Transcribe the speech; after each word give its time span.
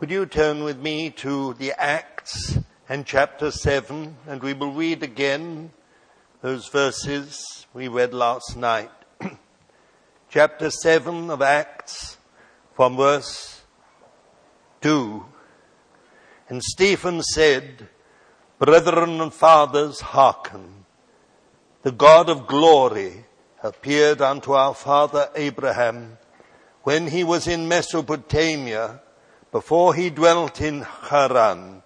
Would 0.00 0.10
you 0.10 0.24
turn 0.24 0.64
with 0.64 0.78
me 0.78 1.10
to 1.10 1.52
the 1.52 1.78
Acts 1.78 2.58
and 2.88 3.04
chapter 3.04 3.50
7, 3.50 4.16
and 4.26 4.42
we 4.42 4.54
will 4.54 4.72
read 4.72 5.02
again 5.02 5.72
those 6.40 6.68
verses 6.68 7.66
we 7.74 7.86
read 7.86 8.14
last 8.14 8.56
night. 8.56 8.90
chapter 10.30 10.70
7 10.70 11.28
of 11.28 11.42
Acts, 11.42 12.16
from 12.72 12.96
verse 12.96 13.60
2. 14.80 15.22
And 16.48 16.62
Stephen 16.62 17.22
said, 17.22 17.86
Brethren 18.58 19.20
and 19.20 19.34
fathers, 19.34 20.00
hearken. 20.00 20.86
The 21.82 21.92
God 21.92 22.30
of 22.30 22.46
glory 22.46 23.26
appeared 23.62 24.22
unto 24.22 24.52
our 24.52 24.74
father 24.74 25.28
Abraham 25.36 26.16
when 26.84 27.08
he 27.08 27.22
was 27.22 27.46
in 27.46 27.68
Mesopotamia, 27.68 29.02
before 29.52 29.94
he 29.94 30.10
dwelt 30.10 30.60
in 30.60 30.82
Haran, 30.82 31.82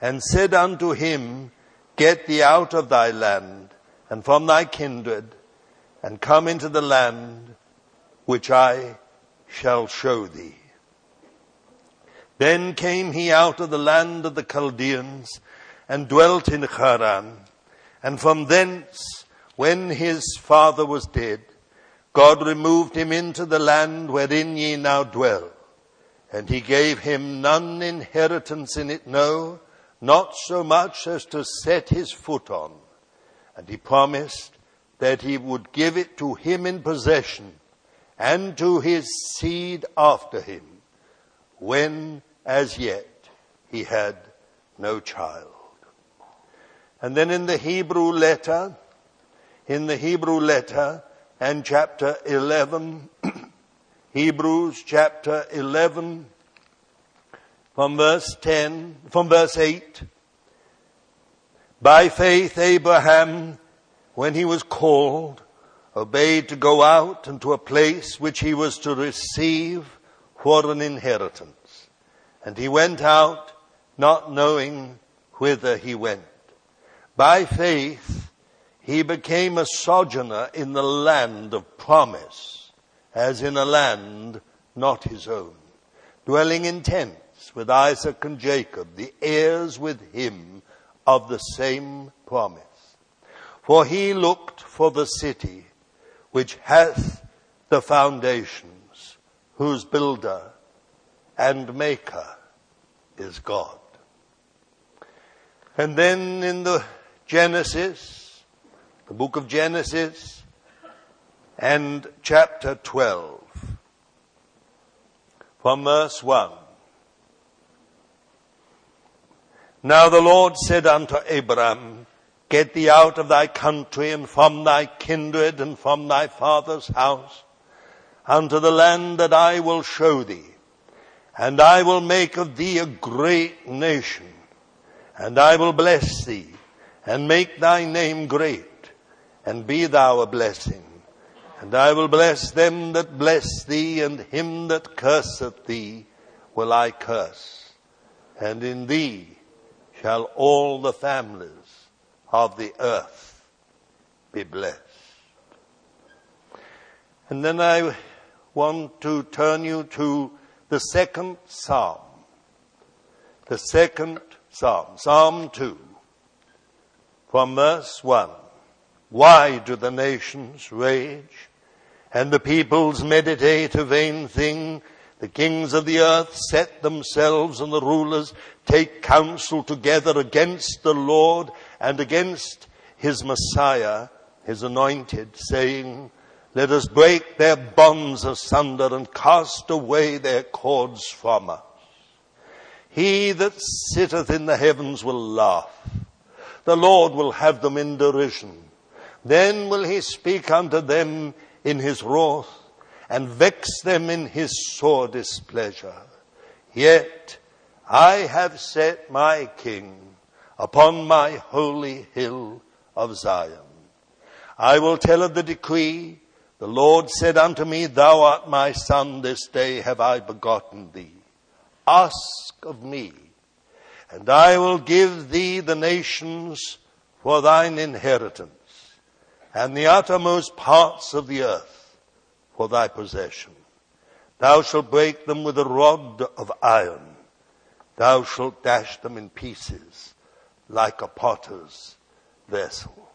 and 0.00 0.22
said 0.22 0.54
unto 0.54 0.92
him, 0.92 1.52
Get 1.96 2.26
thee 2.26 2.42
out 2.42 2.74
of 2.74 2.88
thy 2.88 3.10
land 3.10 3.70
and 4.08 4.24
from 4.24 4.46
thy 4.46 4.64
kindred, 4.64 5.34
and 6.02 6.20
come 6.20 6.46
into 6.46 6.68
the 6.68 6.82
land 6.82 7.54
which 8.24 8.50
I 8.50 8.98
shall 9.48 9.86
show 9.86 10.26
thee. 10.26 10.56
Then 12.38 12.74
came 12.74 13.12
he 13.12 13.32
out 13.32 13.60
of 13.60 13.70
the 13.70 13.78
land 13.78 14.26
of 14.26 14.34
the 14.34 14.42
Chaldeans 14.42 15.40
and 15.88 16.08
dwelt 16.08 16.48
in 16.48 16.62
Haran. 16.62 17.38
And 18.02 18.20
from 18.20 18.46
thence, 18.46 19.24
when 19.56 19.90
his 19.90 20.36
father 20.38 20.84
was 20.84 21.06
dead, 21.06 21.40
God 22.12 22.46
removed 22.46 22.94
him 22.94 23.10
into 23.10 23.46
the 23.46 23.58
land 23.58 24.10
wherein 24.10 24.56
ye 24.56 24.76
now 24.76 25.02
dwell. 25.04 25.50
And 26.32 26.48
he 26.48 26.60
gave 26.60 27.00
him 27.00 27.40
none 27.40 27.82
inheritance 27.82 28.76
in 28.76 28.90
it, 28.90 29.06
no, 29.06 29.60
not 30.00 30.34
so 30.36 30.64
much 30.64 31.06
as 31.06 31.24
to 31.26 31.44
set 31.44 31.88
his 31.88 32.12
foot 32.12 32.50
on. 32.50 32.72
And 33.56 33.68
he 33.68 33.76
promised 33.76 34.56
that 34.98 35.22
he 35.22 35.38
would 35.38 35.72
give 35.72 35.96
it 35.96 36.16
to 36.18 36.34
him 36.34 36.66
in 36.66 36.82
possession 36.82 37.54
and 38.18 38.56
to 38.58 38.80
his 38.80 39.06
seed 39.36 39.84
after 39.96 40.40
him, 40.40 40.62
when 41.58 42.22
as 42.44 42.78
yet 42.78 43.28
he 43.70 43.84
had 43.84 44.16
no 44.78 45.00
child. 45.00 45.52
And 47.00 47.16
then 47.16 47.30
in 47.30 47.46
the 47.46 47.58
Hebrew 47.58 48.12
letter, 48.12 48.76
in 49.66 49.86
the 49.86 49.96
Hebrew 49.96 50.40
letter 50.40 51.02
and 51.38 51.64
chapter 51.64 52.16
11, 52.24 53.08
Hebrews 54.16 54.82
chapter 54.82 55.44
11, 55.52 56.24
from 57.74 57.98
verse 57.98 58.34
10, 58.40 58.96
from 59.10 59.28
verse 59.28 59.58
8, 59.58 60.04
by 61.82 62.08
faith 62.08 62.56
Abraham, 62.56 63.58
when 64.14 64.32
he 64.32 64.46
was 64.46 64.62
called, 64.62 65.42
obeyed 65.94 66.48
to 66.48 66.56
go 66.56 66.82
out 66.82 67.28
into 67.28 67.52
a 67.52 67.58
place 67.58 68.18
which 68.18 68.40
he 68.40 68.54
was 68.54 68.78
to 68.78 68.94
receive 68.94 69.86
for 70.42 70.70
an 70.70 70.80
inheritance. 70.80 71.90
And 72.42 72.56
he 72.56 72.68
went 72.68 73.02
out 73.02 73.52
not 73.98 74.32
knowing 74.32 74.98
whither 75.34 75.76
he 75.76 75.94
went. 75.94 76.24
By 77.18 77.44
faith, 77.44 78.30
he 78.80 79.02
became 79.02 79.58
a 79.58 79.66
sojourner 79.66 80.48
in 80.54 80.72
the 80.72 80.82
land 80.82 81.52
of 81.52 81.76
promise, 81.76 82.65
as 83.16 83.40
in 83.40 83.56
a 83.56 83.64
land 83.64 84.42
not 84.76 85.04
his 85.04 85.26
own, 85.26 85.54
dwelling 86.26 86.66
in 86.66 86.82
tents 86.82 87.54
with 87.54 87.70
Isaac 87.70 88.22
and 88.26 88.38
Jacob, 88.38 88.94
the 88.94 89.12
heirs 89.22 89.78
with 89.78 90.12
him 90.12 90.60
of 91.06 91.30
the 91.30 91.38
same 91.38 92.12
promise. 92.26 92.62
For 93.62 93.86
he 93.86 94.12
looked 94.12 94.60
for 94.60 94.90
the 94.90 95.06
city 95.06 95.64
which 96.30 96.56
hath 96.56 97.26
the 97.70 97.80
foundations, 97.80 99.16
whose 99.54 99.86
builder 99.86 100.52
and 101.38 101.74
maker 101.74 102.36
is 103.16 103.38
God. 103.38 103.78
And 105.78 105.96
then 105.96 106.42
in 106.42 106.64
the 106.64 106.84
Genesis, 107.26 108.44
the 109.08 109.14
book 109.14 109.36
of 109.36 109.48
Genesis, 109.48 110.35
and 111.58 112.06
chapter 112.22 112.74
12, 112.74 113.76
from 115.60 115.84
verse 115.84 116.22
1. 116.22 116.50
Now 119.82 120.08
the 120.08 120.20
Lord 120.20 120.56
said 120.56 120.86
unto 120.86 121.16
Abram, 121.30 122.06
Get 122.48 122.74
thee 122.74 122.90
out 122.90 123.18
of 123.18 123.28
thy 123.28 123.46
country 123.46 124.10
and 124.10 124.28
from 124.28 124.64
thy 124.64 124.86
kindred 124.86 125.60
and 125.60 125.78
from 125.78 126.08
thy 126.08 126.26
father's 126.26 126.88
house 126.88 127.42
unto 128.26 128.60
the 128.60 128.70
land 128.70 129.18
that 129.18 129.32
I 129.32 129.60
will 129.60 129.82
show 129.82 130.22
thee. 130.22 130.44
And 131.38 131.60
I 131.60 131.82
will 131.82 132.00
make 132.00 132.36
of 132.36 132.56
thee 132.56 132.78
a 132.78 132.86
great 132.86 133.68
nation 133.68 134.32
and 135.18 135.38
I 135.38 135.56
will 135.56 135.72
bless 135.72 136.24
thee 136.24 136.52
and 137.04 137.28
make 137.28 137.60
thy 137.60 137.84
name 137.84 138.26
great 138.26 138.90
and 139.44 139.66
be 139.66 139.86
thou 139.86 140.20
a 140.20 140.26
blessing. 140.26 140.82
And 141.60 141.74
I 141.74 141.92
will 141.92 142.08
bless 142.08 142.50
them 142.50 142.92
that 142.92 143.18
bless 143.18 143.64
thee 143.64 144.02
and 144.02 144.20
him 144.20 144.68
that 144.68 144.96
curseth 144.96 145.66
thee 145.66 146.06
will 146.54 146.72
I 146.72 146.90
curse. 146.90 147.72
And 148.38 148.62
in 148.62 148.86
thee 148.86 149.38
shall 150.00 150.24
all 150.34 150.80
the 150.80 150.92
families 150.92 151.86
of 152.30 152.56
the 152.56 152.74
earth 152.78 153.42
be 154.32 154.44
blessed. 154.44 154.80
And 157.30 157.44
then 157.44 157.60
I 157.60 157.96
want 158.54 159.00
to 159.00 159.22
turn 159.24 159.64
you 159.64 159.84
to 159.84 160.30
the 160.68 160.78
second 160.78 161.38
psalm. 161.46 162.00
The 163.46 163.58
second 163.58 164.20
psalm, 164.50 164.96
Psalm 164.96 165.50
2, 165.50 165.78
from 167.30 167.54
verse 167.54 168.02
1. 168.04 168.30
Why 169.08 169.58
do 169.58 169.76
the 169.76 169.90
nations 169.90 170.72
rage 170.72 171.45
and 172.16 172.32
the 172.32 172.40
peoples 172.40 173.04
meditate 173.04 173.74
a 173.74 173.84
vain 173.84 174.26
thing? 174.26 174.80
The 175.18 175.28
kings 175.28 175.74
of 175.74 175.84
the 175.84 176.00
earth 176.00 176.34
set 176.34 176.82
themselves 176.82 177.60
and 177.60 177.70
the 177.70 177.80
rulers 177.80 178.32
take 178.64 179.02
counsel 179.02 179.62
together 179.62 180.18
against 180.18 180.82
the 180.82 180.94
Lord 180.94 181.50
and 181.78 182.00
against 182.00 182.68
his 182.96 183.22
Messiah, 183.22 184.08
his 184.44 184.62
anointed, 184.62 185.36
saying, 185.36 186.10
let 186.54 186.70
us 186.70 186.88
break 186.88 187.36
their 187.36 187.54
bonds 187.54 188.24
asunder 188.24 188.88
and 188.96 189.12
cast 189.12 189.68
away 189.68 190.16
their 190.16 190.42
cords 190.42 191.06
from 191.06 191.50
us. 191.50 191.60
He 192.88 193.32
that 193.32 193.60
sitteth 193.60 194.30
in 194.30 194.46
the 194.46 194.56
heavens 194.56 195.04
will 195.04 195.20
laugh. 195.20 195.68
The 196.64 196.78
Lord 196.78 197.12
will 197.12 197.32
have 197.32 197.60
them 197.60 197.76
in 197.76 197.98
derision. 197.98 198.70
Then 199.22 199.68
will 199.68 199.84
he 199.84 200.00
speak 200.00 200.50
unto 200.50 200.80
them 200.80 201.34
in 201.66 201.80
his 201.80 202.02
wrath 202.02 202.48
and 203.10 203.28
vex 203.28 203.82
them 203.82 204.08
in 204.08 204.26
his 204.26 204.76
sore 204.76 205.08
displeasure. 205.08 206.02
Yet 206.72 207.38
I 207.88 208.12
have 208.14 208.60
set 208.60 209.10
my 209.10 209.50
king 209.56 210.16
upon 210.58 211.06
my 211.06 211.32
holy 211.32 212.06
hill 212.14 212.62
of 212.96 213.16
Zion. 213.16 213.66
I 214.56 214.78
will 214.78 214.96
tell 214.96 215.22
of 215.22 215.34
the 215.34 215.42
decree. 215.42 216.20
The 216.58 216.68
Lord 216.68 217.10
said 217.10 217.36
unto 217.36 217.64
me, 217.64 217.86
Thou 217.86 218.22
art 218.22 218.48
my 218.48 218.72
son, 218.72 219.20
this 219.22 219.46
day 219.48 219.80
have 219.80 220.00
I 220.00 220.20
begotten 220.20 220.90
thee. 220.92 221.12
Ask 221.86 222.54
of 222.62 222.82
me, 222.82 223.12
and 224.10 224.28
I 224.30 224.56
will 224.56 224.78
give 224.78 225.30
thee 225.30 225.60
the 225.60 225.74
nations 225.74 226.78
for 227.22 227.42
thine 227.42 227.78
inheritance, 227.78 228.55
and 229.56 229.74
the 229.74 229.86
uttermost 229.86 230.54
parts 230.54 231.14
of 231.14 231.26
the 231.28 231.42
earth 231.42 231.96
for 232.54 232.68
thy 232.68 232.86
possession. 232.88 233.52
Thou 234.38 234.60
shalt 234.60 234.90
break 234.90 235.24
them 235.24 235.44
with 235.44 235.56
a 235.56 235.64
rod 235.64 236.20
of 236.36 236.52
iron. 236.62 237.16
Thou 237.96 238.22
shalt 238.22 238.62
dash 238.62 239.00
them 239.00 239.16
in 239.16 239.30
pieces 239.30 240.12
like 240.68 241.00
a 241.00 241.08
potter's 241.08 241.96
vessel. 242.48 243.08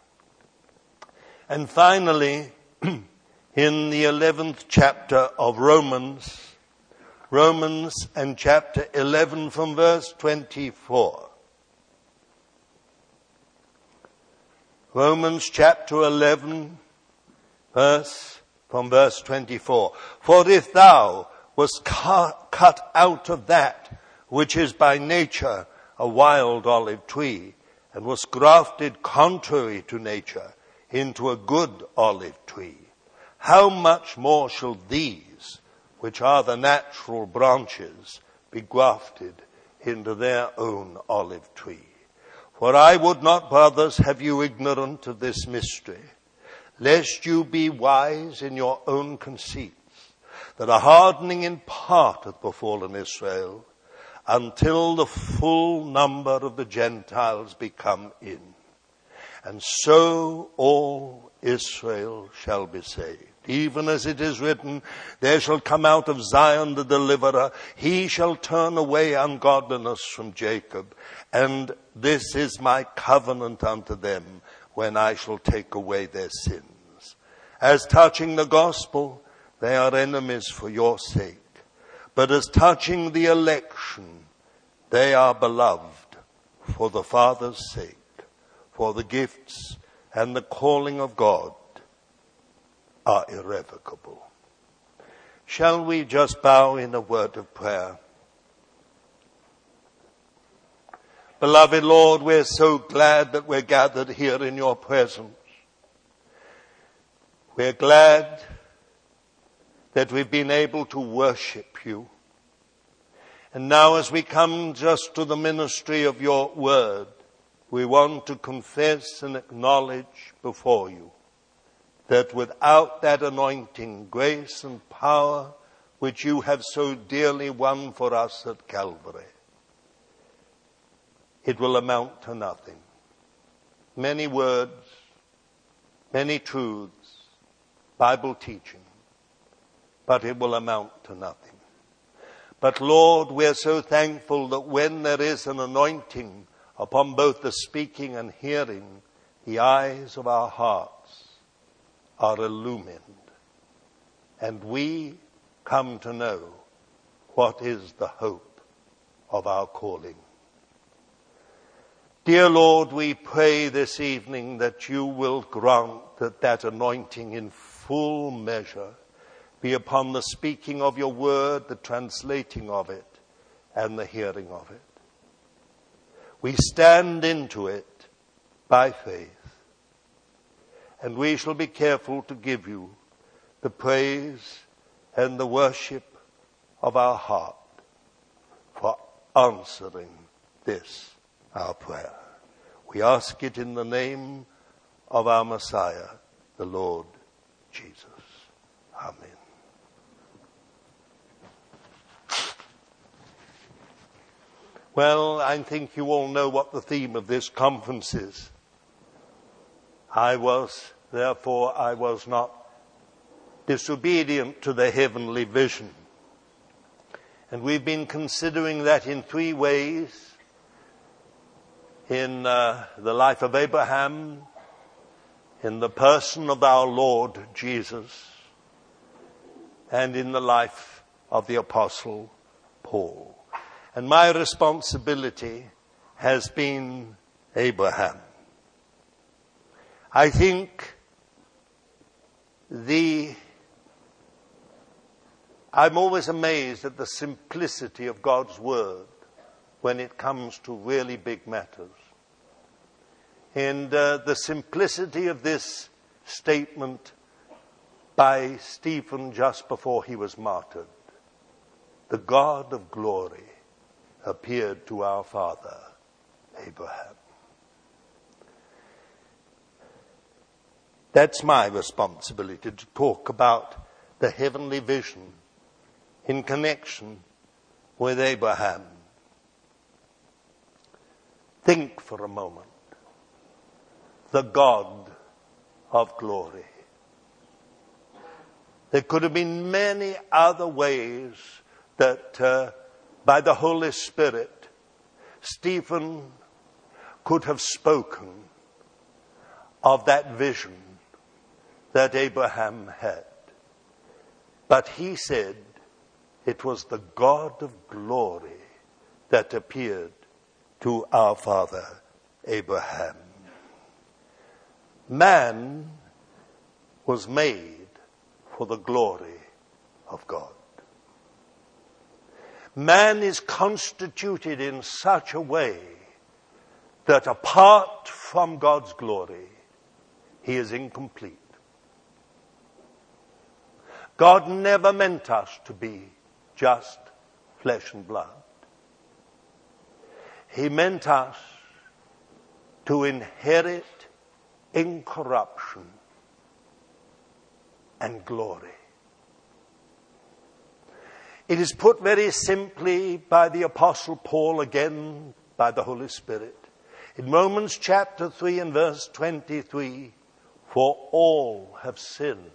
And 1.48 1.70
finally, 1.70 2.50
in 2.82 3.04
the 3.54 4.02
11th 4.02 4.64
chapter 4.66 5.28
of 5.38 5.58
Romans, 5.58 6.54
Romans 7.30 8.08
and 8.16 8.36
chapter 8.36 8.88
11 8.94 9.50
from 9.50 9.76
verse 9.76 10.12
24. 10.18 11.28
Romans 14.94 15.48
chapter 15.48 16.02
11 16.02 16.78
verse 17.72 18.42
from 18.68 18.90
verse 18.90 19.22
24. 19.22 19.94
For 20.20 20.46
if 20.46 20.74
thou 20.74 21.28
wast 21.56 21.82
cut 21.82 22.90
out 22.94 23.30
of 23.30 23.46
that 23.46 24.02
which 24.28 24.54
is 24.54 24.74
by 24.74 24.98
nature 24.98 25.66
a 25.98 26.06
wild 26.06 26.66
olive 26.66 27.06
tree 27.06 27.54
and 27.94 28.04
was 28.04 28.26
grafted 28.26 29.02
contrary 29.02 29.82
to 29.88 29.98
nature 29.98 30.52
into 30.90 31.30
a 31.30 31.36
good 31.36 31.86
olive 31.96 32.44
tree, 32.44 32.76
how 33.38 33.70
much 33.70 34.18
more 34.18 34.50
shall 34.50 34.76
these, 34.90 35.58
which 36.00 36.20
are 36.20 36.42
the 36.42 36.56
natural 36.56 37.24
branches, 37.24 38.20
be 38.50 38.60
grafted 38.60 39.36
into 39.80 40.14
their 40.14 40.50
own 40.60 40.98
olive 41.08 41.54
tree? 41.54 41.91
For 42.62 42.76
I 42.76 42.94
would 42.94 43.24
not, 43.24 43.50
brothers, 43.50 43.96
have 43.96 44.22
you 44.22 44.40
ignorant 44.40 45.08
of 45.08 45.18
this 45.18 45.48
mystery, 45.48 45.98
lest 46.78 47.26
you 47.26 47.42
be 47.42 47.68
wise 47.68 48.40
in 48.40 48.56
your 48.56 48.80
own 48.86 49.18
conceits, 49.18 50.12
that 50.58 50.68
a 50.68 50.78
hardening 50.78 51.42
in 51.42 51.56
part 51.66 52.22
hath 52.22 52.40
befallen 52.40 52.94
Israel, 52.94 53.66
until 54.28 54.94
the 54.94 55.06
full 55.06 55.86
number 55.86 56.30
of 56.30 56.54
the 56.54 56.64
Gentiles 56.64 57.54
be 57.54 57.68
come 57.68 58.12
in. 58.20 58.54
And 59.42 59.60
so 59.60 60.52
all 60.56 61.32
Israel 61.42 62.30
shall 62.32 62.68
be 62.68 62.82
saved. 62.82 63.26
Even 63.48 63.88
as 63.88 64.06
it 64.06 64.20
is 64.20 64.40
written, 64.40 64.82
there 65.18 65.40
shall 65.40 65.58
come 65.58 65.84
out 65.84 66.08
of 66.08 66.22
Zion 66.22 66.76
the 66.76 66.84
deliverer. 66.84 67.50
He 67.74 68.06
shall 68.06 68.36
turn 68.36 68.78
away 68.78 69.14
ungodliness 69.14 70.00
from 70.14 70.32
Jacob. 70.32 70.94
And 71.32 71.74
this 71.96 72.34
is 72.34 72.60
my 72.60 72.84
covenant 72.84 73.64
unto 73.64 73.96
them 73.96 74.42
when 74.74 74.96
I 74.96 75.14
shall 75.14 75.38
take 75.38 75.74
away 75.74 76.06
their 76.06 76.30
sins. 76.30 77.16
As 77.60 77.86
touching 77.86 78.36
the 78.36 78.44
gospel, 78.44 79.22
they 79.60 79.76
are 79.76 79.94
enemies 79.94 80.48
for 80.48 80.68
your 80.68 80.98
sake. 80.98 81.38
But 82.14 82.30
as 82.30 82.46
touching 82.46 83.12
the 83.12 83.26
election, 83.26 84.26
they 84.90 85.14
are 85.14 85.34
beloved 85.34 86.16
for 86.62 86.90
the 86.90 87.02
Father's 87.02 87.72
sake, 87.72 87.96
for 88.72 88.92
the 88.92 89.04
gifts 89.04 89.78
and 90.14 90.36
the 90.36 90.42
calling 90.42 91.00
of 91.00 91.16
God 91.16 91.54
are 93.06 93.24
irrevocable. 93.28 94.26
Shall 95.46 95.84
we 95.84 96.04
just 96.04 96.42
bow 96.42 96.76
in 96.76 96.94
a 96.94 97.00
word 97.00 97.36
of 97.36 97.52
prayer? 97.54 97.98
Beloved 101.42 101.82
Lord, 101.82 102.22
we're 102.22 102.44
so 102.44 102.78
glad 102.78 103.32
that 103.32 103.48
we're 103.48 103.62
gathered 103.62 104.10
here 104.10 104.44
in 104.44 104.56
your 104.56 104.76
presence. 104.76 105.34
We're 107.56 107.72
glad 107.72 108.40
that 109.92 110.12
we've 110.12 110.30
been 110.30 110.52
able 110.52 110.86
to 110.86 111.00
worship 111.00 111.84
you. 111.84 112.08
And 113.52 113.68
now 113.68 113.96
as 113.96 114.12
we 114.12 114.22
come 114.22 114.74
just 114.74 115.16
to 115.16 115.24
the 115.24 115.36
ministry 115.36 116.04
of 116.04 116.22
your 116.22 116.52
word, 116.54 117.08
we 117.72 117.86
want 117.86 118.24
to 118.28 118.36
confess 118.36 119.24
and 119.24 119.34
acknowledge 119.34 120.34
before 120.42 120.90
you 120.90 121.10
that 122.06 122.32
without 122.32 123.02
that 123.02 123.20
anointing, 123.20 124.06
grace 124.12 124.62
and 124.62 124.88
power 124.88 125.54
which 125.98 126.24
you 126.24 126.42
have 126.42 126.62
so 126.62 126.94
dearly 126.94 127.50
won 127.50 127.92
for 127.92 128.14
us 128.14 128.46
at 128.46 128.68
Calvary, 128.68 129.31
it 131.44 131.58
will 131.58 131.76
amount 131.76 132.22
to 132.22 132.34
nothing. 132.34 132.78
Many 133.96 134.26
words, 134.26 134.86
many 136.12 136.38
truths, 136.38 137.26
Bible 137.98 138.34
teaching, 138.34 138.80
but 140.06 140.24
it 140.24 140.38
will 140.38 140.54
amount 140.54 141.04
to 141.04 141.14
nothing. 141.14 141.52
But 142.60 142.80
Lord, 142.80 143.30
we're 143.32 143.54
so 143.54 143.80
thankful 143.80 144.48
that 144.48 144.60
when 144.60 145.02
there 145.02 145.20
is 145.20 145.46
an 145.46 145.58
anointing 145.58 146.46
upon 146.78 147.14
both 147.14 147.42
the 147.42 147.52
speaking 147.52 148.16
and 148.16 148.32
hearing, 148.38 149.02
the 149.44 149.58
eyes 149.58 150.16
of 150.16 150.28
our 150.28 150.48
hearts 150.48 151.28
are 152.18 152.36
illumined. 152.36 153.00
And 154.40 154.62
we 154.62 155.18
come 155.64 155.98
to 156.00 156.12
know 156.12 156.54
what 157.34 157.62
is 157.62 157.92
the 157.94 158.06
hope 158.06 158.60
of 159.30 159.46
our 159.46 159.66
calling. 159.66 160.16
Dear 162.24 162.48
Lord, 162.48 162.92
we 162.92 163.14
pray 163.14 163.68
this 163.68 163.98
evening 163.98 164.58
that 164.58 164.88
you 164.88 165.04
will 165.04 165.42
grant 165.42 166.18
that 166.18 166.40
that 166.40 166.62
anointing 166.62 167.32
in 167.32 167.50
full 167.50 168.30
measure 168.30 168.94
be 169.60 169.72
upon 169.72 170.12
the 170.12 170.20
speaking 170.20 170.80
of 170.80 170.96
your 170.96 171.12
word, 171.12 171.66
the 171.66 171.74
translating 171.74 172.70
of 172.70 172.90
it, 172.90 173.18
and 173.74 173.98
the 173.98 174.06
hearing 174.06 174.46
of 174.50 174.70
it. 174.70 174.82
We 176.40 176.52
stand 176.52 177.24
into 177.24 177.66
it 177.66 178.06
by 178.68 178.92
faith, 178.92 179.56
and 181.02 181.16
we 181.16 181.36
shall 181.36 181.54
be 181.54 181.66
careful 181.66 182.22
to 182.22 182.36
give 182.36 182.68
you 182.68 182.94
the 183.62 183.70
praise 183.70 184.60
and 185.16 185.40
the 185.40 185.46
worship 185.46 186.16
of 186.80 186.96
our 186.96 187.16
heart 187.16 187.56
for 188.76 188.96
answering 189.34 190.16
this 190.64 191.11
our 191.54 191.74
prayer. 191.74 192.14
We 192.92 193.02
ask 193.02 193.42
it 193.42 193.58
in 193.58 193.74
the 193.74 193.84
name 193.84 194.46
of 195.08 195.26
our 195.26 195.44
Messiah, 195.44 196.08
the 196.56 196.66
Lord 196.66 197.06
Jesus. 197.70 198.06
Amen. 199.00 199.28
Well, 204.94 205.40
I 205.40 205.62
think 205.62 205.96
you 205.96 206.06
all 206.06 206.28
know 206.28 206.50
what 206.50 206.72
the 206.72 206.82
theme 206.82 207.16
of 207.16 207.26
this 207.26 207.48
conference 207.48 208.12
is. 208.12 208.50
I 210.14 210.36
was, 210.36 210.92
therefore, 211.10 211.76
I 211.76 211.94
was 211.94 212.26
not 212.26 212.52
disobedient 213.66 214.60
to 214.62 214.74
the 214.74 214.90
heavenly 214.90 215.44
vision. 215.44 215.88
And 217.50 217.62
we've 217.62 217.84
been 217.84 218.06
considering 218.06 218.84
that 218.84 219.06
in 219.06 219.22
three 219.22 219.54
ways 219.54 220.31
in 222.12 222.44
uh, 222.44 222.84
the 222.98 223.14
life 223.14 223.40
of 223.40 223.54
Abraham, 223.54 224.42
in 225.62 225.80
the 225.80 225.88
person 225.88 226.50
of 226.50 226.62
our 226.62 226.86
Lord 226.86 227.38
Jesus, 227.54 228.30
and 229.90 230.14
in 230.14 230.32
the 230.32 230.40
life 230.40 231.02
of 231.30 231.46
the 231.46 231.54
Apostle 231.54 232.30
Paul. 232.82 233.34
And 233.94 234.08
my 234.08 234.30
responsibility 234.30 235.66
has 236.16 236.48
been 236.48 237.16
Abraham. 237.56 238.18
I 240.12 240.28
think 240.28 240.94
the 242.70 243.34
I'm 245.72 245.96
always 245.96 246.28
amazed 246.28 246.84
at 246.84 246.98
the 246.98 247.06
simplicity 247.06 248.06
of 248.06 248.20
God's 248.20 248.58
word 248.58 249.06
when 249.80 250.00
it 250.00 250.16
comes 250.16 250.58
to 250.60 250.74
really 250.74 251.16
big 251.16 251.46
matters. 251.46 251.90
And 253.54 253.92
uh, 253.92 254.18
the 254.18 254.34
simplicity 254.34 255.26
of 255.26 255.42
this 255.42 255.90
statement 256.24 257.12
by 258.16 258.56
Stephen 258.56 259.32
just 259.32 259.68
before 259.68 260.04
he 260.04 260.16
was 260.16 260.38
martyred. 260.38 260.86
The 262.08 262.18
God 262.18 262.72
of 262.72 262.90
glory 262.90 263.44
appeared 264.24 264.86
to 264.86 265.02
our 265.02 265.24
father, 265.24 265.78
Abraham. 266.66 267.14
That's 271.12 271.42
my 271.42 271.66
responsibility 271.66 272.70
to 272.70 272.86
talk 272.94 273.28
about 273.28 273.86
the 274.18 274.30
heavenly 274.30 274.78
vision 274.78 275.32
in 276.26 276.42
connection 276.42 277.20
with 277.98 278.18
Abraham. 278.18 278.82
Think 281.64 282.00
for 282.00 282.24
a 282.24 282.28
moment 282.28 282.71
the 284.32 284.42
God 284.42 285.10
of 285.92 286.16
glory. 286.16 286.64
There 288.90 289.02
could 289.02 289.22
have 289.22 289.34
been 289.34 289.70
many 289.70 290.16
other 290.30 290.66
ways 290.66 291.34
that 291.98 292.40
uh, 292.40 292.72
by 293.24 293.40
the 293.40 293.54
Holy 293.54 293.92
Spirit, 293.92 294.68
Stephen 295.40 296.32
could 297.24 297.44
have 297.44 297.60
spoken 297.60 298.32
of 299.82 300.06
that 300.06 300.32
vision 300.32 300.76
that 301.92 302.14
Abraham 302.14 302.88
had. 302.98 303.24
But 304.68 304.88
he 304.88 305.16
said 305.16 305.56
it 306.46 306.64
was 306.64 306.84
the 306.84 307.02
God 307.14 307.62
of 307.62 307.88
glory 307.88 308.50
that 309.28 309.54
appeared 309.54 310.12
to 310.80 311.04
our 311.12 311.36
father 311.36 311.86
Abraham. 312.46 313.21
Man 315.08 315.90
was 317.06 317.28
made 317.28 317.88
for 318.56 318.66
the 318.66 318.76
glory 318.76 319.40
of 320.08 320.26
God. 320.26 320.52
Man 322.74 323.22
is 323.22 323.40
constituted 323.40 324.60
in 324.60 324.82
such 324.82 325.34
a 325.34 325.40
way 325.40 325.78
that 327.06 327.26
apart 327.26 328.08
from 328.08 328.58
God's 328.58 328.92
glory, 328.94 329.48
he 330.42 330.56
is 330.56 330.72
incomplete. 330.72 331.38
God 334.16 334.48
never 334.48 334.92
meant 334.92 335.30
us 335.30 335.50
to 335.64 335.72
be 335.72 336.10
just 336.54 336.98
flesh 337.58 337.92
and 337.92 338.06
blood. 338.06 338.28
He 340.48 340.68
meant 340.68 341.08
us 341.08 341.36
to 342.86 343.04
inherit 343.04 344.01
incorruption 344.74 345.86
and 348.00 348.24
glory. 348.24 348.68
It 351.48 351.60
is 351.60 351.72
put 351.72 352.02
very 352.02 352.30
simply 352.30 353.16
by 353.16 353.48
the 353.48 353.62
Apostle 353.62 354.16
Paul, 354.16 354.60
again 354.60 355.34
by 355.56 355.70
the 355.70 355.82
Holy 355.82 356.08
Spirit. 356.08 356.56
In 357.16 357.30
Romans 357.30 357.76
chapter 357.76 358.30
3 358.30 358.60
and 358.60 358.72
verse 358.72 359.08
23, 359.12 360.14
for 360.66 361.08
all 361.12 361.78
have 361.82 361.98
sinned 361.98 362.50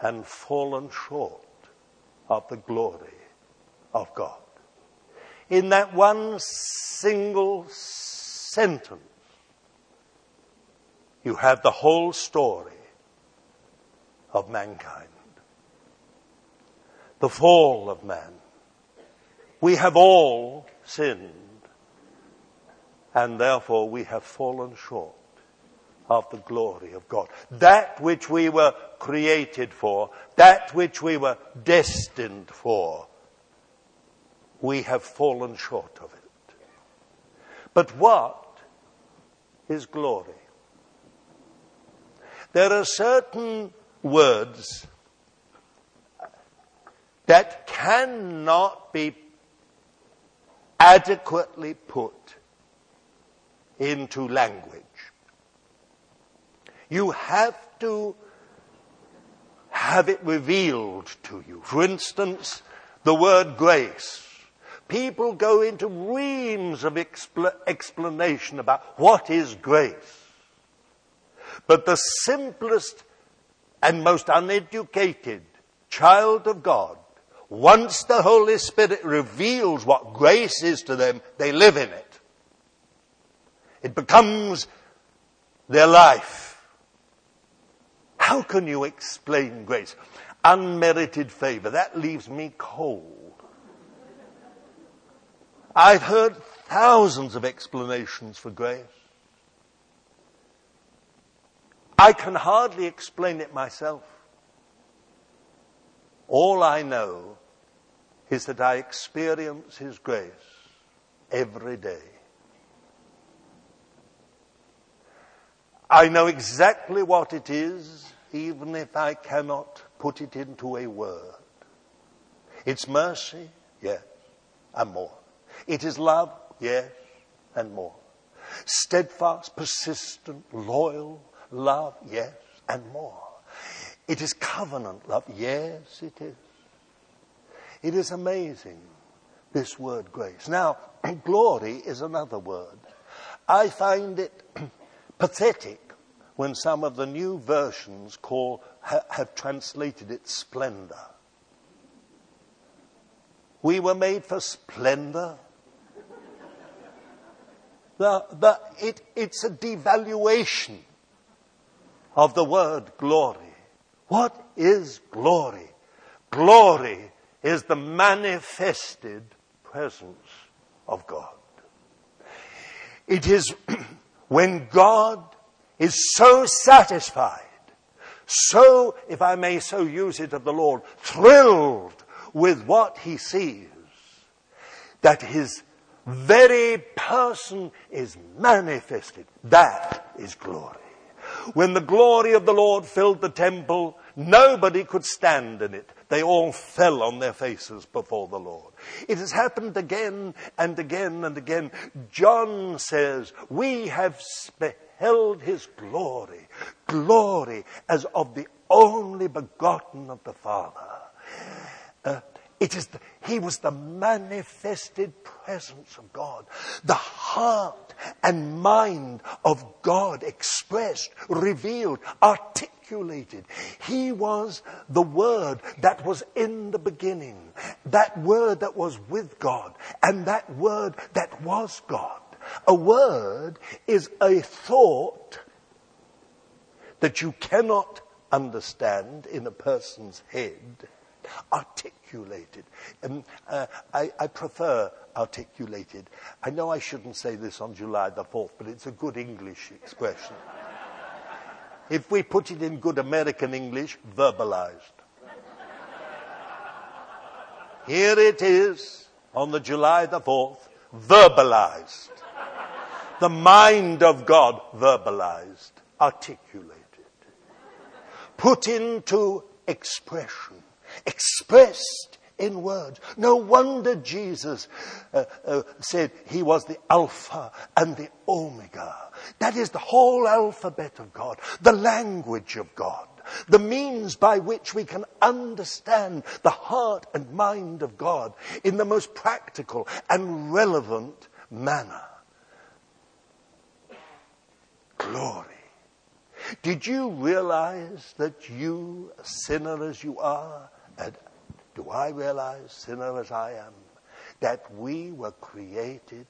and 0.00 0.26
fallen 0.26 0.90
short 0.90 1.40
of 2.28 2.48
the 2.48 2.56
glory 2.56 3.14
of 3.92 4.12
God. 4.14 4.40
In 5.48 5.68
that 5.68 5.94
one 5.94 6.38
single 6.40 7.66
sentence, 7.68 9.00
you 11.24 11.34
have 11.34 11.62
the 11.62 11.70
whole 11.70 12.12
story 12.12 12.72
of 14.32 14.50
mankind. 14.50 15.08
The 17.20 17.28
fall 17.28 17.88
of 17.88 18.04
man. 18.04 18.34
We 19.60 19.76
have 19.76 19.96
all 19.96 20.66
sinned, 20.84 21.30
and 23.14 23.40
therefore 23.40 23.88
we 23.88 24.04
have 24.04 24.22
fallen 24.22 24.76
short 24.76 25.14
of 26.10 26.28
the 26.30 26.36
glory 26.38 26.92
of 26.92 27.08
God. 27.08 27.28
That 27.50 28.00
which 28.02 28.28
we 28.28 28.50
were 28.50 28.74
created 28.98 29.72
for, 29.72 30.10
that 30.36 30.74
which 30.74 31.00
we 31.00 31.16
were 31.16 31.38
destined 31.62 32.50
for, 32.50 33.06
we 34.60 34.82
have 34.82 35.02
fallen 35.02 35.56
short 35.56 35.98
of 36.02 36.12
it. 36.12 36.54
But 37.72 37.96
what 37.96 38.58
is 39.68 39.86
glory? 39.86 40.34
There 42.54 42.72
are 42.72 42.84
certain 42.84 43.74
words 44.00 44.86
that 47.26 47.66
cannot 47.66 48.92
be 48.92 49.16
adequately 50.78 51.74
put 51.74 52.36
into 53.80 54.28
language. 54.28 54.82
You 56.88 57.10
have 57.10 57.58
to 57.80 58.14
have 59.70 60.08
it 60.08 60.20
revealed 60.22 61.12
to 61.24 61.42
you. 61.48 61.60
For 61.64 61.82
instance, 61.82 62.62
the 63.02 63.16
word 63.16 63.56
grace. 63.56 64.28
People 64.86 65.32
go 65.32 65.60
into 65.60 65.88
reams 65.88 66.84
of 66.84 66.94
expl- 66.94 67.56
explanation 67.66 68.60
about 68.60 68.96
what 68.96 69.28
is 69.28 69.56
grace. 69.56 70.23
But 71.66 71.86
the 71.86 71.96
simplest 71.96 73.04
and 73.82 74.02
most 74.02 74.28
uneducated 74.28 75.42
child 75.88 76.46
of 76.46 76.62
God, 76.62 76.98
once 77.48 78.04
the 78.04 78.22
Holy 78.22 78.58
Spirit 78.58 79.04
reveals 79.04 79.84
what 79.84 80.14
grace 80.14 80.62
is 80.62 80.82
to 80.82 80.96
them, 80.96 81.20
they 81.38 81.52
live 81.52 81.76
in 81.76 81.88
it. 81.90 82.20
It 83.82 83.94
becomes 83.94 84.66
their 85.68 85.86
life. 85.86 86.62
How 88.16 88.42
can 88.42 88.66
you 88.66 88.84
explain 88.84 89.66
grace? 89.66 89.94
Unmerited 90.42 91.30
favor. 91.30 91.70
That 91.70 91.98
leaves 91.98 92.28
me 92.28 92.52
cold. 92.56 93.42
I've 95.76 96.02
heard 96.02 96.36
thousands 96.66 97.34
of 97.34 97.44
explanations 97.44 98.38
for 98.38 98.50
grace. 98.50 98.84
I 101.98 102.12
can 102.12 102.34
hardly 102.34 102.86
explain 102.86 103.40
it 103.40 103.54
myself. 103.54 104.02
All 106.28 106.62
I 106.62 106.82
know 106.82 107.38
is 108.30 108.46
that 108.46 108.60
I 108.60 108.76
experience 108.76 109.78
His 109.78 109.98
grace 109.98 110.30
every 111.30 111.76
day. 111.76 112.02
I 115.88 116.08
know 116.08 116.26
exactly 116.26 117.02
what 117.02 117.32
it 117.32 117.50
is 117.50 118.12
even 118.32 118.74
if 118.74 118.96
I 118.96 119.14
cannot 119.14 119.82
put 119.98 120.20
it 120.20 120.34
into 120.34 120.76
a 120.76 120.86
word. 120.86 121.34
It's 122.66 122.88
mercy, 122.88 123.48
yes, 123.80 124.02
and 124.74 124.92
more. 124.92 125.12
It 125.66 125.84
is 125.84 125.98
love, 125.98 126.32
yes, 126.58 126.90
and 127.54 127.72
more. 127.72 127.94
Steadfast, 128.64 129.54
persistent, 129.54 130.44
loyal 130.52 131.22
love, 131.54 131.94
yes, 132.10 132.32
and 132.68 132.82
more. 132.92 133.22
It 134.06 134.20
is 134.20 134.32
covenant 134.32 135.08
love, 135.08 135.24
yes, 135.34 136.02
it 136.02 136.20
is. 136.20 136.34
It 137.82 137.94
is 137.94 138.10
amazing, 138.10 138.80
this 139.52 139.78
word 139.78 140.10
grace. 140.12 140.48
Now, 140.48 140.78
glory 141.24 141.76
is 141.76 142.00
another 142.00 142.38
word. 142.38 142.78
I 143.48 143.68
find 143.68 144.18
it 144.18 144.42
pathetic 145.18 145.80
when 146.36 146.54
some 146.54 146.82
of 146.82 146.96
the 146.96 147.06
new 147.06 147.38
versions 147.38 148.16
call, 148.16 148.62
ha, 148.80 149.00
have 149.10 149.34
translated 149.34 150.10
it 150.10 150.28
splendor. 150.28 150.94
We 153.62 153.80
were 153.80 153.94
made 153.94 154.24
for 154.24 154.40
splendor. 154.40 155.36
The, 157.96 158.24
the, 158.32 158.60
it, 158.82 159.02
it's 159.14 159.44
a 159.44 159.50
devaluation 159.50 160.78
of 162.14 162.34
the 162.34 162.44
word 162.44 162.92
glory. 162.98 163.38
What 164.08 164.40
is 164.56 165.00
glory? 165.10 165.68
Glory 166.30 167.10
is 167.42 167.64
the 167.64 167.76
manifested 167.76 169.22
presence 169.62 170.28
of 170.88 171.06
God. 171.06 171.34
It 173.06 173.26
is 173.26 173.54
when 174.28 174.68
God 174.70 175.22
is 175.78 176.14
so 176.14 176.46
satisfied, 176.46 177.40
so, 178.26 178.96
if 179.08 179.20
I 179.20 179.34
may 179.34 179.60
so 179.60 179.82
use 179.82 180.18
it 180.18 180.32
of 180.32 180.44
the 180.44 180.52
Lord, 180.52 180.82
thrilled 180.96 182.04
with 182.32 182.64
what 182.64 182.96
he 182.98 183.18
sees, 183.18 183.68
that 185.02 185.20
his 185.20 185.62
very 186.06 186.78
person 186.96 187.70
is 187.90 188.16
manifested. 188.38 189.26
That 189.44 190.14
is 190.18 190.34
glory. 190.34 190.78
When 191.52 191.74
the 191.74 191.80
glory 191.80 192.32
of 192.32 192.46
the 192.46 192.54
Lord 192.54 192.86
filled 192.86 193.20
the 193.20 193.28
temple, 193.28 193.98
nobody 194.16 194.84
could 194.84 195.04
stand 195.04 195.60
in 195.62 195.74
it. 195.74 195.90
They 196.08 196.22
all 196.22 196.52
fell 196.52 197.02
on 197.02 197.18
their 197.18 197.32
faces 197.32 197.86
before 197.86 198.28
the 198.28 198.38
Lord. 198.38 198.72
It 199.08 199.18
has 199.18 199.32
happened 199.32 199.76
again 199.76 200.34
and 200.58 200.78
again 200.78 201.24
and 201.24 201.36
again. 201.36 201.70
John 202.10 202.78
says, 202.78 203.32
we 203.50 203.88
have 203.88 204.20
beheld 204.58 205.42
his 205.42 205.66
glory, 205.76 206.48
glory 206.86 207.64
as 207.88 208.04
of 208.14 208.34
the 208.34 208.46
only 208.70 209.28
begotten 209.28 210.10
of 210.10 210.22
the 210.24 210.32
Father. 210.32 210.80
Uh, 212.04 212.20
it 212.64 212.74
is 212.74 212.86
the, 212.86 213.00
he 213.26 213.38
was 213.38 213.58
the 213.58 213.70
manifested 213.70 215.12
presence 215.22 215.98
of 215.98 216.10
God, 216.14 216.46
the 216.82 216.94
heart 216.94 217.92
and 218.22 218.58
mind 218.58 219.20
of 219.44 219.62
God 219.82 220.22
expressed, 220.22 221.10
revealed, 221.28 221.98
articulated. 222.22 223.44
He 223.82 224.12
was 224.12 224.62
the 224.88 225.02
Word 225.02 225.60
that 225.82 226.06
was 226.06 226.22
in 226.34 226.70
the 226.70 226.78
beginning, 226.78 227.52
that 227.84 228.16
Word 228.18 228.60
that 228.60 228.74
was 228.74 228.98
with 229.10 229.38
God, 229.38 229.74
and 230.02 230.24
that 230.24 230.50
Word 230.56 230.94
that 231.12 231.42
was 231.42 231.82
God. 231.86 232.22
A 232.66 232.74
word 232.74 233.58
is 233.86 234.08
a 234.22 234.40
thought 234.40 235.38
that 237.00 237.20
you 237.20 237.32
cannot 237.40 238.00
understand 238.32 239.26
in 239.26 239.46
a 239.46 239.50
person's 239.50 240.22
head, 240.28 240.88
articulated. 241.52 242.64
Um, 243.02 243.24
uh, 243.48 243.66
I, 243.92 244.12
I, 244.18 244.26
prefer 244.26 244.90
articulated. 245.16 246.10
I 246.42 246.50
know 246.50 246.70
I 246.70 246.78
shouldn't 246.78 247.16
say 247.16 247.36
this 247.36 247.60
on 247.60 247.74
July 247.74 248.10
the 248.10 248.24
4th, 248.24 248.50
but 248.58 248.68
it's 248.68 248.86
a 248.86 248.92
good 248.92 249.16
English 249.16 249.72
expression. 249.72 250.36
if 251.90 252.10
we 252.10 252.22
put 252.22 252.50
it 252.50 252.62
in 252.62 252.78
good 252.78 252.98
American 252.98 253.54
English, 253.54 253.98
verbalized. 254.16 254.92
Here 257.86 258.18
it 258.18 258.40
is 258.40 259.08
on 259.34 259.50
the 259.50 259.60
July 259.60 260.06
the 260.06 260.20
4th, 260.20 260.68
verbalized. 260.96 262.08
the 263.20 263.28
mind 263.28 264.02
of 264.02 264.24
God 264.24 264.60
verbalized, 264.74 265.72
articulated, 266.00 266.78
put 268.36 268.68
into 268.68 269.44
expression, 269.66 270.62
expressed 271.06 272.18
in 272.38 272.62
words. 272.62 273.00
No 273.16 273.36
wonder 273.36 273.94
Jesus 273.96 274.68
uh, 275.12 275.24
uh, 275.46 275.62
said 275.80 276.10
he 276.26 276.42
was 276.42 276.64
the 276.64 276.78
Alpha 276.90 277.52
and 277.76 277.96
the 277.96 278.08
Omega. 278.28 278.96
That 279.38 279.56
is 279.56 279.70
the 279.70 279.78
whole 279.78 280.26
alphabet 280.26 280.98
of 280.98 281.12
God, 281.12 281.38
the 281.60 281.72
language 281.72 282.56
of 282.56 282.74
God, 282.74 283.06
the 283.48 283.58
means 283.58 284.16
by 284.16 284.38
which 284.38 284.74
we 284.74 284.84
can 284.84 285.04
understand 285.22 286.24
the 286.42 286.50
heart 286.50 287.06
and 287.14 287.32
mind 287.32 287.82
of 287.82 287.96
God 287.96 288.34
in 288.64 288.76
the 288.76 288.84
most 288.84 289.14
practical 289.14 289.86
and 290.10 290.52
relevant 290.52 291.28
manner. 291.50 292.02
Glory. 294.98 295.46
Did 296.62 296.86
you 296.86 297.10
realize 297.10 298.14
that 298.18 298.50
you, 298.50 299.12
sinner 299.22 299.88
as 299.88 300.04
you 300.04 300.18
are, 300.18 300.70
and 300.98 301.16
do 301.74 301.90
I 301.90 302.10
realize, 302.10 302.72
sinner 302.72 303.20
as 303.20 303.30
I 303.30 303.52
am, 303.52 303.72
that 304.40 304.72
we 304.74 305.10
were 305.12 305.32
created 305.32 306.26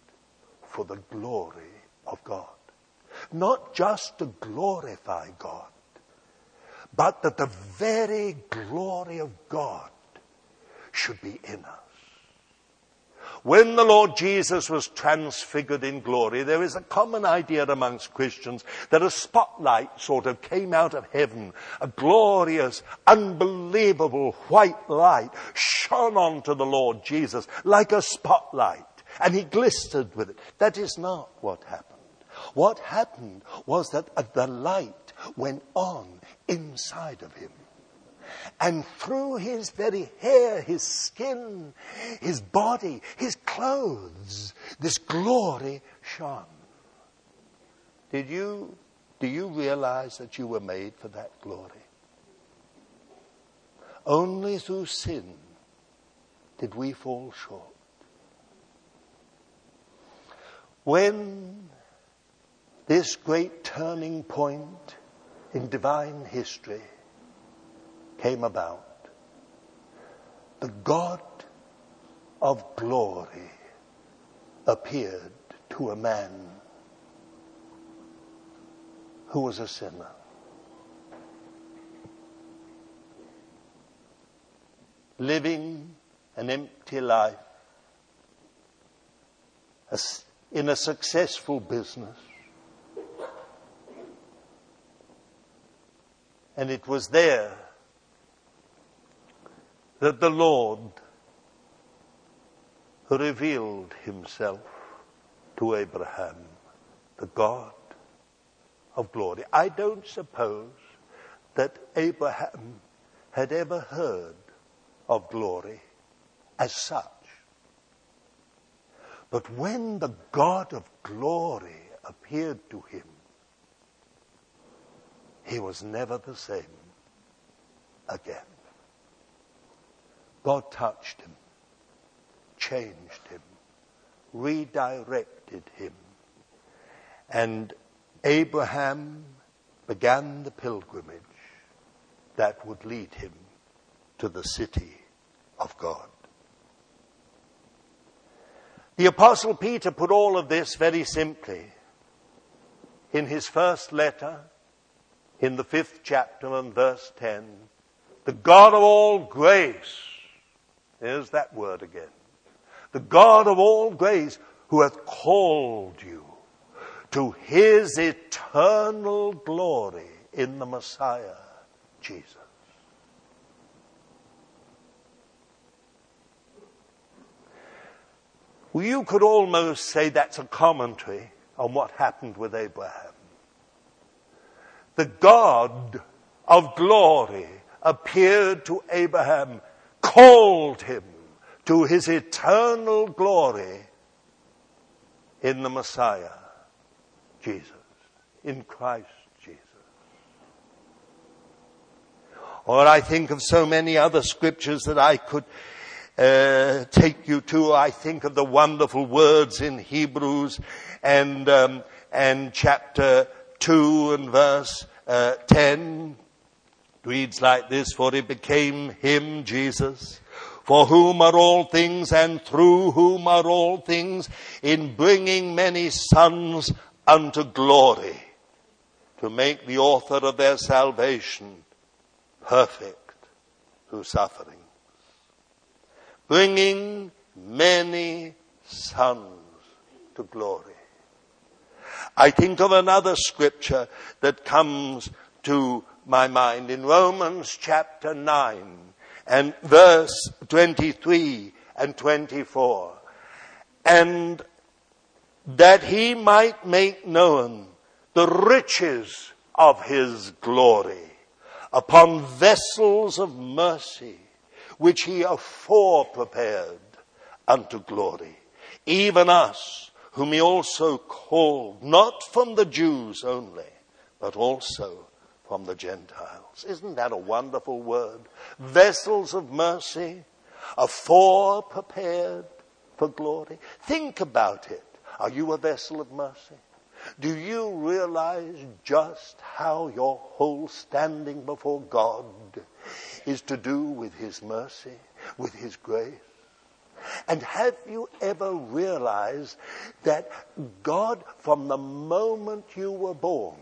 for 0.62 0.84
the 0.84 0.96
glory 1.10 1.80
of 2.06 2.22
God? 2.24 2.48
Not 3.32 3.74
just 3.74 4.18
to 4.18 4.26
glorify 4.40 5.28
God, 5.38 5.68
but 6.96 7.22
that 7.22 7.36
the 7.36 7.46
very 7.46 8.36
glory 8.50 9.18
of 9.18 9.30
God 9.48 9.90
should 10.92 11.20
be 11.20 11.40
in 11.44 11.64
us. 11.64 11.83
When 13.44 13.76
the 13.76 13.84
Lord 13.84 14.16
Jesus 14.16 14.70
was 14.70 14.88
transfigured 14.88 15.84
in 15.84 16.00
glory, 16.00 16.44
there 16.44 16.62
is 16.62 16.76
a 16.76 16.80
common 16.80 17.26
idea 17.26 17.64
amongst 17.64 18.14
Christians 18.14 18.64
that 18.88 19.02
a 19.02 19.10
spotlight 19.10 20.00
sort 20.00 20.24
of 20.24 20.40
came 20.40 20.72
out 20.72 20.94
of 20.94 21.06
heaven. 21.12 21.52
A 21.82 21.88
glorious, 21.88 22.82
unbelievable 23.06 24.32
white 24.48 24.88
light 24.88 25.28
shone 25.52 26.16
onto 26.16 26.54
the 26.54 26.64
Lord 26.64 27.04
Jesus 27.04 27.46
like 27.64 27.92
a 27.92 28.00
spotlight. 28.00 28.80
And 29.20 29.34
he 29.34 29.42
glistered 29.42 30.16
with 30.16 30.30
it. 30.30 30.38
That 30.56 30.78
is 30.78 30.96
not 30.96 31.28
what 31.42 31.64
happened. 31.64 32.00
What 32.54 32.78
happened 32.78 33.42
was 33.66 33.90
that 33.90 34.32
the 34.32 34.46
light 34.46 35.12
went 35.36 35.62
on 35.74 36.18
inside 36.48 37.22
of 37.22 37.34
him. 37.34 37.50
And 38.60 38.84
through 38.98 39.36
his 39.36 39.70
very 39.70 40.10
hair, 40.20 40.62
his 40.62 40.82
skin, 40.82 41.74
his 42.20 42.40
body, 42.40 43.02
his 43.16 43.36
clothes, 43.46 44.54
this 44.80 44.98
glory 44.98 45.82
shone. 46.02 46.44
Did 48.10 48.30
you, 48.30 48.76
do 49.20 49.26
you 49.26 49.48
realize 49.48 50.18
that 50.18 50.38
you 50.38 50.46
were 50.46 50.60
made 50.60 50.94
for 50.94 51.08
that 51.08 51.40
glory? 51.40 51.70
Only 54.06 54.58
through 54.58 54.86
sin 54.86 55.34
did 56.58 56.74
we 56.74 56.92
fall 56.92 57.32
short. 57.32 57.74
When 60.84 61.70
this 62.86 63.16
great 63.16 63.64
turning 63.64 64.22
point 64.22 64.96
in 65.54 65.68
divine 65.68 66.26
history 66.26 66.82
came 68.18 68.44
about. 68.44 69.08
The 70.60 70.68
God 70.68 71.20
of 72.40 72.64
glory 72.76 73.50
appeared 74.66 75.32
to 75.70 75.90
a 75.90 75.96
man 75.96 76.30
who 79.28 79.40
was 79.40 79.58
a 79.58 79.68
sinner. 79.68 80.10
Living 85.18 85.94
an 86.36 86.50
empty 86.50 87.00
life 87.00 87.36
in 90.52 90.68
a 90.68 90.76
successful 90.76 91.60
business 91.60 92.16
And 96.56 96.70
it 96.70 96.86
was 96.86 97.08
there 97.08 97.56
that 100.04 100.20
the 100.20 100.28
Lord 100.28 100.80
revealed 103.08 103.94
himself 104.04 104.60
to 105.56 105.76
Abraham, 105.76 106.36
the 107.16 107.28
God 107.28 107.72
of 108.96 109.10
glory. 109.12 109.44
I 109.50 109.70
don't 109.70 110.06
suppose 110.06 110.76
that 111.54 111.78
Abraham 111.96 112.82
had 113.30 113.50
ever 113.50 113.80
heard 113.80 114.36
of 115.08 115.30
glory 115.30 115.80
as 116.58 116.74
such. 116.74 117.24
But 119.30 119.50
when 119.52 120.00
the 120.00 120.12
God 120.32 120.74
of 120.74 120.82
glory 121.02 121.88
appeared 122.04 122.58
to 122.68 122.82
him, 122.90 123.08
he 125.44 125.58
was 125.60 125.82
never 125.82 126.18
the 126.18 126.36
same 126.36 126.76
again. 128.06 128.53
God 130.44 130.70
touched 130.70 131.20
him, 131.22 131.32
changed 132.58 133.26
him, 133.28 133.40
redirected 134.32 135.64
him. 135.76 135.92
And 137.28 137.72
Abraham 138.22 139.24
began 139.86 140.44
the 140.44 140.50
pilgrimage 140.50 141.20
that 142.36 142.64
would 142.66 142.84
lead 142.84 143.14
him 143.14 143.32
to 144.18 144.28
the 144.28 144.42
city 144.44 144.98
of 145.58 145.76
God. 145.78 146.08
The 148.96 149.06
apostle 149.06 149.54
Peter 149.54 149.90
put 149.90 150.10
all 150.10 150.38
of 150.38 150.48
this 150.48 150.76
very 150.76 151.04
simply 151.04 151.72
in 153.12 153.26
his 153.26 153.46
first 153.46 153.92
letter 153.92 154.40
in 155.40 155.56
the 155.56 155.64
fifth 155.64 156.00
chapter 156.04 156.54
and 156.54 156.72
verse 156.72 157.12
10. 157.16 157.44
The 158.24 158.32
God 158.32 158.72
of 158.72 158.82
all 158.82 159.18
grace, 159.18 160.00
there's 161.00 161.30
that 161.30 161.54
word 161.54 161.82
again. 161.82 162.08
The 162.92 163.00
God 163.00 163.46
of 163.46 163.58
all 163.58 163.90
grace 163.90 164.38
who 164.68 164.82
hath 164.82 165.04
called 165.04 166.02
you 166.02 166.24
to 167.10 167.32
his 167.42 167.98
eternal 167.98 169.32
glory 169.32 170.10
in 170.32 170.58
the 170.58 170.66
Messiah, 170.66 171.36
Jesus. 172.00 172.36
Well, 178.72 178.84
you 178.84 179.04
could 179.04 179.22
almost 179.22 179.84
say 179.86 180.08
that's 180.08 180.38
a 180.38 180.44
commentary 180.44 181.30
on 181.56 181.72
what 181.74 181.92
happened 181.92 182.36
with 182.36 182.54
Abraham 182.54 183.14
the 184.96 185.06
God 185.06 186.00
of 186.46 186.74
glory 186.76 187.48
appeared 187.82 188.64
to 188.66 188.82
Abraham, 188.90 189.60
called 190.04 190.82
him 190.82 191.02
to 191.64 191.84
his 191.84 192.08
eternal 192.08 193.06
glory 193.06 193.80
in 195.40 195.62
the 195.62 195.70
Messiah, 195.70 196.38
Jesus, 197.42 197.72
in 198.44 198.62
Christ 198.64 199.08
Jesus. 199.42 199.60
Or 202.66 202.86
I 202.86 203.00
think 203.00 203.30
of 203.30 203.40
so 203.40 203.64
many 203.64 203.96
other 203.96 204.20
scriptures 204.20 204.82
that 204.82 204.98
I 204.98 205.16
could 205.16 205.44
uh, 206.18 206.84
take 206.90 207.26
you 207.26 207.40
to. 207.40 207.72
I 207.72 207.90
think 207.90 208.24
of 208.24 208.34
the 208.34 208.44
wonderful 208.44 209.06
words 209.06 209.62
in 209.62 209.78
Hebrews 209.78 210.60
and 211.02 211.48
um, 211.48 211.82
and 212.12 212.52
chapter 212.52 213.26
2 213.60 214.12
and 214.14 214.30
verse 214.30 214.86
uh, 215.06 215.32
10 215.46 216.16
reads 217.04 217.40
like 217.40 217.68
this, 217.68 217.92
for 217.92 218.14
it 218.14 218.28
became 218.28 218.90
him, 219.00 219.44
Jesus, 219.44 220.20
for 220.64 220.86
whom 220.86 221.20
are 221.20 221.36
all 221.36 221.64
things 221.64 222.12
and 222.12 222.40
through 222.42 222.92
whom 222.92 223.28
are 223.28 223.46
all 223.46 223.78
things 223.78 224.28
in 224.62 224.94
bringing 224.94 225.54
many 225.54 225.90
sons 225.90 226.72
unto 227.06 227.44
glory 227.44 228.16
to 229.18 229.28
make 229.28 229.66
the 229.66 229.78
author 229.78 230.16
of 230.26 230.36
their 230.36 230.56
salvation 230.56 231.64
perfect 232.46 233.14
through 233.90 234.04
sufferings. 234.04 234.60
Bringing 236.26 237.10
many 237.36 238.34
sons 238.64 239.40
to 240.14 240.24
glory. 240.24 240.72
I 242.16 242.30
think 242.30 242.60
of 242.60 242.72
another 242.72 243.16
scripture 243.16 243.88
that 244.20 244.44
comes 244.44 245.10
to 245.42 245.84
my 246.06 246.28
mind 246.28 246.70
in 246.70 246.84
Romans 246.84 247.56
chapter 247.60 248.14
9 248.14 248.78
and 249.26 249.54
verse 249.62 250.30
23 250.48 251.52
and 251.76 251.96
24. 251.96 252.92
And 253.84 254.42
that 255.46 255.84
he 255.84 256.14
might 256.14 256.66
make 256.66 257.06
known 257.06 257.68
the 258.14 258.26
riches 258.26 259.32
of 259.54 259.82
his 259.84 260.30
glory 260.40 261.12
upon 261.72 262.24
vessels 262.24 263.18
of 263.18 263.36
mercy, 263.36 264.18
which 264.78 265.02
he 265.02 265.22
afore 265.22 266.04
prepared 266.04 266.78
unto 267.46 267.80
glory, 267.80 268.38
even 268.86 269.28
us, 269.28 269.90
whom 270.12 270.32
he 270.32 270.40
also 270.40 270.96
called, 270.98 271.82
not 271.82 272.22
from 272.22 272.54
the 272.54 272.64
Jews 272.64 273.24
only, 273.24 273.64
but 274.20 274.36
also 274.36 275.08
from 275.46 275.64
the 275.64 275.74
Gentiles. 275.74 276.64
Isn't 276.68 276.96
that 276.96 277.12
a 277.12 277.16
wonderful 277.16 277.80
word? 277.82 278.20
Vessels 278.58 279.34
of 279.34 279.50
mercy, 279.50 280.24
afore 280.78 281.62
prepared 281.62 282.46
for 282.96 283.08
glory. 283.08 283.58
Think 283.82 284.20
about 284.20 284.70
it. 284.70 284.82
Are 285.20 285.30
you 285.30 285.52
a 285.52 285.58
vessel 285.58 286.00
of 286.00 286.10
mercy? 286.12 286.56
Do 287.20 287.36
you 287.36 287.70
realize 287.70 288.64
just 288.82 289.40
how 289.40 289.88
your 289.94 290.18
whole 290.22 290.68
standing 290.68 291.42
before 291.44 291.82
God 291.82 292.24
is 293.26 293.42
to 293.42 293.56
do 293.56 293.82
with 293.82 294.14
His 294.14 294.42
mercy, 294.42 294.98
with 295.36 295.54
His 295.54 295.76
grace? 295.76 296.14
And 297.28 297.42
have 297.42 297.76
you 297.88 298.08
ever 298.22 298.54
realized 298.54 299.56
that 300.04 300.30
God, 300.82 301.22
from 301.38 301.68
the 301.68 301.76
moment 301.76 302.64
you 302.74 302.90
were 302.90 303.14
born, 303.14 303.56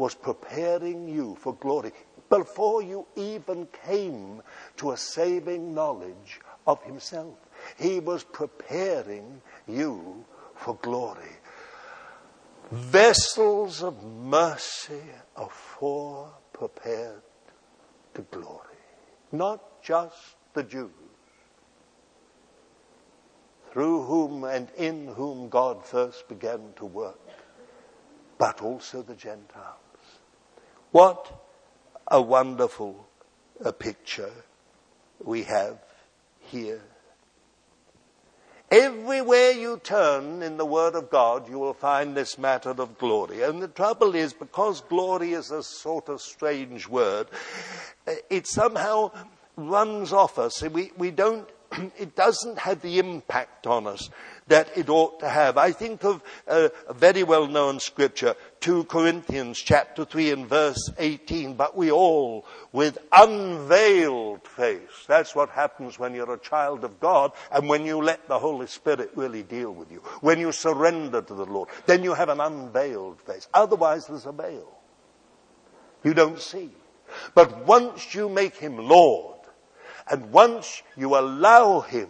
was 0.00 0.14
preparing 0.14 1.08
you 1.08 1.36
for 1.38 1.54
glory 1.54 1.92
before 2.28 2.82
you 2.82 3.06
even 3.16 3.68
came 3.86 4.42
to 4.76 4.90
a 4.92 4.96
saving 4.96 5.74
knowledge 5.74 6.40
of 6.66 6.82
Himself? 6.82 7.36
He 7.78 8.00
was 8.00 8.24
preparing 8.24 9.40
you 9.68 10.24
for 10.56 10.74
glory 10.82 11.36
vessels 12.70 13.82
of 13.82 14.02
mercy 14.04 15.02
are 15.36 15.46
afore 15.46 16.30
prepared 16.52 17.22
to 18.14 18.22
glory. 18.30 18.78
Not 19.32 19.82
just 19.82 20.36
the 20.54 20.62
Jews, 20.62 20.90
through 23.72 24.02
whom 24.04 24.44
and 24.44 24.68
in 24.76 25.08
whom 25.08 25.48
God 25.48 25.84
first 25.84 26.28
began 26.28 26.72
to 26.76 26.84
work, 26.84 27.18
but 28.38 28.62
also 28.62 29.02
the 29.02 29.14
Gentiles. 29.14 29.76
What 30.92 31.32
a 32.06 32.20
wonderful 32.20 33.06
a 33.64 33.72
picture 33.72 34.32
we 35.22 35.44
have 35.44 35.78
here 36.38 36.82
Everywhere 38.70 39.50
you 39.50 39.80
turn 39.82 40.42
in 40.42 40.56
the 40.56 40.64
Word 40.64 40.94
of 40.94 41.10
God, 41.10 41.48
you 41.48 41.58
will 41.58 41.74
find 41.74 42.16
this 42.16 42.38
matter 42.38 42.70
of 42.70 42.98
glory. 42.98 43.42
And 43.42 43.60
the 43.60 43.66
trouble 43.66 44.14
is, 44.14 44.32
because 44.32 44.80
glory 44.82 45.32
is 45.32 45.50
a 45.50 45.64
sort 45.64 46.08
of 46.08 46.20
strange 46.20 46.86
word, 46.86 47.26
it 48.28 48.46
somehow 48.46 49.10
runs 49.56 50.12
off 50.12 50.38
us. 50.38 50.62
We, 50.62 50.92
we 50.96 51.10
don't, 51.10 51.48
it 51.98 52.14
doesn't 52.14 52.60
have 52.60 52.80
the 52.80 53.00
impact 53.00 53.66
on 53.66 53.88
us 53.88 54.08
that 54.50 54.76
it 54.76 54.88
ought 54.88 55.20
to 55.20 55.28
have. 55.28 55.56
I 55.56 55.70
think 55.70 56.04
of 56.04 56.22
a, 56.46 56.70
very 56.92 57.22
well 57.22 57.46
known 57.46 57.78
scripture, 57.78 58.34
2 58.60 58.84
Corinthians 58.84 59.58
chapter 59.58 60.04
3 60.04 60.32
and 60.32 60.46
verse 60.48 60.90
18, 60.98 61.54
but 61.54 61.76
we 61.76 61.90
all 61.90 62.44
with 62.72 62.98
unveiled 63.12 64.46
face. 64.46 65.06
That's 65.06 65.36
what 65.36 65.50
happens 65.50 65.98
when 65.98 66.14
you're 66.14 66.34
a 66.34 66.38
child 66.38 66.82
of 66.82 66.98
God 66.98 67.32
and 67.52 67.68
when 67.68 67.86
you 67.86 68.02
let 68.02 68.26
the 68.26 68.40
Holy 68.40 68.66
Spirit 68.66 69.12
really 69.14 69.44
deal 69.44 69.70
with 69.70 69.90
you. 69.92 69.98
When 70.20 70.40
you 70.40 70.50
surrender 70.50 71.22
to 71.22 71.34
the 71.34 71.46
Lord, 71.46 71.68
then 71.86 72.02
you 72.02 72.12
have 72.12 72.28
an 72.28 72.40
unveiled 72.40 73.20
face. 73.20 73.48
Otherwise 73.54 74.08
there's 74.08 74.26
a 74.26 74.32
veil. 74.32 74.76
You 76.02 76.12
don't 76.12 76.40
see. 76.40 76.70
But 77.34 77.66
once 77.66 78.14
you 78.16 78.28
make 78.28 78.56
him 78.56 78.78
Lord, 78.78 79.38
and 80.10 80.32
once 80.32 80.82
you 80.96 81.16
allow 81.16 81.80
him 81.80 82.08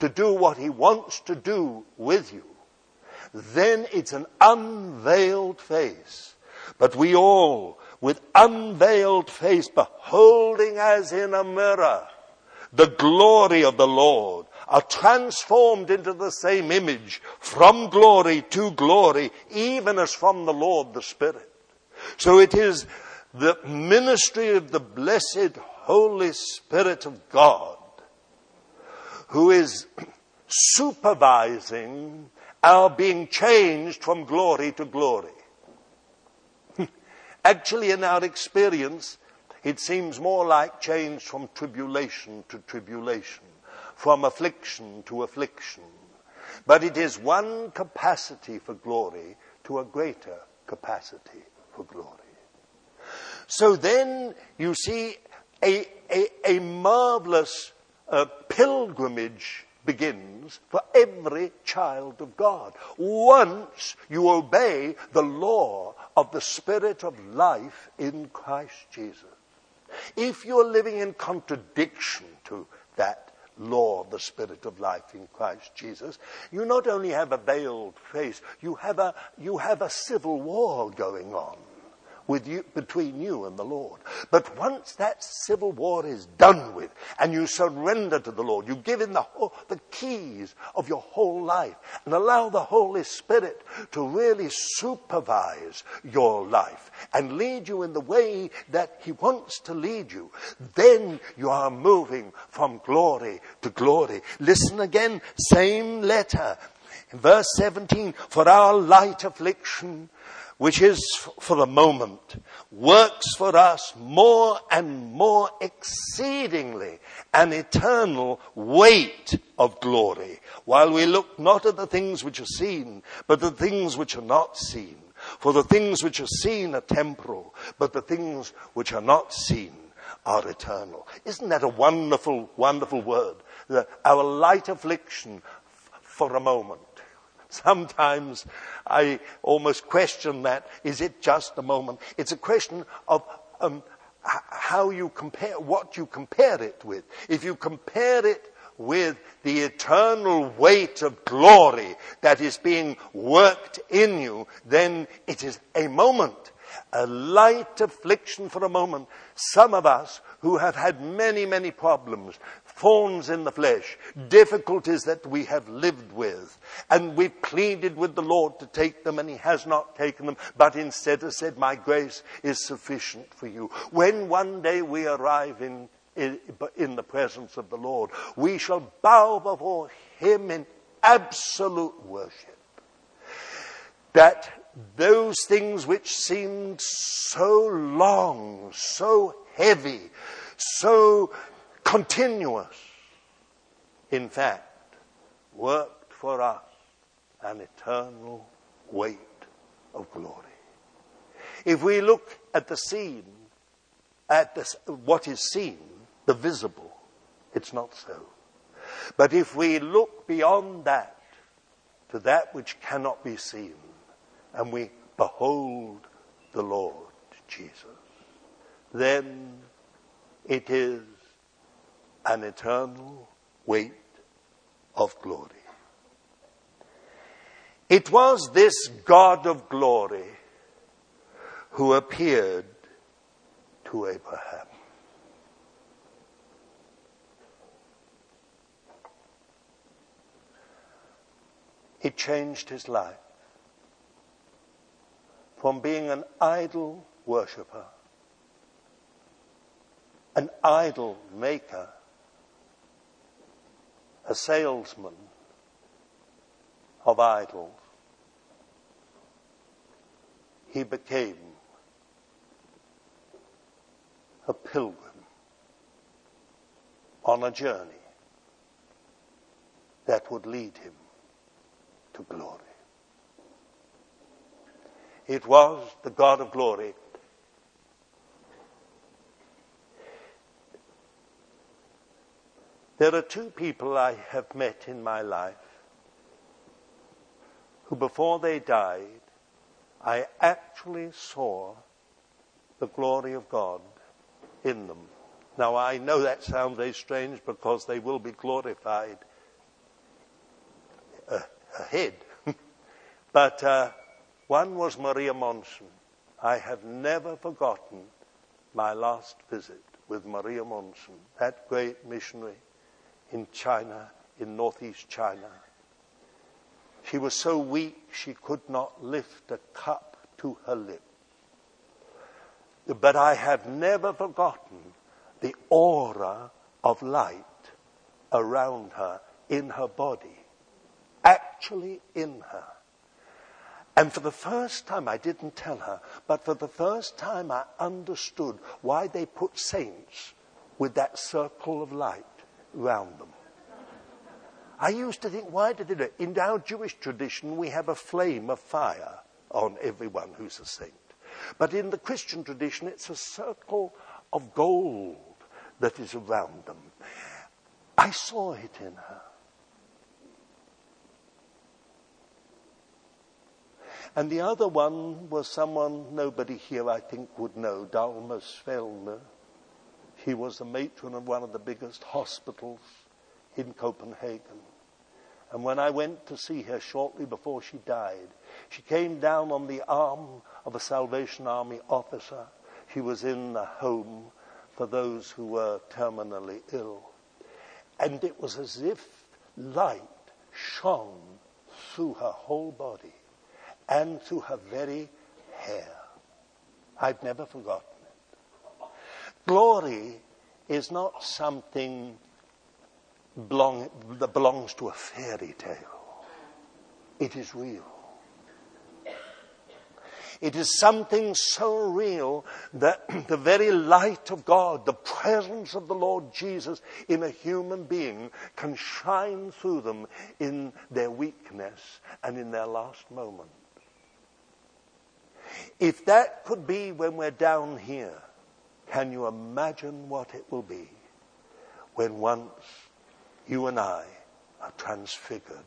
to 0.00 0.08
do 0.08 0.32
what 0.32 0.58
he 0.58 0.68
wants 0.68 1.20
to 1.20 1.34
do 1.34 1.84
with 1.96 2.32
you, 2.32 2.44
then 3.32 3.86
it's 3.92 4.12
an 4.12 4.26
unveiled 4.40 5.60
face. 5.60 6.34
But 6.78 6.96
we 6.96 7.14
all, 7.14 7.78
with 8.00 8.20
unveiled 8.34 9.30
face, 9.30 9.68
beholding 9.68 10.76
as 10.76 11.12
in 11.12 11.34
a 11.34 11.44
mirror 11.44 12.06
the 12.72 12.88
glory 12.88 13.64
of 13.64 13.76
the 13.76 13.86
Lord, 13.86 14.46
are 14.68 14.82
transformed 14.82 15.90
into 15.90 16.12
the 16.12 16.30
same 16.30 16.72
image 16.72 17.22
from 17.38 17.88
glory 17.88 18.42
to 18.50 18.72
glory, 18.72 19.30
even 19.50 19.98
as 19.98 20.12
from 20.12 20.44
the 20.44 20.52
Lord 20.52 20.92
the 20.92 21.02
Spirit. 21.02 21.48
So 22.16 22.40
it 22.40 22.54
is 22.54 22.86
the 23.32 23.58
ministry 23.66 24.50
of 24.50 24.72
the 24.72 24.80
blessed 24.80 25.56
Holy 25.56 26.32
Spirit 26.32 27.06
of 27.06 27.28
God 27.30 27.75
who 29.28 29.50
is 29.50 29.86
supervising 30.48 32.30
our 32.62 32.90
being 32.90 33.28
changed 33.28 34.02
from 34.02 34.24
glory 34.24 34.72
to 34.72 34.84
glory. 34.84 35.30
Actually, 37.44 37.90
in 37.90 38.04
our 38.04 38.24
experience, 38.24 39.18
it 39.62 39.80
seems 39.80 40.20
more 40.20 40.46
like 40.46 40.80
change 40.80 41.22
from 41.22 41.48
tribulation 41.54 42.44
to 42.48 42.58
tribulation, 42.60 43.44
from 43.94 44.24
affliction 44.24 45.02
to 45.06 45.22
affliction. 45.22 45.82
But 46.66 46.84
it 46.84 46.96
is 46.96 47.18
one 47.18 47.70
capacity 47.72 48.58
for 48.58 48.74
glory 48.74 49.36
to 49.64 49.80
a 49.80 49.84
greater 49.84 50.38
capacity 50.66 51.42
for 51.74 51.84
glory. 51.84 52.18
So 53.46 53.76
then 53.76 54.34
you 54.58 54.74
see 54.74 55.16
a, 55.62 55.86
a, 56.10 56.28
a 56.44 56.58
marvelous 56.60 57.72
a 58.08 58.26
pilgrimage 58.26 59.66
begins 59.84 60.60
for 60.68 60.82
every 60.94 61.52
child 61.64 62.20
of 62.20 62.36
God. 62.36 62.74
Once 62.98 63.96
you 64.10 64.28
obey 64.28 64.96
the 65.12 65.22
law 65.22 65.94
of 66.16 66.32
the 66.32 66.40
Spirit 66.40 67.04
of 67.04 67.18
life 67.34 67.88
in 67.98 68.28
Christ 68.32 68.90
Jesus. 68.90 69.24
If 70.16 70.44
you're 70.44 70.68
living 70.68 70.98
in 70.98 71.14
contradiction 71.14 72.26
to 72.44 72.66
that 72.96 73.32
law 73.58 74.02
of 74.02 74.10
the 74.10 74.20
Spirit 74.20 74.66
of 74.66 74.80
life 74.80 75.14
in 75.14 75.28
Christ 75.32 75.74
Jesus, 75.74 76.18
you 76.50 76.64
not 76.64 76.86
only 76.86 77.10
have 77.10 77.32
a 77.32 77.38
veiled 77.38 77.94
face, 78.12 78.42
you 78.60 78.74
have 78.74 78.98
a, 78.98 79.14
you 79.38 79.58
have 79.58 79.80
a 79.80 79.88
civil 79.88 80.40
war 80.40 80.90
going 80.90 81.32
on 81.32 81.56
with 82.26 82.46
you, 82.46 82.64
between 82.74 83.20
you 83.20 83.44
and 83.44 83.56
the 83.56 83.64
Lord. 83.64 84.00
But 84.30 84.56
once 84.58 84.92
that 84.94 85.22
civil 85.22 85.72
war 85.72 86.06
is 86.06 86.26
done 86.38 86.74
with 86.74 86.90
and 87.18 87.32
you 87.32 87.46
surrender 87.46 88.18
to 88.20 88.30
the 88.30 88.42
Lord, 88.42 88.68
you 88.68 88.76
give 88.76 89.00
him 89.00 89.12
the, 89.12 89.22
whole, 89.22 89.52
the 89.68 89.80
keys 89.90 90.54
of 90.74 90.88
your 90.88 91.00
whole 91.00 91.42
life 91.42 91.76
and 92.04 92.14
allow 92.14 92.48
the 92.48 92.60
Holy 92.60 93.04
Spirit 93.04 93.62
to 93.92 94.06
really 94.06 94.48
supervise 94.50 95.84
your 96.04 96.46
life 96.46 96.90
and 97.12 97.36
lead 97.36 97.68
you 97.68 97.82
in 97.82 97.92
the 97.92 98.00
way 98.00 98.50
that 98.70 99.00
he 99.02 99.12
wants 99.12 99.60
to 99.60 99.74
lead 99.74 100.12
you. 100.12 100.30
Then 100.74 101.20
you 101.36 101.50
are 101.50 101.70
moving 101.70 102.32
from 102.50 102.80
glory 102.84 103.40
to 103.62 103.70
glory. 103.70 104.22
Listen 104.40 104.80
again, 104.80 105.20
same 105.36 106.02
letter. 106.02 106.58
In 107.12 107.20
verse 107.20 107.46
17, 107.56 108.14
for 108.28 108.48
our 108.48 108.74
light 108.74 109.22
affliction, 109.24 110.08
which 110.58 110.80
is 110.80 111.04
for 111.40 111.56
the 111.56 111.66
moment, 111.66 112.42
works 112.70 113.34
for 113.36 113.56
us 113.56 113.92
more 113.98 114.58
and 114.70 115.12
more 115.12 115.50
exceedingly 115.60 116.98
an 117.34 117.52
eternal 117.52 118.40
weight 118.54 119.38
of 119.58 119.78
glory, 119.80 120.40
while 120.64 120.90
we 120.92 121.04
look 121.04 121.38
not 121.38 121.66
at 121.66 121.76
the 121.76 121.86
things 121.86 122.24
which 122.24 122.40
are 122.40 122.46
seen, 122.46 123.02
but 123.26 123.40
the 123.40 123.50
things 123.50 123.96
which 123.96 124.16
are 124.16 124.22
not 124.22 124.56
seen. 124.56 124.96
For 125.38 125.52
the 125.52 125.64
things 125.64 126.02
which 126.02 126.20
are 126.20 126.26
seen 126.26 126.74
are 126.74 126.80
temporal, 126.82 127.54
but 127.78 127.92
the 127.92 128.02
things 128.02 128.52
which 128.74 128.92
are 128.92 129.00
not 129.00 129.32
seen 129.32 129.72
are 130.24 130.46
eternal. 130.48 131.06
Isn't 131.24 131.48
that 131.48 131.62
a 131.62 131.68
wonderful, 131.68 132.50
wonderful 132.56 133.02
word? 133.02 133.36
That 133.68 133.88
our 134.04 134.22
light 134.22 134.68
affliction 134.68 135.42
for 136.02 136.34
a 136.36 136.40
moment 136.40 136.80
Sometimes 137.48 138.46
I 138.86 139.20
almost 139.42 139.86
question 139.86 140.42
that. 140.42 140.68
Is 140.84 141.00
it 141.00 141.22
just 141.22 141.58
a 141.58 141.62
moment? 141.62 142.00
It's 142.16 142.32
a 142.32 142.36
question 142.36 142.84
of 143.08 143.22
um, 143.60 143.82
how 144.22 144.90
you 144.90 145.10
compare, 145.10 145.58
what 145.60 145.96
you 145.96 146.06
compare 146.06 146.60
it 146.62 146.84
with. 146.84 147.04
If 147.28 147.44
you 147.44 147.54
compare 147.54 148.26
it 148.26 148.52
with 148.78 149.18
the 149.42 149.60
eternal 149.60 150.52
weight 150.58 151.02
of 151.02 151.24
glory 151.24 151.96
that 152.20 152.40
is 152.40 152.58
being 152.58 152.96
worked 153.12 153.80
in 153.88 154.20
you, 154.20 154.46
then 154.64 155.06
it 155.26 155.44
is 155.44 155.60
a 155.74 155.88
moment. 155.88 156.52
A 156.92 157.06
light 157.06 157.80
affliction 157.80 158.48
for 158.48 158.64
a 158.64 158.68
moment. 158.68 159.08
Some 159.34 159.72
of 159.72 159.86
us 159.86 160.20
who 160.46 160.58
have 160.58 160.76
had 160.76 161.00
many, 161.02 161.44
many 161.44 161.72
problems, 161.72 162.38
thorns 162.64 163.30
in 163.30 163.42
the 163.42 163.50
flesh, 163.50 163.98
difficulties 164.28 165.02
that 165.02 165.26
we 165.26 165.44
have 165.44 165.68
lived 165.68 166.12
with. 166.12 166.56
And 166.88 167.16
we 167.16 167.30
pleaded 167.30 167.96
with 167.96 168.14
the 168.14 168.22
Lord 168.22 168.60
to 168.60 168.66
take 168.66 169.02
them 169.02 169.18
and 169.18 169.28
He 169.28 169.38
has 169.38 169.66
not 169.66 169.96
taken 169.96 170.24
them, 170.24 170.36
but 170.56 170.76
instead 170.76 171.22
has 171.22 171.36
said, 171.36 171.58
my 171.58 171.74
grace 171.74 172.22
is 172.44 172.64
sufficient 172.64 173.34
for 173.34 173.48
you. 173.48 173.72
When 173.90 174.28
one 174.28 174.62
day 174.62 174.82
we 174.82 175.08
arrive 175.08 175.62
in, 175.62 175.88
in, 176.14 176.38
in 176.76 176.94
the 176.94 177.02
presence 177.02 177.56
of 177.56 177.68
the 177.68 177.76
Lord, 177.76 178.10
we 178.36 178.58
shall 178.58 178.92
bow 179.02 179.40
before 179.40 179.90
Him 180.18 180.52
in 180.52 180.64
absolute 181.02 182.06
worship. 182.06 182.56
That 184.12 184.48
those 184.96 185.44
things 185.48 185.88
which 185.88 186.14
seemed 186.14 186.80
so 186.80 187.66
long, 187.66 188.70
so 188.72 189.34
heavy, 189.56 190.00
so 190.56 191.32
continuous, 191.82 192.76
in 194.10 194.28
fact, 194.28 194.94
worked 195.54 196.12
for 196.12 196.40
us 196.40 196.62
an 197.42 197.60
eternal 197.60 198.46
weight 198.90 199.18
of 199.94 200.10
glory. 200.12 200.42
If 201.64 201.82
we 201.82 202.00
look 202.00 202.38
at 202.54 202.68
the 202.68 202.76
scene, 202.76 203.24
at 204.28 204.54
this, 204.54 204.76
what 204.86 205.26
is 205.26 205.40
seen, 205.52 205.78
the 206.26 206.34
visible, 206.34 206.96
it's 207.54 207.72
not 207.72 207.94
so. 207.94 208.26
But 209.16 209.32
if 209.32 209.56
we 209.56 209.78
look 209.78 210.26
beyond 210.26 210.84
that 210.84 211.16
to 212.10 212.18
that 212.20 212.54
which 212.54 212.78
cannot 212.80 213.24
be 213.24 213.36
seen, 213.36 213.74
and 214.54 214.72
we 214.72 214.90
behold 215.16 216.00
the 216.52 216.62
Lord 216.62 217.06
Jesus, 217.48 217.95
then 218.98 219.58
it 220.44 220.70
is 220.70 221.02
an 222.24 222.42
eternal 222.42 223.28
weight 223.64 223.92
of 224.94 225.20
glory. 225.20 225.50
It 227.88 228.10
was 228.10 228.50
this 228.52 228.88
God 229.04 229.46
of 229.46 229.68
glory 229.68 230.30
who 231.70 231.92
appeared 231.92 232.64
to 233.86 234.06
Abraham. 234.06 234.66
It 242.00 242.16
changed 242.16 242.68
his 242.68 242.88
life 242.88 243.14
from 245.56 245.80
being 245.80 246.08
an 246.08 246.24
idol 246.40 247.06
worshiper, 247.24 247.84
an 250.36 250.50
idol 250.62 251.16
maker, 251.34 251.88
a 254.28 254.34
salesman 254.34 255.14
of 257.06 257.18
idols. 257.18 257.72
He 260.68 260.84
became 260.84 261.38
a 264.46 264.52
pilgrim 264.52 265.24
on 267.24 267.42
a 267.42 267.50
journey 267.50 268.04
that 270.04 270.30
would 270.30 270.44
lead 270.44 270.76
him 270.76 270.92
to 272.12 272.22
glory. 272.24 272.60
It 275.26 275.46
was 275.46 275.82
the 276.04 276.10
God 276.10 276.40
of 276.42 276.50
glory. 276.50 276.94
There 282.98 283.14
are 283.14 283.22
two 283.22 283.50
people 283.50 283.98
I 283.98 284.14
have 284.30 284.54
met 284.54 284.84
in 284.88 285.02
my 285.02 285.20
life 285.20 285.54
who, 287.84 287.96
before 287.96 288.38
they 288.38 288.58
died, 288.58 289.20
I 290.02 290.26
actually 290.40 291.10
saw 291.12 291.74
the 292.78 292.86
glory 292.86 293.34
of 293.34 293.48
God 293.50 293.82
in 294.64 294.86
them. 294.86 295.08
Now, 295.58 295.76
I 295.76 295.98
know 295.98 296.22
that 296.22 296.42
sounds 296.42 296.78
very 296.78 296.94
strange 296.94 297.40
because 297.44 297.84
they 297.84 297.98
will 297.98 298.18
be 298.18 298.32
glorified 298.32 299.18
uh, 301.28 301.40
ahead. 301.78 302.14
but 303.32 303.62
uh, 303.62 303.90
one 304.46 304.74
was 304.74 304.98
Maria 304.98 305.34
Monsen. 305.34 305.88
I 306.42 306.56
have 306.58 306.84
never 306.84 307.36
forgotten 307.36 308.04
my 308.74 308.94
last 308.94 309.36
visit 309.50 309.82
with 310.08 310.24
Maria 310.24 310.64
Monsen, 310.64 311.14
that 311.38 311.68
great 311.68 312.06
missionary 312.06 312.56
in 313.32 313.46
China, 313.52 314.10
in 314.38 314.56
northeast 314.56 315.08
China. 315.08 315.50
She 317.02 317.18
was 317.18 317.34
so 317.34 317.58
weak 317.58 318.08
she 318.12 318.34
could 318.34 318.68
not 318.68 319.02
lift 319.02 319.50
a 319.50 319.58
cup 319.72 320.16
to 320.38 320.58
her 320.66 320.74
lips. 320.74 321.02
But 322.86 323.16
I 323.16 323.34
have 323.34 323.66
never 323.66 324.12
forgotten 324.12 324.94
the 325.40 325.54
aura 325.70 326.50
of 326.82 327.02
light 327.02 327.44
around 328.32 328.92
her, 328.92 329.20
in 329.48 329.70
her 329.70 329.88
body, 329.88 330.40
actually 331.24 332.00
in 332.14 332.42
her. 332.52 332.64
And 333.96 334.12
for 334.12 334.20
the 334.20 334.32
first 334.32 334.86
time, 334.86 335.08
I 335.08 335.16
didn't 335.16 335.56
tell 335.56 335.78
her, 335.78 336.00
but 336.26 336.44
for 336.44 336.54
the 336.54 336.68
first 336.68 337.16
time 337.16 337.50
I 337.50 337.64
understood 337.78 338.58
why 338.82 339.06
they 339.06 339.26
put 339.26 339.58
saints 339.58 340.34
with 340.78 340.94
that 340.94 341.18
circle 341.18 341.82
of 341.82 341.92
light 341.92 342.24
round 342.76 343.18
them. 343.18 343.28
I 344.78 344.90
used 344.90 345.22
to 345.22 345.30
think, 345.30 345.50
why 345.50 345.72
did 345.72 345.88
they 345.88 345.94
do 345.94 346.04
it? 346.04 346.14
In 346.18 346.38
our 346.38 346.58
Jewish 346.58 346.94
tradition, 346.98 347.56
we 347.56 347.70
have 347.70 347.88
a 347.88 347.94
flame 347.94 348.50
of 348.50 348.60
fire 348.60 349.20
on 349.50 349.76
everyone 349.82 350.30
who's 350.36 350.60
a 350.60 350.66
saint. 350.66 350.92
But 351.58 351.72
in 351.72 351.90
the 351.90 351.98
Christian 351.98 352.44
tradition, 352.44 352.88
it's 352.88 353.08
a 353.08 353.16
circle 353.16 353.94
of 354.32 354.54
gold 354.54 355.16
that 355.80 355.98
is 355.98 356.14
around 356.14 356.66
them. 356.66 356.76
I 357.96 358.10
saw 358.10 358.52
it 358.52 358.76
in 358.80 358.94
her. 358.94 359.22
And 364.14 364.30
the 364.30 364.40
other 364.40 364.68
one 364.68 365.28
was 365.28 365.46
someone 365.46 366.14
nobody 366.14 366.56
here, 366.56 366.88
I 366.88 367.00
think, 367.00 367.38
would 367.38 367.56
know, 367.56 367.84
Dalmas 367.84 368.62
Fellner. 368.66 369.20
He 370.26 370.34
was 370.34 370.58
the 370.58 370.64
matron 370.64 371.14
of 371.14 371.28
one 371.28 371.44
of 371.44 371.52
the 371.52 371.58
biggest 371.60 372.02
hospitals 372.02 372.80
in 373.56 373.72
Copenhagen. 373.74 374.58
And 375.52 375.62
when 375.62 375.78
I 375.78 375.90
went 375.90 376.26
to 376.26 376.36
see 376.36 376.62
her 376.62 376.80
shortly 376.80 377.24
before 377.24 377.62
she 377.62 377.78
died, 377.86 378.26
she 378.68 378.82
came 378.82 379.20
down 379.20 379.52
on 379.52 379.68
the 379.68 379.82
arm 379.86 380.42
of 380.64 380.74
a 380.74 380.80
Salvation 380.80 381.46
Army 381.46 381.78
officer. 381.88 382.44
She 382.92 383.00
was 383.00 383.22
in 383.22 383.52
the 383.52 383.64
home 383.64 384.32
for 384.72 384.88
those 384.88 385.30
who 385.30 385.46
were 385.46 385.80
terminally 385.90 386.60
ill. 386.72 387.08
And 388.00 388.22
it 388.24 388.40
was 388.40 388.58
as 388.58 388.82
if 388.82 389.06
light 389.56 390.02
shone 390.52 391.38
through 391.94 392.14
her 392.14 392.32
whole 392.32 392.72
body 392.72 393.14
and 393.88 394.20
through 394.20 394.40
her 394.40 394.56
very 394.56 395.08
hair. 395.54 395.96
I've 397.00 397.22
never 397.22 397.46
forgotten. 397.46 397.95
Glory 399.46 400.20
is 400.68 400.90
not 400.90 401.22
something 401.22 402.18
belong, 403.48 403.90
that 404.18 404.32
belongs 404.32 404.74
to 404.74 404.88
a 404.88 404.92
fairy 404.92 405.54
tale. 405.56 406.24
It 407.20 407.36
is 407.36 407.54
real. 407.54 407.84
It 410.40 410.54
is 410.54 410.78
something 410.78 411.34
so 411.34 411.76
real 411.76 412.44
that 412.74 413.08
the 413.28 413.36
very 413.36 413.70
light 413.70 414.30
of 414.30 414.44
God, 414.44 414.84
the 414.84 414.92
presence 414.92 415.74
of 415.74 415.88
the 415.88 415.94
Lord 415.94 416.34
Jesus 416.34 416.82
in 417.08 417.22
a 417.22 417.30
human 417.30 417.84
being, 417.84 418.30
can 418.54 418.74
shine 418.74 419.52
through 419.52 419.82
them 419.82 420.06
in 420.40 420.72
their 420.90 421.10
weakness 421.10 422.00
and 422.22 422.36
in 422.36 422.50
their 422.50 422.66
last 422.66 423.10
moment. 423.10 423.50
If 425.78 426.04
that 426.06 426.44
could 426.44 426.66
be 426.66 426.92
when 426.92 427.16
we're 427.16 427.30
down 427.30 427.78
here, 427.78 428.20
can 428.90 429.12
you 429.12 429.26
imagine 429.26 430.08
what 430.08 430.34
it 430.34 430.44
will 430.50 430.62
be 430.62 430.88
when 431.94 432.18
once 432.18 432.50
you 433.48 433.66
and 433.66 433.78
I 433.78 434.04
are 434.60 434.72
transfigured 434.76 435.64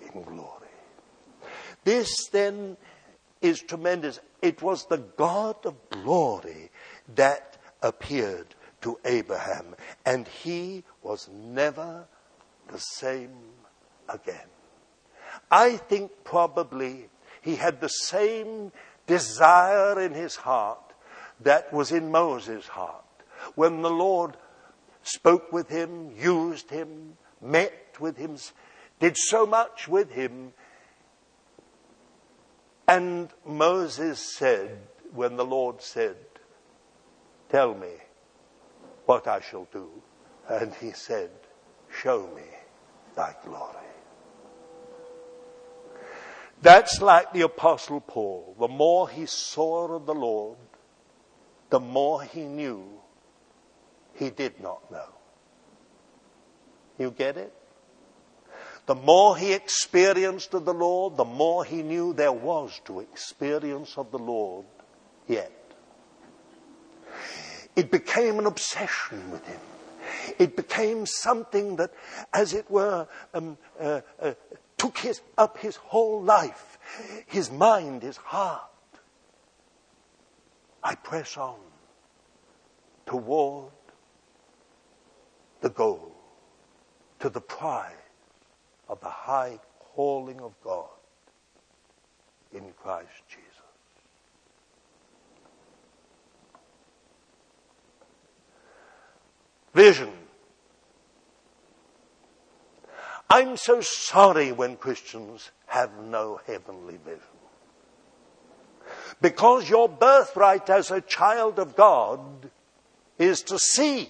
in 0.00 0.22
glory? 0.22 0.68
This 1.84 2.28
then 2.28 2.76
is 3.42 3.60
tremendous. 3.60 4.20
It 4.40 4.62
was 4.62 4.86
the 4.86 4.98
God 4.98 5.56
of 5.64 5.74
glory 5.90 6.70
that 7.14 7.58
appeared 7.82 8.54
to 8.82 8.98
Abraham, 9.04 9.74
and 10.06 10.26
he 10.26 10.84
was 11.02 11.28
never 11.28 12.06
the 12.68 12.78
same 12.78 13.34
again. 14.08 14.48
I 15.50 15.76
think 15.76 16.10
probably 16.24 17.08
he 17.42 17.56
had 17.56 17.80
the 17.80 17.88
same 17.88 18.72
desire 19.06 20.00
in 20.00 20.14
his 20.14 20.36
heart 20.36 20.93
that 21.40 21.72
was 21.72 21.92
in 21.92 22.10
Moses' 22.10 22.66
heart. 22.66 23.04
when 23.54 23.82
the 23.82 23.90
Lord 23.90 24.36
spoke 25.02 25.52
with 25.52 25.68
him, 25.68 26.10
used 26.16 26.70
him, 26.70 27.18
met 27.42 27.96
with 28.00 28.16
him, 28.16 28.36
did 29.00 29.16
so 29.16 29.44
much 29.44 29.86
with 29.86 30.10
him. 30.12 30.52
And 32.88 33.28
Moses 33.44 34.18
said, 34.36 34.78
when 35.12 35.36
the 35.36 35.44
Lord 35.44 35.80
said, 35.82 36.16
Tell 37.50 37.74
me 37.74 37.92
what 39.06 39.28
I 39.28 39.40
shall 39.40 39.68
do. 39.72 39.88
And 40.48 40.74
he 40.74 40.90
said, 40.90 41.30
Show 42.02 42.28
me 42.34 42.42
thy 43.14 43.34
glory. 43.44 43.70
That's 46.62 47.00
like 47.00 47.32
the 47.32 47.42
Apostle 47.42 48.00
Paul. 48.00 48.56
The 48.58 48.68
more 48.68 49.08
he 49.08 49.26
saw 49.26 49.94
of 49.94 50.06
the 50.06 50.14
Lord, 50.14 50.56
the 51.70 51.80
more 51.80 52.22
he 52.22 52.44
knew 52.44 52.84
he 54.14 54.30
did 54.30 54.60
not 54.60 54.90
know. 54.90 55.08
You 56.98 57.10
get 57.10 57.36
it? 57.36 57.52
The 58.86 58.94
more 58.94 59.36
he 59.36 59.52
experienced 59.52 60.52
of 60.54 60.64
the 60.66 60.74
Lord, 60.74 61.16
the 61.16 61.24
more 61.24 61.64
he 61.64 61.82
knew 61.82 62.12
there 62.12 62.32
was 62.32 62.80
to 62.84 63.00
experience 63.00 63.96
of 63.96 64.10
the 64.10 64.18
Lord 64.18 64.66
yet. 65.26 65.50
It 67.74 67.90
became 67.90 68.38
an 68.38 68.46
obsession 68.46 69.30
with 69.30 69.44
him. 69.46 69.60
It 70.38 70.54
became 70.54 71.06
something 71.06 71.76
that, 71.76 71.92
as 72.32 72.52
it 72.52 72.70
were, 72.70 73.08
um, 73.32 73.56
uh, 73.80 74.02
uh, 74.20 74.34
took 74.76 74.98
his, 74.98 75.20
up 75.36 75.58
his 75.58 75.76
whole 75.76 76.22
life, 76.22 76.78
his 77.26 77.50
mind, 77.50 78.02
his 78.02 78.16
heart. 78.16 78.62
I 80.84 80.94
press 80.96 81.38
on 81.38 81.56
toward 83.06 83.72
the 85.62 85.70
goal, 85.70 86.12
to 87.20 87.30
the 87.30 87.40
prize 87.40 87.94
of 88.88 89.00
the 89.00 89.08
high 89.08 89.58
calling 89.94 90.40
of 90.42 90.52
God 90.62 90.90
in 92.52 92.64
Christ 92.76 93.08
Jesus. 93.28 93.48
Vision. 99.72 100.12
I'm 103.30 103.56
so 103.56 103.80
sorry 103.80 104.52
when 104.52 104.76
Christians 104.76 105.50
have 105.66 105.90
no 105.98 106.40
heavenly 106.46 106.98
vision. 106.98 107.33
Because 109.20 109.68
your 109.68 109.88
birthright 109.88 110.68
as 110.70 110.90
a 110.90 111.00
child 111.00 111.58
of 111.58 111.76
God 111.76 112.50
is 113.18 113.42
to 113.42 113.58
see. 113.58 114.08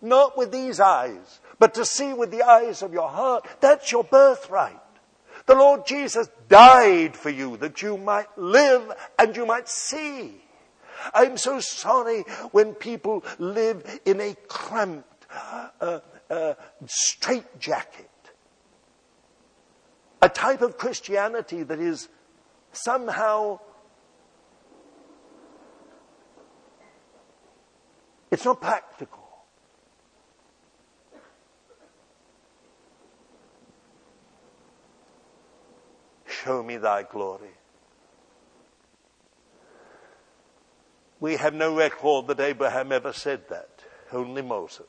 Not 0.00 0.38
with 0.38 0.52
these 0.52 0.80
eyes, 0.80 1.40
but 1.58 1.74
to 1.74 1.84
see 1.84 2.12
with 2.12 2.30
the 2.30 2.42
eyes 2.42 2.82
of 2.82 2.92
your 2.92 3.08
heart. 3.08 3.46
That's 3.60 3.92
your 3.92 4.04
birthright. 4.04 4.80
The 5.46 5.54
Lord 5.54 5.86
Jesus 5.86 6.28
died 6.48 7.16
for 7.16 7.30
you 7.30 7.56
that 7.58 7.82
you 7.82 7.98
might 7.98 8.38
live 8.38 8.90
and 9.18 9.36
you 9.36 9.46
might 9.46 9.68
see. 9.68 10.40
I'm 11.14 11.36
so 11.36 11.60
sorry 11.60 12.22
when 12.52 12.74
people 12.74 13.24
live 13.38 14.00
in 14.04 14.20
a 14.20 14.36
cramped, 14.48 15.26
uh, 15.80 16.00
uh, 16.30 16.54
straitjacket. 16.86 18.08
A 20.22 20.28
type 20.28 20.60
of 20.60 20.76
Christianity 20.76 21.62
that 21.62 21.80
is 21.80 22.08
somehow 22.72 23.60
it's 28.40 28.46
not 28.46 28.62
practical. 28.62 29.28
Show 36.26 36.62
me 36.62 36.78
thy 36.78 37.02
glory. 37.02 37.50
We 41.20 41.36
have 41.36 41.52
no 41.52 41.76
record 41.76 42.28
that 42.28 42.40
Abraham 42.40 42.92
ever 42.92 43.12
said 43.12 43.46
that, 43.50 43.68
only 44.10 44.40
Moses. 44.40 44.86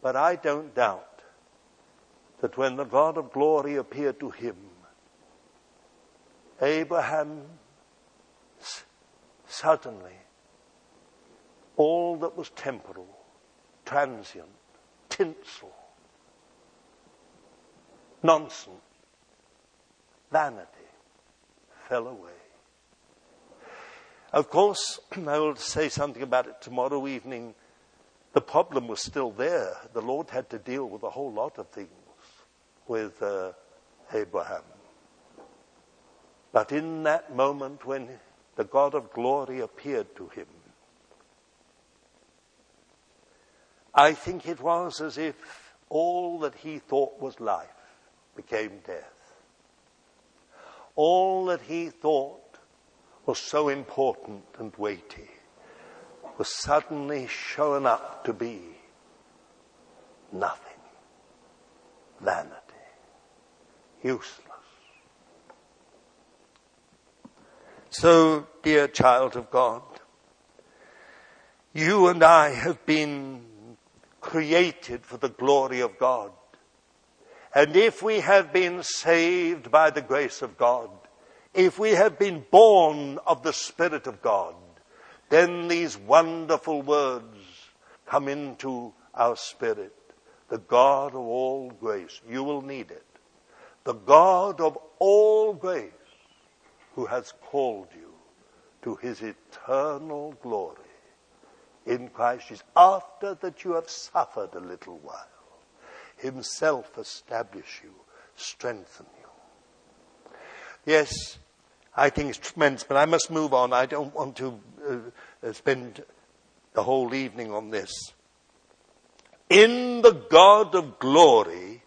But 0.00 0.16
I 0.16 0.36
don't 0.36 0.74
doubt 0.74 1.20
that 2.40 2.56
when 2.56 2.76
the 2.76 2.84
God 2.84 3.18
of 3.18 3.30
glory 3.30 3.76
appeared 3.76 4.18
to 4.20 4.30
him, 4.30 4.56
Abraham 6.62 7.42
suddenly, 9.46 10.19
all 11.80 12.16
that 12.16 12.36
was 12.36 12.50
temporal, 12.50 13.08
transient, 13.86 14.50
tinsel, 15.08 15.72
nonsense, 18.22 18.76
vanity 20.30 20.90
fell 21.88 22.06
away. 22.06 22.42
Of 24.30 24.50
course, 24.50 25.00
I 25.26 25.38
will 25.38 25.56
say 25.56 25.88
something 25.88 26.22
about 26.22 26.46
it 26.48 26.60
tomorrow 26.60 27.06
evening. 27.06 27.54
The 28.34 28.42
problem 28.42 28.86
was 28.86 29.00
still 29.00 29.30
there. 29.30 29.74
The 29.94 30.02
Lord 30.02 30.28
had 30.28 30.50
to 30.50 30.58
deal 30.58 30.86
with 30.86 31.02
a 31.02 31.08
whole 31.08 31.32
lot 31.32 31.56
of 31.56 31.70
things 31.70 31.88
with 32.88 33.22
uh, 33.22 33.52
Abraham. 34.12 34.64
But 36.52 36.72
in 36.72 37.04
that 37.04 37.34
moment 37.34 37.86
when 37.86 38.10
the 38.56 38.64
God 38.64 38.94
of 38.94 39.14
glory 39.14 39.60
appeared 39.60 40.14
to 40.16 40.28
him, 40.28 40.46
I 43.94 44.12
think 44.12 44.46
it 44.46 44.60
was 44.60 45.00
as 45.00 45.18
if 45.18 45.34
all 45.88 46.38
that 46.40 46.54
he 46.54 46.78
thought 46.78 47.20
was 47.20 47.40
life 47.40 47.68
became 48.36 48.80
death. 48.86 49.34
All 50.94 51.46
that 51.46 51.62
he 51.62 51.90
thought 51.90 52.58
was 53.26 53.38
so 53.38 53.68
important 53.68 54.44
and 54.58 54.72
weighty 54.76 55.30
was 56.38 56.48
suddenly 56.48 57.26
shown 57.26 57.86
up 57.86 58.24
to 58.24 58.32
be 58.32 58.60
nothing. 60.32 60.66
Vanity. 62.20 62.56
Useless. 64.02 64.46
So, 67.90 68.46
dear 68.62 68.88
child 68.88 69.36
of 69.36 69.50
God, 69.50 69.82
you 71.72 72.08
and 72.08 72.22
I 72.22 72.50
have 72.50 72.86
been 72.86 73.49
created 74.30 75.04
for 75.04 75.16
the 75.16 75.28
glory 75.28 75.80
of 75.80 75.98
God. 75.98 76.30
And 77.52 77.74
if 77.74 78.00
we 78.00 78.20
have 78.20 78.52
been 78.52 78.84
saved 78.84 79.72
by 79.72 79.90
the 79.90 80.02
grace 80.02 80.40
of 80.40 80.56
God, 80.56 80.88
if 81.52 81.80
we 81.80 81.90
have 81.90 82.16
been 82.16 82.44
born 82.48 83.18
of 83.26 83.42
the 83.42 83.52
Spirit 83.52 84.06
of 84.06 84.22
God, 84.22 84.54
then 85.30 85.66
these 85.66 85.98
wonderful 85.98 86.80
words 86.80 87.36
come 88.06 88.28
into 88.28 88.92
our 89.14 89.36
spirit. 89.36 89.96
The 90.48 90.58
God 90.58 91.08
of 91.08 91.26
all 91.38 91.70
grace. 91.70 92.20
You 92.28 92.44
will 92.44 92.62
need 92.62 92.92
it. 92.92 93.06
The 93.82 93.94
God 93.94 94.60
of 94.60 94.78
all 95.00 95.54
grace 95.54 95.90
who 96.94 97.06
has 97.06 97.32
called 97.42 97.88
you 97.96 98.12
to 98.82 98.94
his 98.96 99.22
eternal 99.22 100.34
glory 100.40 100.89
in 101.90 102.08
Christ 102.08 102.48
Jesus 102.48 102.64
after 102.76 103.34
that 103.34 103.64
you 103.64 103.72
have 103.72 103.90
suffered 103.90 104.54
a 104.54 104.60
little 104.60 104.98
while. 104.98 105.26
Himself 106.16 106.96
establish 106.96 107.80
you, 107.82 107.92
strengthen 108.36 109.06
you. 109.18 110.32
Yes, 110.86 111.38
I 111.96 112.10
think 112.10 112.30
it's 112.30 112.38
tremendous, 112.38 112.84
but 112.84 112.96
I 112.96 113.06
must 113.06 113.30
move 113.30 113.52
on. 113.52 113.72
I 113.72 113.86
don't 113.86 114.14
want 114.14 114.36
to 114.36 114.60
uh, 114.88 114.96
uh, 115.42 115.52
spend 115.52 116.04
the 116.74 116.82
whole 116.84 117.12
evening 117.12 117.52
on 117.52 117.70
this. 117.70 117.90
In 119.48 120.02
the 120.02 120.12
God 120.30 120.74
of 120.76 121.00
glory, 121.00 121.82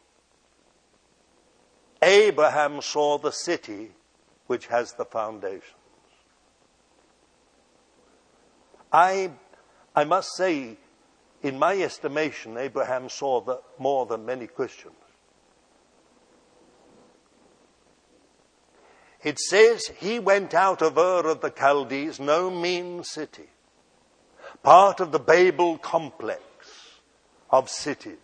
Abraham 2.02 2.82
saw 2.82 3.18
the 3.18 3.32
city 3.32 3.92
which 4.48 4.68
has 4.68 4.94
the 4.94 5.06
foundations. 5.06 5.64
I, 8.92 9.32
I 9.96 10.04
must 10.04 10.36
say, 10.36 10.78
in 11.42 11.60
my 11.60 11.80
estimation, 11.82 12.58
Abraham 12.58 13.10
saw 13.10 13.60
more 13.78 14.06
than 14.06 14.26
many 14.26 14.48
Christians. 14.48 14.96
It 19.24 19.40
says 19.40 19.88
he 20.00 20.20
went 20.20 20.54
out 20.54 20.82
of 20.82 20.98
Ur 20.98 21.28
of 21.28 21.42
the 21.42 21.50
Chaldees, 21.50 22.20
no 22.20 22.50
mean 22.50 23.04
city, 23.04 23.50
part 24.64 25.00
of 25.00 25.12
the 25.12 25.20
Babel 25.20 25.78
complex 25.78 26.42
of 27.50 27.70
cities 27.70 28.18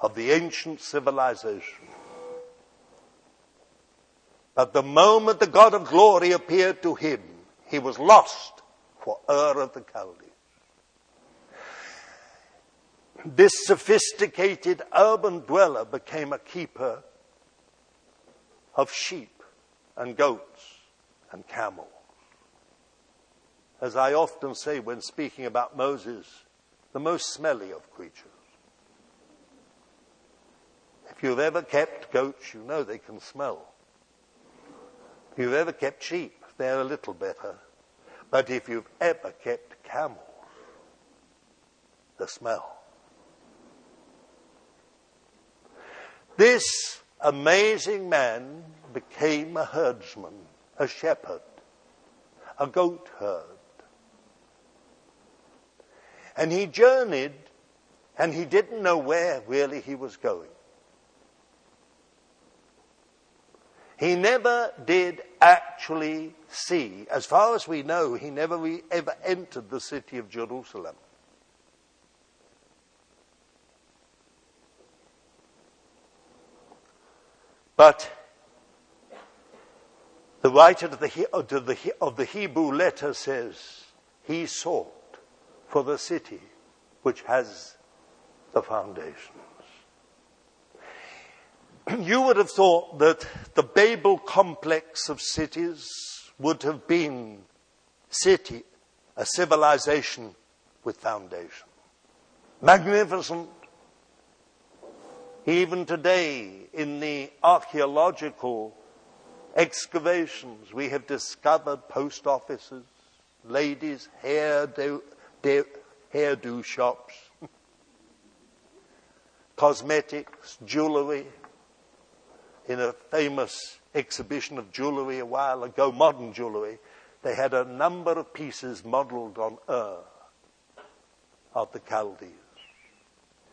of 0.00 0.14
the 0.14 0.30
ancient 0.30 0.80
civilization. 0.80 1.88
But 4.54 4.72
the 4.72 4.82
moment 4.82 5.40
the 5.40 5.46
God 5.46 5.74
of 5.74 5.88
glory 5.88 6.30
appeared 6.30 6.82
to 6.82 6.94
him, 6.94 7.20
he 7.66 7.78
was 7.80 7.98
lost 7.98 8.62
for 9.00 9.18
Ur 9.28 9.60
of 9.62 9.72
the 9.72 9.84
Chaldees. 9.92 10.30
This 13.24 13.52
sophisticated 13.66 14.82
urban 14.96 15.40
dweller 15.40 15.84
became 15.84 16.32
a 16.32 16.38
keeper 16.38 17.02
of 18.74 18.92
sheep 18.92 19.42
and 19.96 20.16
goats 20.16 20.78
and 21.30 21.46
camels. 21.46 21.88
As 23.80 23.96
I 23.96 24.14
often 24.14 24.54
say 24.54 24.80
when 24.80 25.00
speaking 25.00 25.46
about 25.46 25.76
Moses, 25.76 26.26
the 26.92 27.00
most 27.00 27.32
smelly 27.32 27.72
of 27.72 27.90
creatures. 27.90 28.24
If 31.10 31.22
you've 31.22 31.38
ever 31.38 31.62
kept 31.62 32.12
goats, 32.12 32.54
you 32.54 32.60
know 32.60 32.82
they 32.82 32.98
can 32.98 33.20
smell. 33.20 33.72
If 35.32 35.38
you've 35.38 35.54
ever 35.54 35.72
kept 35.72 36.02
sheep, 36.02 36.44
they're 36.56 36.80
a 36.80 36.84
little 36.84 37.14
better. 37.14 37.56
But 38.30 38.50
if 38.50 38.68
you've 38.68 38.88
ever 39.00 39.32
kept 39.32 39.82
camels, 39.84 40.18
the 42.18 42.28
smell. 42.28 42.83
This 46.36 47.00
amazing 47.20 48.08
man 48.08 48.64
became 48.92 49.56
a 49.56 49.64
herdsman, 49.64 50.34
a 50.78 50.86
shepherd, 50.86 51.42
a 52.58 52.66
goat 52.66 53.08
herd. 53.18 53.44
And 56.36 56.50
he 56.50 56.66
journeyed 56.66 57.34
and 58.18 58.32
he 58.32 58.44
didn't 58.44 58.82
know 58.82 58.98
where 58.98 59.42
really 59.46 59.80
he 59.80 59.94
was 59.94 60.16
going. 60.16 60.48
He 63.96 64.16
never 64.16 64.72
did 64.84 65.22
actually 65.40 66.34
see, 66.48 67.06
as 67.10 67.26
far 67.26 67.54
as 67.54 67.68
we 67.68 67.82
know, 67.82 68.14
he 68.14 68.30
never 68.30 68.56
re- 68.56 68.82
ever 68.90 69.14
entered 69.24 69.70
the 69.70 69.80
city 69.80 70.18
of 70.18 70.28
Jerusalem. 70.28 70.96
But 77.76 78.10
the 80.42 80.50
writer 80.50 80.86
of 80.86 81.00
the, 81.00 81.28
of 81.32 81.48
the, 81.48 81.94
of 82.00 82.16
the 82.16 82.24
Hebrew 82.24 82.72
letter 82.72 83.14
says 83.14 83.84
he 84.22 84.46
sought 84.46 85.18
for 85.68 85.82
the 85.82 85.98
city 85.98 86.40
which 87.02 87.22
has 87.22 87.76
the 88.52 88.62
foundations. 88.62 89.18
you 91.98 92.22
would 92.22 92.36
have 92.36 92.50
thought 92.50 92.98
that 92.98 93.26
the 93.54 93.62
Babel 93.62 94.18
complex 94.18 95.08
of 95.08 95.20
cities 95.20 96.30
would 96.38 96.62
have 96.62 96.86
been 96.86 97.42
city, 98.08 98.62
a 99.16 99.26
civilization 99.26 100.34
with 100.84 100.96
foundation. 100.98 101.68
Magnificent. 102.62 103.48
Even 105.46 105.84
today, 105.84 106.68
in 106.72 107.00
the 107.00 107.30
archaeological 107.42 108.74
excavations, 109.54 110.72
we 110.72 110.88
have 110.88 111.06
discovered 111.06 111.86
post 111.88 112.26
offices, 112.26 112.84
ladies' 113.44 114.08
hairdo, 114.22 115.02
hairdo 116.14 116.64
shops, 116.64 117.12
cosmetics, 119.56 120.56
jewelry, 120.64 121.26
in 122.66 122.80
a 122.80 122.94
famous 123.10 123.78
exhibition 123.94 124.56
of 124.56 124.72
jewelry 124.72 125.18
a 125.18 125.26
while 125.26 125.62
ago, 125.62 125.92
modern 125.92 126.32
jewelry, 126.32 126.78
they 127.22 127.34
had 127.34 127.52
a 127.52 127.64
number 127.64 128.12
of 128.12 128.32
pieces 128.32 128.82
modeled 128.82 129.36
on 129.36 129.58
Ur 129.68 129.98
of 131.54 131.70
the 131.72 131.82
Chaldees. 131.86 132.30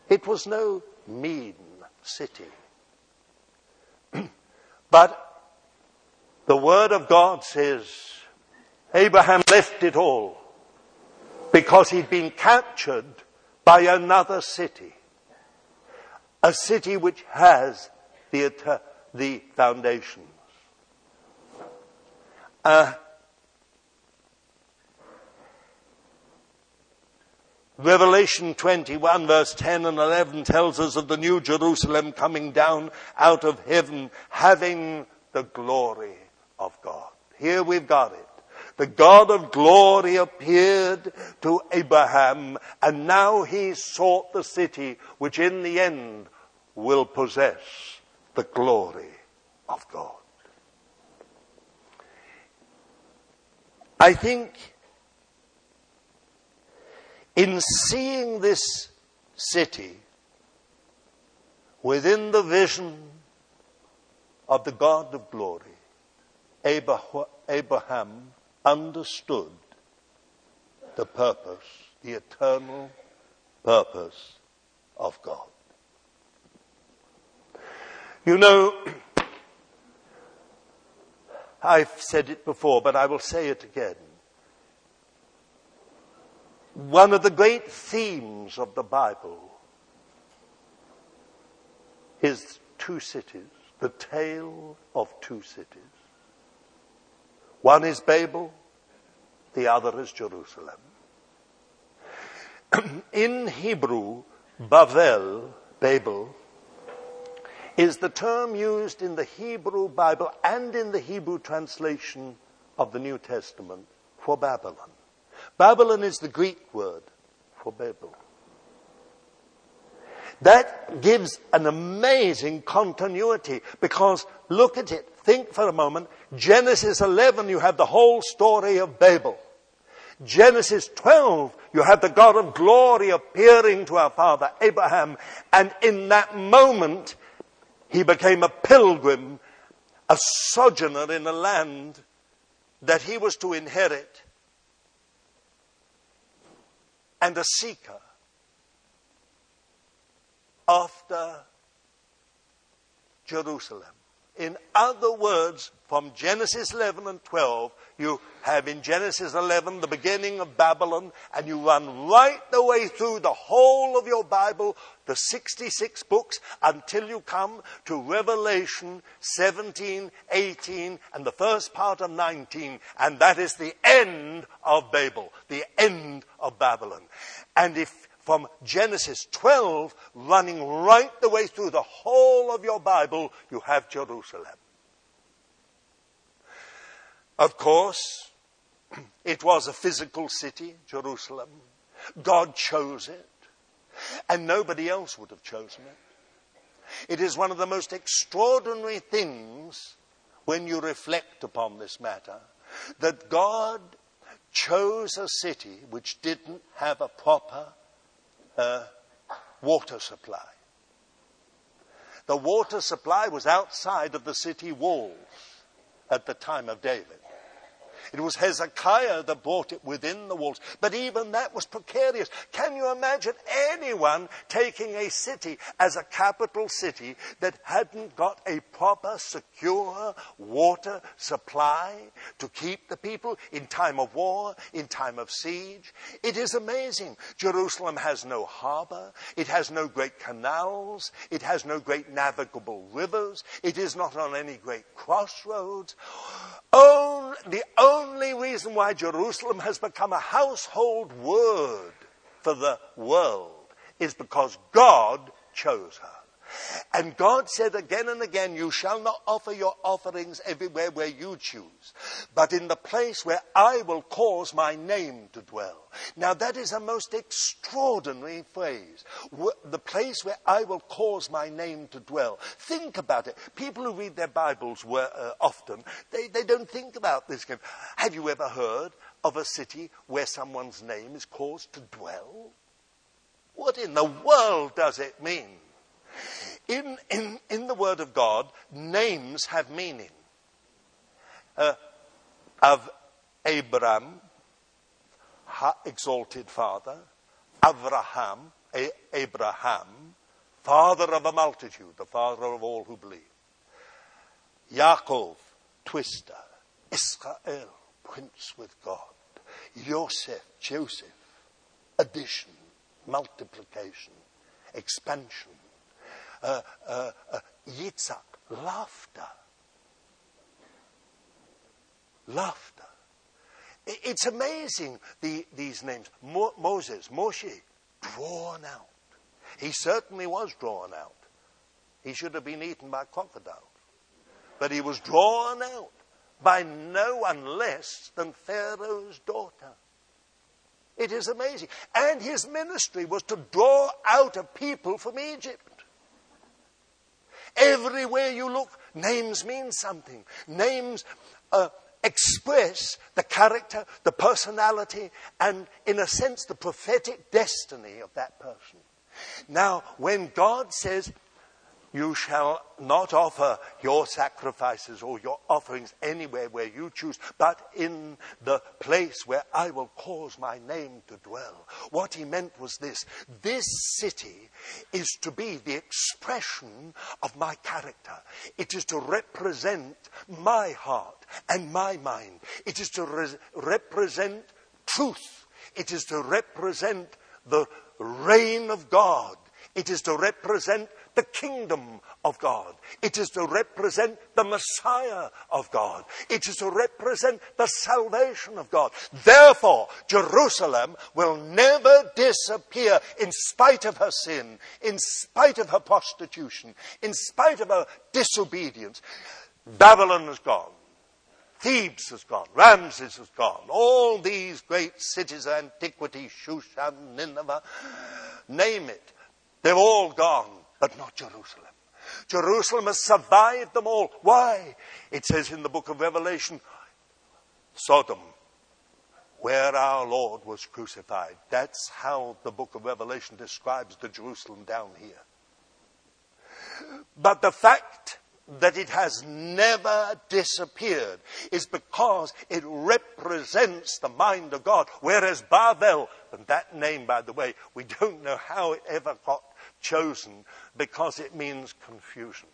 It 0.08 0.26
was 0.26 0.46
no 0.46 0.82
mean 1.06 1.54
city. 2.02 2.44
but 4.90 5.18
the 6.46 6.56
Word 6.56 6.92
of 6.92 7.08
God 7.08 7.44
says 7.44 7.84
Abraham 8.94 9.42
left 9.50 9.82
it 9.82 9.96
all 9.96 10.36
because 11.52 11.90
he'd 11.90 12.10
been 12.10 12.30
captured 12.30 13.04
by 13.64 13.80
another 13.82 14.40
city. 14.40 14.92
A 16.42 16.52
city 16.52 16.96
which 16.96 17.24
has 17.30 17.90
the 18.30 18.80
the 19.14 19.42
foundations. 19.54 20.26
Uh, 22.64 22.92
Revelation 27.82 28.54
21 28.54 29.26
verse 29.26 29.54
10 29.54 29.86
and 29.86 29.98
11 29.98 30.44
tells 30.44 30.78
us 30.78 30.96
of 30.96 31.08
the 31.08 31.16
new 31.16 31.40
Jerusalem 31.40 32.12
coming 32.12 32.52
down 32.52 32.90
out 33.18 33.44
of 33.44 33.58
heaven 33.66 34.10
having 34.30 35.06
the 35.32 35.42
glory 35.42 36.16
of 36.58 36.80
God. 36.82 37.10
Here 37.38 37.62
we've 37.62 37.86
got 37.86 38.12
it. 38.12 38.28
The 38.76 38.86
God 38.86 39.30
of 39.30 39.50
glory 39.50 40.16
appeared 40.16 41.12
to 41.42 41.60
Abraham 41.72 42.58
and 42.80 43.06
now 43.06 43.42
he 43.42 43.74
sought 43.74 44.32
the 44.32 44.44
city 44.44 44.98
which 45.18 45.38
in 45.38 45.62
the 45.62 45.80
end 45.80 46.26
will 46.74 47.04
possess 47.04 48.00
the 48.34 48.44
glory 48.44 49.10
of 49.68 49.84
God. 49.90 50.14
I 53.98 54.14
think 54.14 54.71
in 57.34 57.60
seeing 57.60 58.40
this 58.40 58.88
city 59.36 59.98
within 61.82 62.30
the 62.30 62.42
vision 62.42 62.96
of 64.48 64.64
the 64.64 64.72
God 64.72 65.14
of 65.14 65.30
glory, 65.30 65.64
Abraham 66.64 68.32
understood 68.64 69.50
the 70.96 71.06
purpose, 71.06 71.64
the 72.02 72.12
eternal 72.12 72.90
purpose 73.64 74.34
of 74.96 75.20
God. 75.22 75.46
You 78.24 78.38
know, 78.38 78.74
I've 81.62 81.92
said 81.96 82.28
it 82.28 82.44
before, 82.44 82.82
but 82.82 82.94
I 82.94 83.06
will 83.06 83.18
say 83.18 83.48
it 83.48 83.64
again. 83.64 83.96
One 86.74 87.12
of 87.12 87.22
the 87.22 87.30
great 87.30 87.70
themes 87.70 88.58
of 88.58 88.74
the 88.74 88.82
Bible 88.82 89.50
is 92.22 92.60
two 92.78 92.98
cities, 92.98 93.50
the 93.80 93.90
tale 93.90 94.76
of 94.94 95.12
two 95.20 95.42
cities. 95.42 95.82
One 97.60 97.84
is 97.84 98.00
Babel, 98.00 98.52
the 99.54 99.66
other 99.68 100.00
is 100.00 100.12
Jerusalem. 100.12 100.80
In 103.12 103.48
Hebrew, 103.48 104.22
Bavel, 104.58 105.52
Babel, 105.78 106.34
is 107.76 107.98
the 107.98 108.08
term 108.08 108.54
used 108.54 109.02
in 109.02 109.16
the 109.16 109.24
Hebrew 109.24 109.88
Bible 109.88 110.30
and 110.44 110.74
in 110.74 110.92
the 110.92 111.00
Hebrew 111.00 111.38
translation 111.38 112.36
of 112.78 112.92
the 112.92 112.98
New 112.98 113.18
Testament 113.18 113.86
for 114.18 114.36
Babylon. 114.36 114.90
Babylon 115.58 116.02
is 116.02 116.18
the 116.18 116.28
Greek 116.28 116.72
word 116.74 117.02
for 117.62 117.72
Babel. 117.72 118.14
That 120.40 121.00
gives 121.00 121.38
an 121.52 121.66
amazing 121.66 122.62
continuity 122.62 123.60
because 123.80 124.26
look 124.48 124.76
at 124.76 124.90
it. 124.90 125.08
Think 125.22 125.52
for 125.52 125.68
a 125.68 125.72
moment. 125.72 126.08
Genesis 126.36 127.00
11, 127.00 127.48
you 127.48 127.60
have 127.60 127.76
the 127.76 127.86
whole 127.86 128.22
story 128.22 128.78
of 128.78 128.98
Babel. 128.98 129.38
Genesis 130.24 130.88
12, 130.94 131.56
you 131.72 131.82
have 131.82 132.00
the 132.00 132.08
God 132.08 132.36
of 132.36 132.54
glory 132.54 133.10
appearing 133.10 133.84
to 133.86 133.96
our 133.96 134.10
father 134.10 134.50
Abraham. 134.60 135.16
And 135.52 135.72
in 135.82 136.08
that 136.08 136.36
moment, 136.36 137.16
he 137.88 138.02
became 138.02 138.42
a 138.42 138.48
pilgrim, 138.48 139.38
a 140.08 140.16
sojourner 140.18 141.12
in 141.12 141.26
a 141.26 141.32
land 141.32 142.00
that 142.82 143.02
he 143.02 143.16
was 143.18 143.36
to 143.36 143.52
inherit, 143.52 144.22
and 147.22 147.38
a 147.38 147.44
seeker 147.44 148.00
after 150.68 151.36
Jerusalem, 153.24 153.94
In 154.36 154.56
other 154.74 155.12
words, 155.12 155.70
from 155.88 156.10
Genesis 156.14 156.72
11 156.72 157.06
and 157.06 157.22
12, 157.22 157.72
you 158.02 158.20
have 158.42 158.68
in 158.68 158.82
Genesis 158.82 159.34
11 159.34 159.80
the 159.80 159.86
beginning 159.86 160.40
of 160.40 160.56
Babylon, 160.56 161.12
and 161.34 161.46
you 161.46 161.58
run 161.58 162.08
right 162.08 162.40
the 162.50 162.62
way 162.62 162.88
through 162.88 163.20
the 163.20 163.32
whole 163.32 163.96
of 163.96 164.06
your 164.06 164.24
Bible, 164.24 164.76
the 165.06 165.16
66 165.16 166.02
books, 166.02 166.40
until 166.62 167.08
you 167.08 167.20
come 167.20 167.62
to 167.86 168.02
Revelation 168.02 169.02
17, 169.20 170.10
18, 170.30 170.98
and 171.14 171.24
the 171.24 171.32
first 171.32 171.72
part 171.72 172.00
of 172.00 172.10
19, 172.10 172.80
and 172.98 173.18
that 173.20 173.38
is 173.38 173.54
the 173.54 173.74
end 173.84 174.44
of 174.64 174.90
Babel, 174.92 175.32
the 175.48 175.64
end 175.78 176.24
of 176.40 176.58
Babylon. 176.58 177.02
And 177.56 177.78
if 177.78 178.08
from 178.18 178.46
Genesis 178.64 179.26
12 179.30 179.94
running 180.14 180.64
right 180.64 181.12
the 181.20 181.28
way 181.28 181.46
through 181.46 181.70
the 181.70 181.82
whole 181.82 182.54
of 182.54 182.64
your 182.64 182.80
Bible, 182.80 183.32
you 183.50 183.60
have 183.66 183.88
Jerusalem. 183.88 184.61
Of 187.38 187.56
course, 187.56 188.30
it 189.24 189.42
was 189.42 189.66
a 189.66 189.72
physical 189.72 190.28
city, 190.28 190.74
Jerusalem. 190.86 191.48
God 192.22 192.54
chose 192.54 193.08
it, 193.08 193.28
and 194.28 194.46
nobody 194.46 194.88
else 194.88 195.18
would 195.18 195.30
have 195.30 195.42
chosen 195.42 195.84
it. 195.84 197.12
It 197.12 197.20
is 197.20 197.36
one 197.36 197.50
of 197.50 197.58
the 197.58 197.66
most 197.66 197.92
extraordinary 197.92 198.98
things 198.98 199.96
when 200.44 200.66
you 200.66 200.80
reflect 200.80 201.44
upon 201.44 201.78
this 201.78 202.00
matter 202.00 202.40
that 203.00 203.30
God 203.30 203.80
chose 204.52 205.16
a 205.16 205.28
city 205.28 205.78
which 205.90 206.20
didn't 206.20 206.62
have 206.76 207.00
a 207.00 207.08
proper 207.08 207.66
uh, 208.58 208.84
water 209.62 209.98
supply. 209.98 210.44
The 212.26 212.36
water 212.36 212.80
supply 212.80 213.28
was 213.28 213.46
outside 213.46 214.14
of 214.14 214.24
the 214.24 214.34
city 214.34 214.72
walls 214.72 215.16
at 216.10 216.26
the 216.26 216.34
time 216.34 216.68
of 216.68 216.82
David. 216.82 217.06
It 218.12 218.20
was 218.20 218.36
Hezekiah 218.36 219.22
that 219.22 219.42
brought 219.42 219.72
it 219.72 219.84
within 219.84 220.28
the 220.28 220.36
walls. 220.36 220.60
But 220.80 220.94
even 220.94 221.32
that 221.32 221.54
was 221.54 221.64
precarious. 221.64 222.28
Can 222.52 222.76
you 222.76 222.92
imagine 222.92 223.32
anyone 223.70 224.28
taking 224.48 224.94
a 224.94 225.10
city 225.10 225.58
as 225.80 225.96
a 225.96 226.04
capital 226.04 226.68
city 226.68 227.16
that 227.40 227.58
hadn't 227.64 228.14
got 228.16 228.40
a 228.46 228.60
proper, 228.72 229.14
secure 229.16 230.14
water 230.38 231.00
supply 231.16 231.94
to 232.38 232.48
keep 232.48 232.88
the 232.88 232.96
people 232.96 233.38
in 233.50 233.66
time 233.66 233.98
of 233.98 234.14
war, 234.14 234.54
in 234.72 234.88
time 234.88 235.18
of 235.18 235.30
siege? 235.30 235.94
It 236.22 236.36
is 236.36 236.54
amazing. 236.54 237.16
Jerusalem 237.36 237.96
has 237.96 238.24
no 238.24 238.44
harbor. 238.44 239.12
It 239.36 239.48
has 239.48 239.70
no 239.70 239.88
great 239.88 240.18
canals. 240.18 241.12
It 241.30 241.42
has 241.42 241.64
no 241.64 241.80
great 241.80 242.10
navigable 242.10 242.88
rivers. 242.92 243.42
It 243.62 243.78
is 243.78 243.96
not 243.96 244.16
on 244.16 244.36
any 244.36 244.58
great 244.58 244.94
crossroads. 244.94 245.96
The 246.72 247.64
only 247.76 248.01
reason 248.52 248.74
why 248.74 248.94
Jerusalem 248.94 249.58
has 249.60 249.78
become 249.78 250.12
a 250.12 250.18
household 250.18 251.12
word 251.20 251.92
for 252.42 252.54
the 252.54 252.78
world 252.96 253.50
is 253.98 254.14
because 254.14 254.58
God 254.72 255.30
chose 255.54 255.98
her. 255.98 256.21
And 256.94 257.16
God 257.16 257.48
said 257.48 257.74
again 257.74 258.08
and 258.08 258.22
again, 258.22 258.54
You 258.54 258.70
shall 258.70 259.00
not 259.00 259.20
offer 259.26 259.52
your 259.52 259.74
offerings 259.84 260.40
everywhere 260.44 260.90
where 260.90 261.06
you 261.06 261.36
choose, 261.38 261.92
but 262.34 262.52
in 262.52 262.68
the 262.68 262.76
place 262.76 263.24
where 263.24 263.40
I 263.54 263.82
will 263.82 264.02
cause 264.02 264.54
my 264.54 264.74
name 264.74 265.28
to 265.32 265.42
dwell. 265.42 265.88
Now, 266.16 266.34
that 266.34 266.56
is 266.56 266.72
a 266.72 266.80
most 266.80 267.14
extraordinary 267.14 268.44
phrase. 268.52 269.04
The 269.64 269.78
place 269.78 270.24
where 270.24 270.38
I 270.46 270.64
will 270.64 270.80
cause 270.80 271.30
my 271.30 271.48
name 271.48 271.88
to 271.88 272.00
dwell. 272.00 272.38
Think 272.58 272.98
about 272.98 273.26
it. 273.26 273.36
People 273.54 273.84
who 273.84 273.92
read 273.92 274.16
their 274.16 274.28
Bibles 274.28 274.84
were, 274.84 275.08
uh, 275.14 275.32
often, 275.40 275.84
they, 276.10 276.28
they 276.28 276.44
don't 276.44 276.68
think 276.68 276.96
about 276.96 277.28
this. 277.28 277.46
Have 277.96 278.14
you 278.14 278.28
ever 278.28 278.48
heard 278.48 278.92
of 279.24 279.36
a 279.36 279.44
city 279.44 279.90
where 280.06 280.26
someone's 280.26 280.82
name 280.82 281.14
is 281.14 281.24
caused 281.24 281.72
to 281.74 281.80
dwell? 281.80 282.50
What 283.54 283.78
in 283.78 283.94
the 283.94 284.04
world 284.04 284.74
does 284.74 284.98
it 284.98 285.22
mean? 285.22 285.58
In, 286.68 286.96
in, 287.10 287.38
in 287.50 287.66
the 287.66 287.74
Word 287.74 288.00
of 288.00 288.14
God, 288.14 288.48
names 288.72 289.46
have 289.46 289.70
meaning. 289.70 290.10
Uh, 291.56 291.74
of 292.62 292.88
Abraham, 293.44 294.20
exalted 295.84 296.48
father, 296.48 296.98
Abraham, 297.64 298.52
A- 298.74 298.90
Abraham, 299.12 300.14
father 300.62 301.12
of 301.12 301.26
a 301.26 301.32
multitude, 301.32 301.94
the 301.96 302.06
father 302.06 302.46
of 302.46 302.62
all 302.62 302.84
who 302.84 302.96
believe. 302.96 303.20
Yaakov, 304.72 305.36
twister. 305.84 306.34
Israel, 306.90 307.72
prince 308.04 308.52
with 308.56 308.74
God. 308.84 308.98
Joseph, 309.84 310.44
Joseph, 310.60 311.08
addition, 311.98 312.52
multiplication, 313.06 314.12
expansion 314.74 315.52
uh, 316.42 317.10
Yitzhak, 317.68 318.16
laughter. 318.50 319.26
Laughter. 322.28 322.84
It's 323.86 324.26
amazing, 324.26 325.00
the, 325.20 325.44
these 325.56 325.82
names. 325.82 326.08
Mo- 326.22 326.54
Moses, 326.58 327.08
Moshe, 327.08 327.60
drawn 328.00 328.64
out. 328.64 328.86
He 329.58 329.72
certainly 329.72 330.26
was 330.26 330.54
drawn 330.58 330.94
out. 330.94 331.14
He 332.04 332.14
should 332.14 332.34
have 332.34 332.44
been 332.44 332.62
eaten 332.62 332.90
by 332.90 333.04
crocodiles. 333.04 333.58
But 334.58 334.70
he 334.70 334.80
was 334.80 335.00
drawn 335.00 335.62
out 335.62 335.90
by 336.42 336.62
no 336.62 337.18
one 337.18 337.44
less 337.44 338.12
than 338.14 338.32
Pharaoh's 338.32 339.18
daughter. 339.20 339.72
It 340.96 341.10
is 341.10 341.28
amazing. 341.28 341.68
And 341.94 342.22
his 342.22 342.46
ministry 342.46 343.04
was 343.04 343.22
to 343.24 343.38
draw 343.50 343.90
out 344.08 344.36
a 344.36 344.44
people 344.44 344.98
from 344.98 345.18
Egypt. 345.18 345.66
Everywhere 347.56 348.30
you 348.30 348.50
look, 348.50 348.70
names 348.94 349.44
mean 349.44 349.72
something. 349.72 350.24
Names 350.46 351.04
uh, 351.52 351.68
express 352.02 352.98
the 353.14 353.22
character, 353.22 353.84
the 354.04 354.12
personality, 354.12 355.10
and 355.40 355.66
in 355.86 355.98
a 355.98 356.06
sense, 356.06 356.44
the 356.44 356.54
prophetic 356.54 357.30
destiny 357.30 358.00
of 358.00 358.12
that 358.14 358.38
person. 358.40 358.80
Now, 359.48 359.82
when 359.98 360.30
God 360.34 360.72
says, 360.72 361.12
you 361.92 362.14
shall 362.14 362.62
not 362.80 363.12
offer 363.12 363.58
your 363.82 364.06
sacrifices 364.06 365.02
or 365.02 365.20
your 365.20 365.38
offerings 365.48 365.94
anywhere 366.02 366.48
where 366.48 366.66
you 366.66 366.90
choose, 366.94 367.18
but 367.38 367.68
in 367.76 368.16
the 368.44 368.60
place 368.80 369.26
where 369.26 369.44
I 369.52 369.70
will 369.70 369.90
cause 369.96 370.38
my 370.38 370.58
name 370.66 371.02
to 371.08 371.16
dwell. 371.18 371.66
What 371.90 372.14
he 372.14 372.24
meant 372.24 372.58
was 372.60 372.76
this 372.78 373.04
this 373.42 373.64
city 373.98 374.50
is 374.92 375.18
to 375.22 375.30
be 375.30 375.56
the 375.56 375.74
expression 375.74 376.94
of 377.22 377.36
my 377.36 377.54
character, 377.56 378.16
it 378.58 378.74
is 378.74 378.84
to 378.86 378.98
represent 378.98 379.96
my 380.28 380.70
heart 380.70 381.26
and 381.48 381.72
my 381.72 381.96
mind, 381.98 382.40
it 382.66 382.80
is 382.80 382.90
to 382.90 383.04
re- 383.04 383.28
represent 383.54 384.44
truth, 384.86 385.46
it 385.76 385.92
is 385.92 386.04
to 386.04 386.22
represent 386.22 387.16
the 387.46 387.66
reign 387.98 388.70
of 388.70 388.90
God. 388.90 389.36
It 389.74 389.88
is 389.88 390.02
to 390.02 390.16
represent 390.16 390.90
the 391.14 391.22
kingdom 391.22 392.00
of 392.24 392.38
God. 392.38 392.74
It 393.02 393.18
is 393.18 393.28
to 393.30 393.46
represent 393.46 394.18
the 394.34 394.44
Messiah 394.44 395.28
of 395.50 395.70
God. 395.70 396.04
It 396.30 396.46
is 396.48 396.56
to 396.56 396.70
represent 396.70 397.40
the 397.56 397.66
salvation 397.66 398.58
of 398.58 398.70
God. 398.70 398.92
Therefore, 399.24 399.88
Jerusalem 400.08 400.96
will 401.14 401.36
never 401.36 402.10
disappear 402.14 403.00
in 403.20 403.30
spite 403.32 403.84
of 403.84 403.98
her 403.98 404.10
sin, 404.10 404.58
in 404.80 404.98
spite 404.98 405.58
of 405.58 405.70
her 405.70 405.80
prostitution, 405.80 406.74
in 407.02 407.12
spite 407.14 407.60
of 407.60 407.68
her 407.68 407.86
disobedience. 408.12 409.02
Babylon 409.78 410.28
is 410.28 410.38
gone. 410.38 410.70
Thebes 411.60 412.10
has 412.10 412.24
gone. 412.24 412.48
Ramses 412.54 413.16
has 413.18 413.28
gone. 413.36 413.62
All 413.68 414.18
these 414.18 414.62
great 414.62 415.00
cities 415.00 415.46
of 415.46 415.52
antiquity, 415.52 416.28
Shushan, 416.28 417.14
Nineveh, 417.14 417.62
name 418.48 418.88
it. 418.88 419.12
They've 419.62 419.76
all 419.76 420.10
gone 420.10 420.61
but 420.82 420.98
not 420.98 421.14
Jerusalem. 421.14 421.70
Jerusalem 422.26 422.86
has 422.86 423.04
survived 423.04 423.72
them 423.72 423.86
all. 423.86 424.10
Why? 424.22 424.74
It 425.12 425.24
says 425.24 425.52
in 425.52 425.62
the 425.62 425.68
book 425.68 425.88
of 425.88 426.00
Revelation, 426.00 426.60
Sodom, 427.72 428.18
where 429.38 429.76
our 429.76 430.04
Lord 430.04 430.44
was 430.44 430.66
crucified. 430.66 431.36
That's 431.50 431.88
how 431.88 432.36
the 432.42 432.50
book 432.50 432.74
of 432.74 432.84
Revelation 432.84 433.36
describes 433.36 433.94
the 433.94 434.08
Jerusalem 434.08 434.64
down 434.64 434.90
here. 434.98 435.22
But 437.16 437.42
the 437.42 437.52
fact 437.52 438.18
that 438.58 438.76
it 438.76 438.88
has 438.88 439.22
never 439.24 440.20
disappeared 440.28 441.20
is 441.52 441.64
because 441.64 442.32
it 442.50 442.64
represents 442.66 443.98
the 443.98 444.08
mind 444.08 444.52
of 444.52 444.64
God. 444.64 444.88
Whereas 445.00 445.42
Babel, 445.42 446.08
and 446.32 446.44
that 446.48 446.74
name, 446.74 447.06
by 447.06 447.22
the 447.22 447.32
way, 447.32 447.54
we 447.72 447.84
don't 448.00 448.24
know 448.24 448.36
how 448.36 448.72
it 448.72 448.82
ever 448.88 449.16
got 449.24 449.42
chosen 449.82 450.44
because 450.76 451.18
it 451.18 451.34
means 451.34 451.74
confusion 451.84 452.48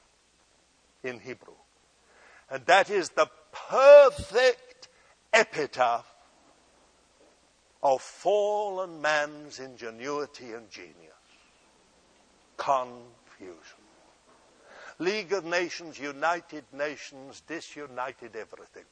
in 1.04 1.20
Hebrew. 1.20 1.54
And 2.50 2.64
that 2.66 2.90
is 2.90 3.10
the 3.10 3.28
perfect 3.52 4.88
epitaph 5.32 6.06
of 7.82 8.00
fallen 8.02 9.00
man's 9.00 9.60
ingenuity 9.60 10.52
and 10.52 10.68
genius. 10.70 10.94
Confusion. 12.56 13.77
League 15.00 15.32
of 15.32 15.44
Nations, 15.44 15.98
United 15.98 16.64
Nations, 16.72 17.42
disunited 17.46 18.34
everything. 18.34 18.82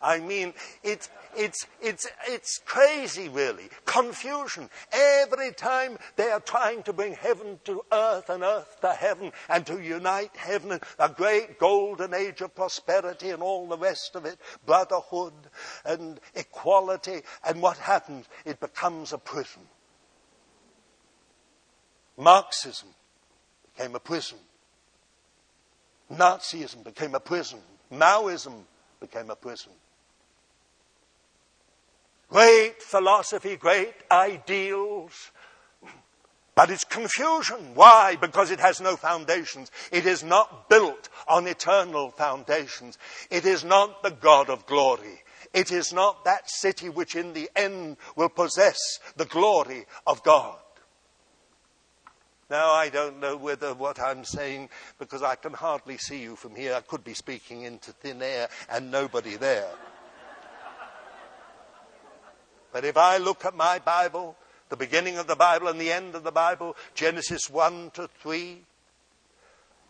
I 0.00 0.20
mean, 0.20 0.54
it's, 0.84 1.10
it's, 1.36 1.66
it's, 1.82 2.06
it's 2.28 2.60
crazy 2.64 3.28
really. 3.28 3.68
Confusion. 3.84 4.70
Every 4.92 5.52
time 5.52 5.98
they 6.14 6.30
are 6.30 6.40
trying 6.40 6.84
to 6.84 6.92
bring 6.92 7.14
heaven 7.14 7.58
to 7.64 7.82
earth 7.90 8.30
and 8.30 8.44
earth 8.44 8.78
to 8.82 8.92
heaven 8.92 9.32
and 9.48 9.66
to 9.66 9.80
unite 9.82 10.36
heaven 10.36 10.80
a 11.00 11.08
great 11.08 11.58
golden 11.58 12.14
age 12.14 12.40
of 12.42 12.54
prosperity 12.54 13.30
and 13.30 13.42
all 13.42 13.66
the 13.66 13.78
rest 13.78 14.14
of 14.14 14.24
it, 14.24 14.38
brotherhood 14.66 15.32
and 15.84 16.20
equality, 16.34 17.22
and 17.44 17.60
what 17.60 17.76
happens? 17.76 18.26
It 18.44 18.60
becomes 18.60 19.12
a 19.12 19.18
prison. 19.18 19.62
Marxism 22.16 22.90
became 23.74 23.96
a 23.96 24.00
prison. 24.00 24.38
Nazism 26.12 26.84
became 26.84 27.14
a 27.14 27.20
prison. 27.20 27.60
Maoism 27.92 28.64
became 29.00 29.30
a 29.30 29.36
prison. 29.36 29.72
Great 32.28 32.80
philosophy, 32.80 33.56
great 33.56 33.94
ideals, 34.10 35.30
but 36.54 36.70
it's 36.70 36.84
confusion. 36.84 37.74
Why? 37.74 38.16
Because 38.20 38.50
it 38.50 38.60
has 38.60 38.80
no 38.80 38.96
foundations. 38.96 39.70
It 39.90 40.06
is 40.06 40.22
not 40.22 40.68
built 40.68 41.08
on 41.26 41.46
eternal 41.46 42.10
foundations. 42.10 42.98
It 43.30 43.46
is 43.46 43.64
not 43.64 44.02
the 44.02 44.10
God 44.10 44.50
of 44.50 44.66
glory. 44.66 45.22
It 45.52 45.72
is 45.72 45.92
not 45.92 46.24
that 46.24 46.50
city 46.50 46.88
which 46.88 47.16
in 47.16 47.32
the 47.32 47.50
end 47.56 47.96
will 48.14 48.28
possess 48.28 48.78
the 49.16 49.24
glory 49.24 49.86
of 50.06 50.22
God. 50.22 50.58
Now, 52.50 52.72
I 52.72 52.88
don't 52.88 53.20
know 53.20 53.36
whether 53.36 53.74
what 53.74 54.00
I'm 54.00 54.24
saying, 54.24 54.70
because 54.98 55.22
I 55.22 55.36
can 55.36 55.52
hardly 55.52 55.98
see 55.98 56.20
you 56.20 56.34
from 56.34 56.56
here, 56.56 56.74
I 56.74 56.80
could 56.80 57.04
be 57.04 57.14
speaking 57.14 57.62
into 57.62 57.92
thin 57.92 58.20
air 58.20 58.48
and 58.68 58.90
nobody 58.90 59.36
there. 59.36 59.70
But 62.72 62.84
if 62.84 62.96
I 62.96 63.18
look 63.18 63.44
at 63.44 63.54
my 63.54 63.78
Bible, 63.78 64.36
the 64.68 64.76
beginning 64.76 65.16
of 65.16 65.28
the 65.28 65.36
Bible 65.36 65.68
and 65.68 65.80
the 65.80 65.92
end 65.92 66.16
of 66.16 66.24
the 66.24 66.32
Bible, 66.32 66.76
Genesis 66.94 67.48
1 67.48 67.92
to 67.94 68.08
3, 68.20 68.62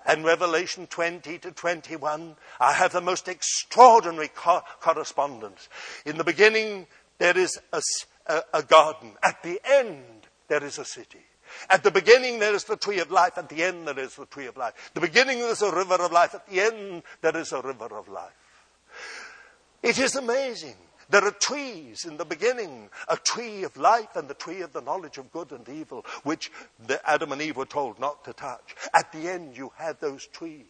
and 0.06 0.24
Revelation 0.24 0.86
20 0.86 1.38
to 1.38 1.52
21, 1.52 2.36
I 2.58 2.72
have 2.74 2.92
the 2.92 3.00
most 3.00 3.28
extraordinary 3.28 4.28
co- 4.28 4.62
correspondence. 4.80 5.68
In 6.04 6.18
the 6.18 6.24
beginning, 6.24 6.86
there 7.18 7.36
is 7.36 7.58
a, 7.72 7.82
a, 8.26 8.42
a 8.54 8.62
garden. 8.62 9.12
At 9.22 9.42
the 9.42 9.60
end, 9.64 10.26
there 10.48 10.64
is 10.64 10.78
a 10.78 10.84
city. 10.84 11.20
At 11.68 11.82
the 11.82 11.90
beginning, 11.90 12.38
there 12.38 12.54
is 12.54 12.64
the 12.64 12.76
tree 12.76 13.00
of 13.00 13.10
life. 13.10 13.36
At 13.36 13.48
the 13.48 13.62
end, 13.62 13.86
there 13.86 13.98
is 13.98 14.16
the 14.16 14.26
tree 14.26 14.46
of 14.46 14.56
life. 14.56 14.90
The 14.94 15.00
beginning, 15.00 15.38
there 15.38 15.50
is 15.50 15.62
a 15.62 15.74
river 15.74 15.96
of 15.96 16.12
life. 16.12 16.34
At 16.34 16.48
the 16.48 16.60
end, 16.60 17.02
there 17.20 17.36
is 17.36 17.52
a 17.52 17.60
river 17.60 17.96
of 17.96 18.08
life. 18.08 18.32
It 19.82 19.98
is 19.98 20.16
amazing. 20.16 20.76
There 21.08 21.24
are 21.24 21.32
trees 21.32 22.04
in 22.04 22.18
the 22.18 22.24
beginning, 22.24 22.88
a 23.08 23.16
tree 23.16 23.64
of 23.64 23.76
life 23.76 24.14
and 24.14 24.28
the 24.28 24.34
tree 24.34 24.60
of 24.60 24.72
the 24.72 24.80
knowledge 24.80 25.18
of 25.18 25.32
good 25.32 25.50
and 25.50 25.68
evil, 25.68 26.06
which 26.22 26.52
Adam 27.04 27.32
and 27.32 27.42
Eve 27.42 27.56
were 27.56 27.66
told 27.66 27.98
not 27.98 28.24
to 28.24 28.32
touch. 28.32 28.76
At 28.94 29.10
the 29.10 29.28
end, 29.28 29.56
you 29.56 29.72
had 29.76 30.00
those 30.00 30.26
trees 30.26 30.66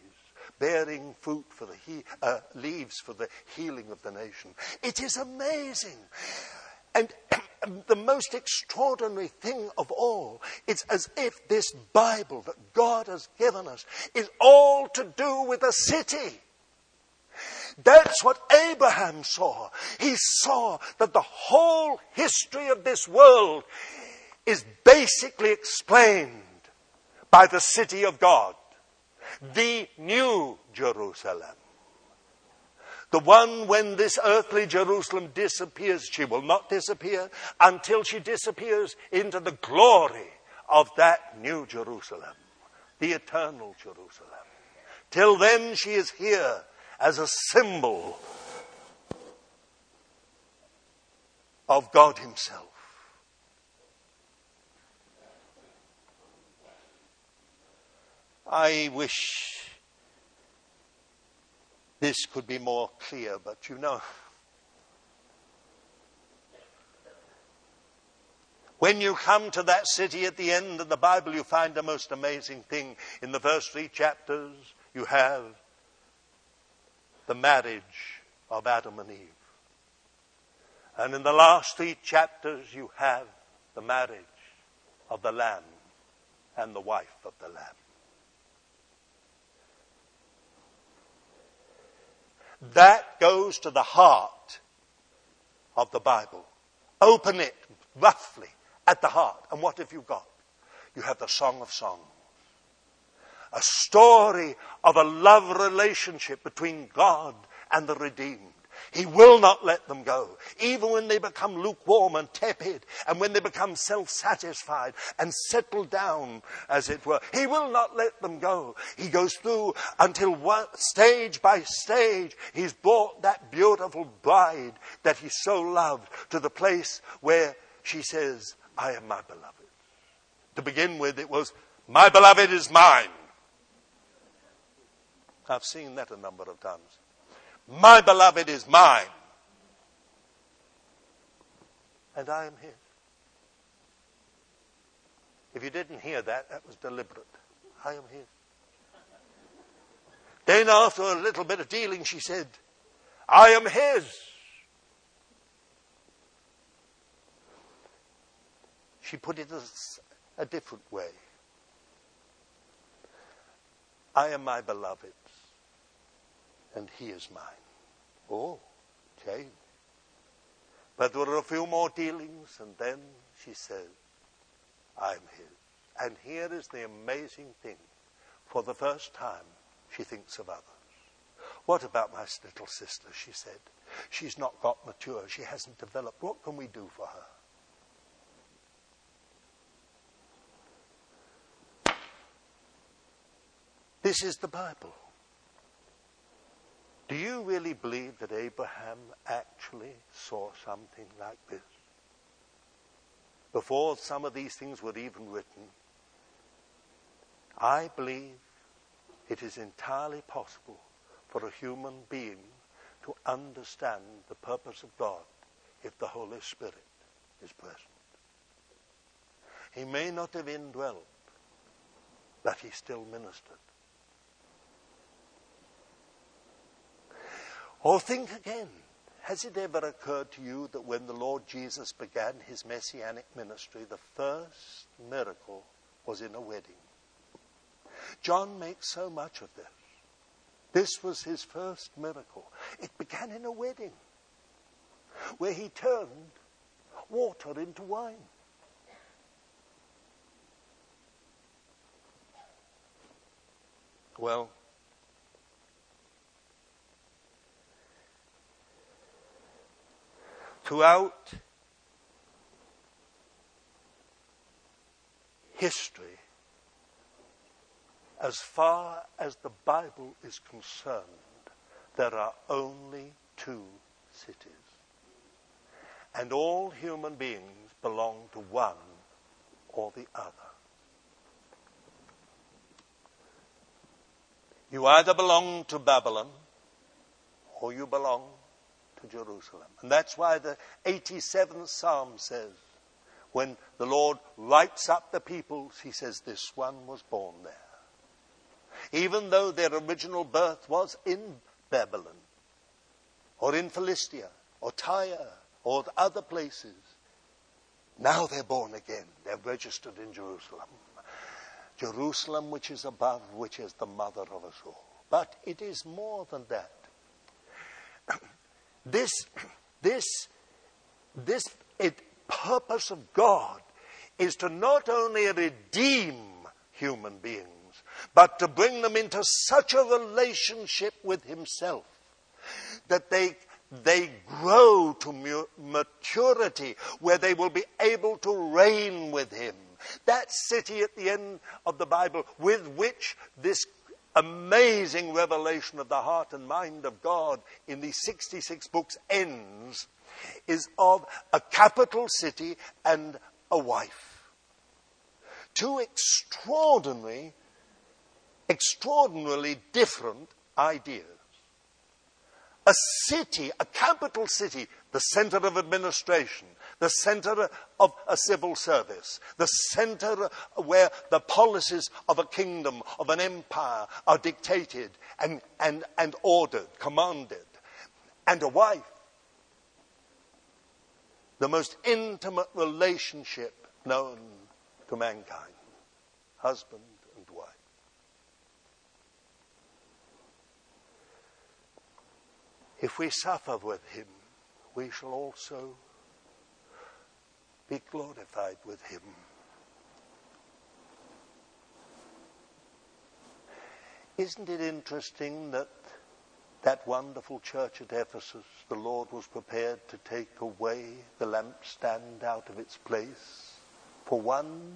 bearing 0.57 1.15
fruit 1.21 1.45
for 1.49 1.67
the 1.67 1.75
he- 1.85 2.03
uh, 2.23 2.39
leaves 2.55 2.99
for 2.99 3.13
the 3.13 3.27
healing 3.55 3.91
of 3.91 4.01
the 4.01 4.11
nation. 4.11 4.55
It 4.81 4.99
is 5.01 5.17
amazing. 5.17 5.97
And 6.93 7.13
the 7.87 7.95
most 7.95 8.33
extraordinary 8.33 9.27
thing 9.27 9.69
of 9.77 9.91
all, 9.91 10.41
it's 10.67 10.83
as 10.89 11.09
if 11.17 11.47
this 11.47 11.71
Bible 11.93 12.41
that 12.43 12.73
God 12.73 13.07
has 13.07 13.29
given 13.37 13.67
us 13.67 13.85
is 14.15 14.29
all 14.39 14.87
to 14.89 15.13
do 15.15 15.43
with 15.43 15.63
a 15.63 15.71
city. 15.71 16.39
That's 17.83 18.23
what 18.23 18.39
Abraham 18.69 19.23
saw. 19.23 19.69
He 19.99 20.13
saw 20.15 20.77
that 20.99 21.13
the 21.13 21.21
whole 21.21 21.99
history 22.11 22.67
of 22.67 22.83
this 22.83 23.07
world 23.07 23.63
is 24.45 24.65
basically 24.83 25.51
explained 25.51 26.41
by 27.29 27.47
the 27.47 27.59
city 27.59 28.03
of 28.03 28.19
God, 28.19 28.55
the 29.53 29.87
New 29.97 30.59
Jerusalem. 30.73 31.55
The 33.11 33.19
one 33.19 33.67
when 33.67 33.97
this 33.97 34.17
earthly 34.23 34.65
Jerusalem 34.65 35.31
disappears, 35.33 36.07
she 36.09 36.23
will 36.23 36.41
not 36.41 36.69
disappear 36.69 37.29
until 37.59 38.03
she 38.03 38.19
disappears 38.19 38.95
into 39.11 39.41
the 39.41 39.51
glory 39.51 40.29
of 40.69 40.89
that 40.95 41.37
new 41.39 41.65
Jerusalem, 41.65 42.35
the 42.99 43.11
eternal 43.11 43.75
Jerusalem. 43.81 44.29
Till 45.11 45.37
then, 45.37 45.75
she 45.75 45.91
is 45.91 46.09
here 46.11 46.61
as 47.01 47.19
a 47.19 47.27
symbol 47.27 48.17
of 51.67 51.91
God 51.91 52.17
Himself. 52.17 52.67
I 58.47 58.89
wish 58.93 59.60
this 62.01 62.25
could 62.25 62.45
be 62.45 62.59
more 62.59 62.89
clear, 62.99 63.37
but 63.41 63.69
you 63.69 63.77
know, 63.77 64.01
When 68.81 68.99
you 68.99 69.13
come 69.13 69.51
to 69.51 69.61
that 69.61 69.85
city 69.85 70.25
at 70.25 70.37
the 70.37 70.51
end 70.51 70.81
of 70.81 70.89
the 70.89 70.97
Bible, 70.97 71.35
you 71.35 71.43
find 71.43 71.75
the 71.75 71.83
most 71.83 72.11
amazing 72.11 72.63
thing. 72.63 72.95
In 73.21 73.31
the 73.31 73.39
first 73.39 73.71
three 73.71 73.87
chapters, 73.87 74.55
you 74.95 75.05
have 75.05 75.43
the 77.27 77.35
marriage 77.35 78.23
of 78.49 78.65
Adam 78.65 78.97
and 78.97 79.11
Eve. 79.11 79.35
And 80.97 81.13
in 81.13 81.21
the 81.21 81.31
last 81.31 81.77
three 81.77 81.95
chapters, 82.01 82.73
you 82.73 82.89
have 82.95 83.27
the 83.75 83.83
marriage 83.83 84.17
of 85.11 85.21
the 85.21 85.31
Lamb 85.31 85.63
and 86.57 86.75
the 86.75 86.81
wife 86.81 87.23
of 87.23 87.33
the 87.39 87.49
Lamb. 87.49 87.80
That 92.61 93.19
goes 93.19 93.59
to 93.59 93.71
the 93.71 93.81
heart 93.81 94.59
of 95.75 95.91
the 95.91 95.99
Bible. 95.99 96.45
Open 97.01 97.39
it 97.39 97.55
roughly 97.99 98.49
at 98.85 99.01
the 99.01 99.07
heart. 99.07 99.45
And 99.51 99.61
what 99.61 99.79
have 99.79 99.91
you 99.91 100.03
got? 100.07 100.27
You 100.95 101.01
have 101.01 101.19
the 101.19 101.27
Song 101.27 101.61
of 101.61 101.71
Songs. 101.71 102.01
A 103.53 103.61
story 103.61 104.55
of 104.83 104.95
a 104.95 105.03
love 105.03 105.57
relationship 105.57 106.43
between 106.43 106.89
God 106.93 107.35
and 107.71 107.87
the 107.87 107.95
redeemed. 107.95 108.53
He 108.91 109.05
will 109.05 109.39
not 109.39 109.65
let 109.65 109.87
them 109.87 110.03
go. 110.03 110.37
Even 110.59 110.91
when 110.91 111.07
they 111.07 111.17
become 111.17 111.55
lukewarm 111.55 112.15
and 112.15 112.31
tepid, 112.33 112.85
and 113.07 113.19
when 113.19 113.33
they 113.33 113.39
become 113.39 113.75
self 113.75 114.09
satisfied 114.09 114.93
and 115.19 115.33
settle 115.33 115.83
down, 115.83 116.41
as 116.69 116.89
it 116.89 117.05
were, 117.05 117.19
He 117.33 117.47
will 117.47 117.69
not 117.69 117.95
let 117.95 118.21
them 118.21 118.39
go. 118.39 118.75
He 118.97 119.09
goes 119.09 119.33
through 119.35 119.73
until 119.99 120.35
one, 120.35 120.65
stage 120.75 121.41
by 121.41 121.61
stage, 121.61 122.35
He's 122.53 122.73
brought 122.73 123.21
that 123.21 123.51
beautiful 123.51 124.11
bride 124.21 124.73
that 125.03 125.17
He 125.17 125.29
so 125.29 125.61
loved 125.61 126.09
to 126.31 126.39
the 126.39 126.49
place 126.49 127.01
where 127.21 127.55
she 127.83 128.01
says, 128.01 128.55
I 128.77 128.93
am 128.93 129.07
my 129.07 129.21
beloved. 129.21 129.55
To 130.55 130.61
begin 130.61 130.97
with, 130.97 131.19
it 131.19 131.29
was, 131.29 131.53
My 131.87 132.09
beloved 132.09 132.51
is 132.51 132.69
mine. 132.71 133.09
I've 135.49 135.63
seen 135.63 135.95
that 135.95 136.11
a 136.11 136.17
number 136.17 136.43
of 136.43 136.59
times. 136.59 137.00
My 137.71 138.01
beloved 138.01 138.49
is 138.49 138.67
mine. 138.67 139.05
And 142.15 142.29
I 142.29 142.45
am 142.45 142.53
his. 142.61 142.71
If 145.53 145.63
you 145.63 145.69
didn't 145.69 146.01
hear 146.01 146.21
that, 146.21 146.49
that 146.49 146.65
was 146.67 146.75
deliberate. 146.75 147.25
I 147.85 147.93
am 147.93 148.03
his. 148.11 148.25
Then, 150.45 150.67
after 150.69 151.03
a 151.03 151.15
little 151.15 151.43
bit 151.43 151.59
of 151.59 151.69
dealing, 151.69 152.03
she 152.03 152.19
said, 152.19 152.47
I 153.29 153.49
am 153.49 153.65
his. 153.65 154.05
She 159.01 159.17
put 159.17 159.39
it 159.39 159.51
as 159.51 159.99
a 160.37 160.45
different 160.45 160.83
way. 160.91 161.09
I 164.15 164.29
am 164.29 164.43
my 164.43 164.61
beloved 164.61 165.13
and 166.75 166.89
he 166.97 167.07
is 167.07 167.29
mine. 167.33 167.43
Oh, 168.29 168.59
okay. 169.19 169.45
But 170.97 171.13
there 171.13 171.25
were 171.25 171.37
a 171.37 171.43
few 171.43 171.65
more 171.65 171.89
dealings, 171.89 172.59
and 172.59 172.75
then 172.77 172.99
she 173.43 173.53
said, 173.53 173.87
I'm 175.01 175.21
his. 175.35 175.47
And 175.99 176.15
here 176.23 176.49
is 176.51 176.67
the 176.67 176.85
amazing 176.85 177.53
thing. 177.61 177.77
For 178.45 178.63
the 178.63 178.73
first 178.73 179.13
time, 179.13 179.45
she 179.95 180.03
thinks 180.03 180.39
of 180.39 180.49
others. 180.49 180.63
What 181.65 181.83
about 181.83 182.11
my 182.11 182.25
little 182.43 182.67
sister? 182.67 183.07
She 183.13 183.31
said. 183.31 183.59
She's 184.09 184.37
not 184.37 184.61
got 184.61 184.85
mature. 184.85 185.23
She 185.27 185.41
hasn't 185.41 185.77
developed. 185.77 186.21
What 186.21 186.43
can 186.43 186.55
we 186.55 186.67
do 186.67 186.89
for 186.95 187.07
her? 187.07 187.25
This 194.01 194.23
is 194.23 194.37
the 194.37 194.47
Bible. 194.47 194.95
Do 197.11 197.17
you 197.17 197.41
really 197.41 197.73
believe 197.73 198.19
that 198.19 198.31
Abraham 198.31 198.97
actually 199.27 199.97
saw 200.13 200.51
something 200.63 201.07
like 201.19 201.45
this? 201.49 201.59
Before 203.51 203.97
some 203.97 204.23
of 204.23 204.33
these 204.33 204.55
things 204.55 204.81
were 204.81 204.97
even 204.97 205.29
written, 205.29 205.63
I 207.57 207.89
believe 207.97 208.39
it 209.27 209.43
is 209.43 209.57
entirely 209.57 210.21
possible 210.25 210.79
for 211.27 211.45
a 211.45 211.51
human 211.51 211.95
being 212.07 212.45
to 213.03 213.13
understand 213.25 214.03
the 214.29 214.35
purpose 214.35 214.81
of 214.81 214.97
God 214.97 215.25
if 215.83 215.97
the 215.99 216.07
Holy 216.07 216.39
Spirit 216.39 216.85
is 217.43 217.51
present. 217.51 217.77
He 219.75 219.83
may 219.83 220.11
not 220.11 220.33
have 220.33 220.47
indwelt, 220.47 221.05
but 222.41 222.57
he 222.59 222.69
still 222.69 223.03
ministered. 223.03 223.57
Or 227.83 227.99
think 227.99 228.31
again. 228.35 228.67
Has 229.21 229.45
it 229.45 229.55
ever 229.57 229.79
occurred 229.79 230.31
to 230.31 230.41
you 230.41 230.67
that 230.71 230.81
when 230.81 231.05
the 231.05 231.13
Lord 231.13 231.47
Jesus 231.47 231.93
began 231.93 232.33
his 232.47 232.65
messianic 232.65 233.25
ministry, 233.35 233.85
the 233.87 233.99
first 234.15 234.87
miracle 235.09 235.63
was 236.05 236.21
in 236.21 236.33
a 236.35 236.41
wedding? 236.41 236.75
John 238.21 238.57
makes 238.57 238.89
so 238.89 239.09
much 239.09 239.41
of 239.41 239.49
this. 239.55 239.65
This 240.73 241.03
was 241.03 241.23
his 241.23 241.43
first 241.43 241.97
miracle. 241.97 242.51
It 242.79 242.89
began 242.97 243.31
in 243.31 243.45
a 243.45 243.51
wedding 243.51 243.91
where 245.37 245.53
he 245.53 245.69
turned 245.69 246.31
water 247.09 247.59
into 247.59 247.83
wine. 247.83 248.15
Well, 254.17 254.49
throughout 260.71 261.33
history, 265.57 266.17
as 268.21 268.37
far 268.37 269.03
as 269.19 269.35
the 269.43 269.51
Bible 269.65 270.15
is 270.23 270.39
concerned, 270.49 271.03
there 271.97 272.15
are 272.15 272.31
only 272.49 273.11
two 273.35 273.65
cities. 274.13 274.63
And 276.15 276.31
all 276.31 276.69
human 276.69 277.15
beings 277.15 277.71
belong 277.81 278.29
to 278.31 278.39
one 278.39 278.87
or 279.73 279.91
the 279.93 280.07
other. 280.15 280.51
You 284.71 284.85
either 284.85 285.13
belong 285.13 285.65
to 285.65 285.79
Babylon 285.79 286.29
or 287.59 287.73
you 287.73 287.85
belong 287.85 288.21
to 289.01 289.07
Jerusalem. 289.07 289.67
And 289.81 289.91
that's 289.91 290.17
why 290.17 290.39
the 290.39 290.57
87th 290.85 291.67
Psalm 291.67 292.13
says, 292.17 292.51
when 293.31 293.57
the 293.77 293.85
Lord 293.85 294.17
writes 294.37 294.89
up 294.89 295.11
the 295.11 295.19
peoples, 295.19 295.79
he 295.83 295.91
says, 295.91 296.19
This 296.21 296.51
one 296.55 296.85
was 296.85 297.01
born 297.01 297.35
there. 297.43 297.53
Even 298.91 299.29
though 299.29 299.51
their 299.51 299.73
original 299.73 300.23
birth 300.23 300.67
was 300.69 300.97
in 301.05 301.35
Babylon, 301.69 302.17
or 303.39 303.55
in 303.55 303.69
Philistia, 303.69 304.29
or 304.59 304.71
Tyre, 304.71 305.33
or 305.63 305.85
other 305.97 306.21
places, 306.21 306.75
now 307.97 308.27
they're 308.27 308.43
born 308.43 308.73
again. 308.73 309.05
They're 309.23 309.37
registered 309.37 309.97
in 309.97 310.11
Jerusalem. 310.11 310.67
Jerusalem, 311.77 312.51
which 312.51 312.69
is 312.69 312.85
above, 312.85 313.21
which 313.33 313.59
is 313.59 313.73
the 313.73 313.85
mother 313.85 314.21
of 314.21 314.45
us 314.45 314.61
all. 314.65 314.83
But 315.09 315.35
it 315.45 315.61
is 315.61 315.85
more 315.85 316.27
than 316.29 316.45
that. 316.49 316.71
This, 318.85 319.11
this, 319.81 320.27
this 321.15 321.45
it, 321.79 322.01
purpose 322.27 322.91
of 322.91 323.13
God 323.13 323.61
is 324.17 324.35
to 324.37 324.49
not 324.49 324.89
only 324.89 325.27
redeem 325.27 326.15
human 326.71 327.17
beings, 327.19 327.47
but 328.13 328.39
to 328.39 328.47
bring 328.47 328.81
them 328.81 328.95
into 328.95 329.21
such 329.23 329.73
a 329.73 329.83
relationship 329.83 330.93
with 331.03 331.23
Himself 331.25 331.85
that 332.87 333.09
they, 333.09 333.37
they 333.83 334.09
grow 334.25 334.95
to 334.99 335.47
maturity 335.57 336.75
where 336.99 337.17
they 337.17 337.33
will 337.33 337.49
be 337.49 337.63
able 337.79 338.17
to 338.17 338.53
reign 338.53 339.11
with 339.11 339.31
Him. 339.31 339.55
That 340.05 340.31
city 340.31 340.81
at 340.81 340.95
the 340.95 341.09
end 341.09 341.39
of 341.65 341.77
the 341.77 341.85
Bible 341.85 342.25
with 342.39 342.67
which 342.69 343.15
this 343.41 343.65
amazing 344.15 345.13
revelation 345.13 345.79
of 345.79 345.89
the 345.89 346.01
heart 346.01 346.33
and 346.33 346.47
mind 346.47 346.85
of 346.85 347.01
God 347.01 347.41
in 347.67 347.79
these 347.81 347.97
66 348.01 348.67
books 348.67 348.97
ends 349.09 349.87
is 350.47 350.67
of 350.77 351.05
a 351.33 351.39
capital 351.39 352.07
city 352.07 352.57
and 352.85 353.17
a 353.49 353.57
wife. 353.57 354.31
Two 355.53 355.79
extraordinary, 355.79 357.33
extraordinarily 358.49 359.57
different 359.71 360.29
ideas. 360.57 361.05
A 362.67 362.73
city, 363.05 363.49
a 363.59 363.65
capital 363.65 364.27
city, 364.27 364.67
the 364.91 364.99
center 364.99 365.37
of 365.37 365.57
administration, 365.57 366.47
the 366.81 366.89
center 366.89 367.47
of 367.79 367.93
a 368.07 368.17
civil 368.17 368.55
service, 368.55 369.19
the 369.37 369.45
center 369.45 370.29
where 370.55 370.89
the 371.11 371.19
policies 371.19 371.91
of 372.09 372.17
a 372.17 372.25
kingdom, 372.25 372.81
of 372.99 373.11
an 373.11 373.21
empire 373.21 373.85
are 374.07 374.17
dictated 374.17 374.89
and, 375.23 375.41
and, 375.59 375.83
and 375.99 376.15
ordered, 376.23 376.67
commanded. 376.79 377.45
And 378.25 378.41
a 378.41 378.47
wife, 378.47 378.81
the 381.37 381.47
most 381.47 381.77
intimate 381.83 382.49
relationship 382.55 383.67
known 383.85 384.17
to 384.89 384.97
mankind, 384.97 385.53
husband 386.37 386.81
and 387.15 387.29
wife. 387.29 387.47
If 392.79 392.97
we 392.97 393.11
suffer 393.11 393.57
with 393.57 393.87
him, 393.89 394.07
we 394.73 394.89
shall 394.89 395.11
also 395.11 395.75
be 397.71 397.81
glorified 397.89 398.57
with 398.65 398.81
him. 398.81 398.99
Isn't 404.17 404.49
it 404.49 404.59
interesting 404.59 405.51
that 405.51 405.69
that 406.63 406.85
wonderful 406.85 407.39
church 407.39 407.81
at 407.81 407.93
Ephesus, 407.93 408.43
the 408.67 408.75
Lord 408.75 409.09
was 409.13 409.25
prepared 409.25 409.87
to 409.87 409.97
take 409.99 410.41
away 410.41 410.85
the 411.17 411.25
lampstand 411.25 412.23
out 412.25 412.49
of 412.49 412.59
its 412.59 412.75
place 412.75 413.55
for 414.03 414.19
one 414.19 414.73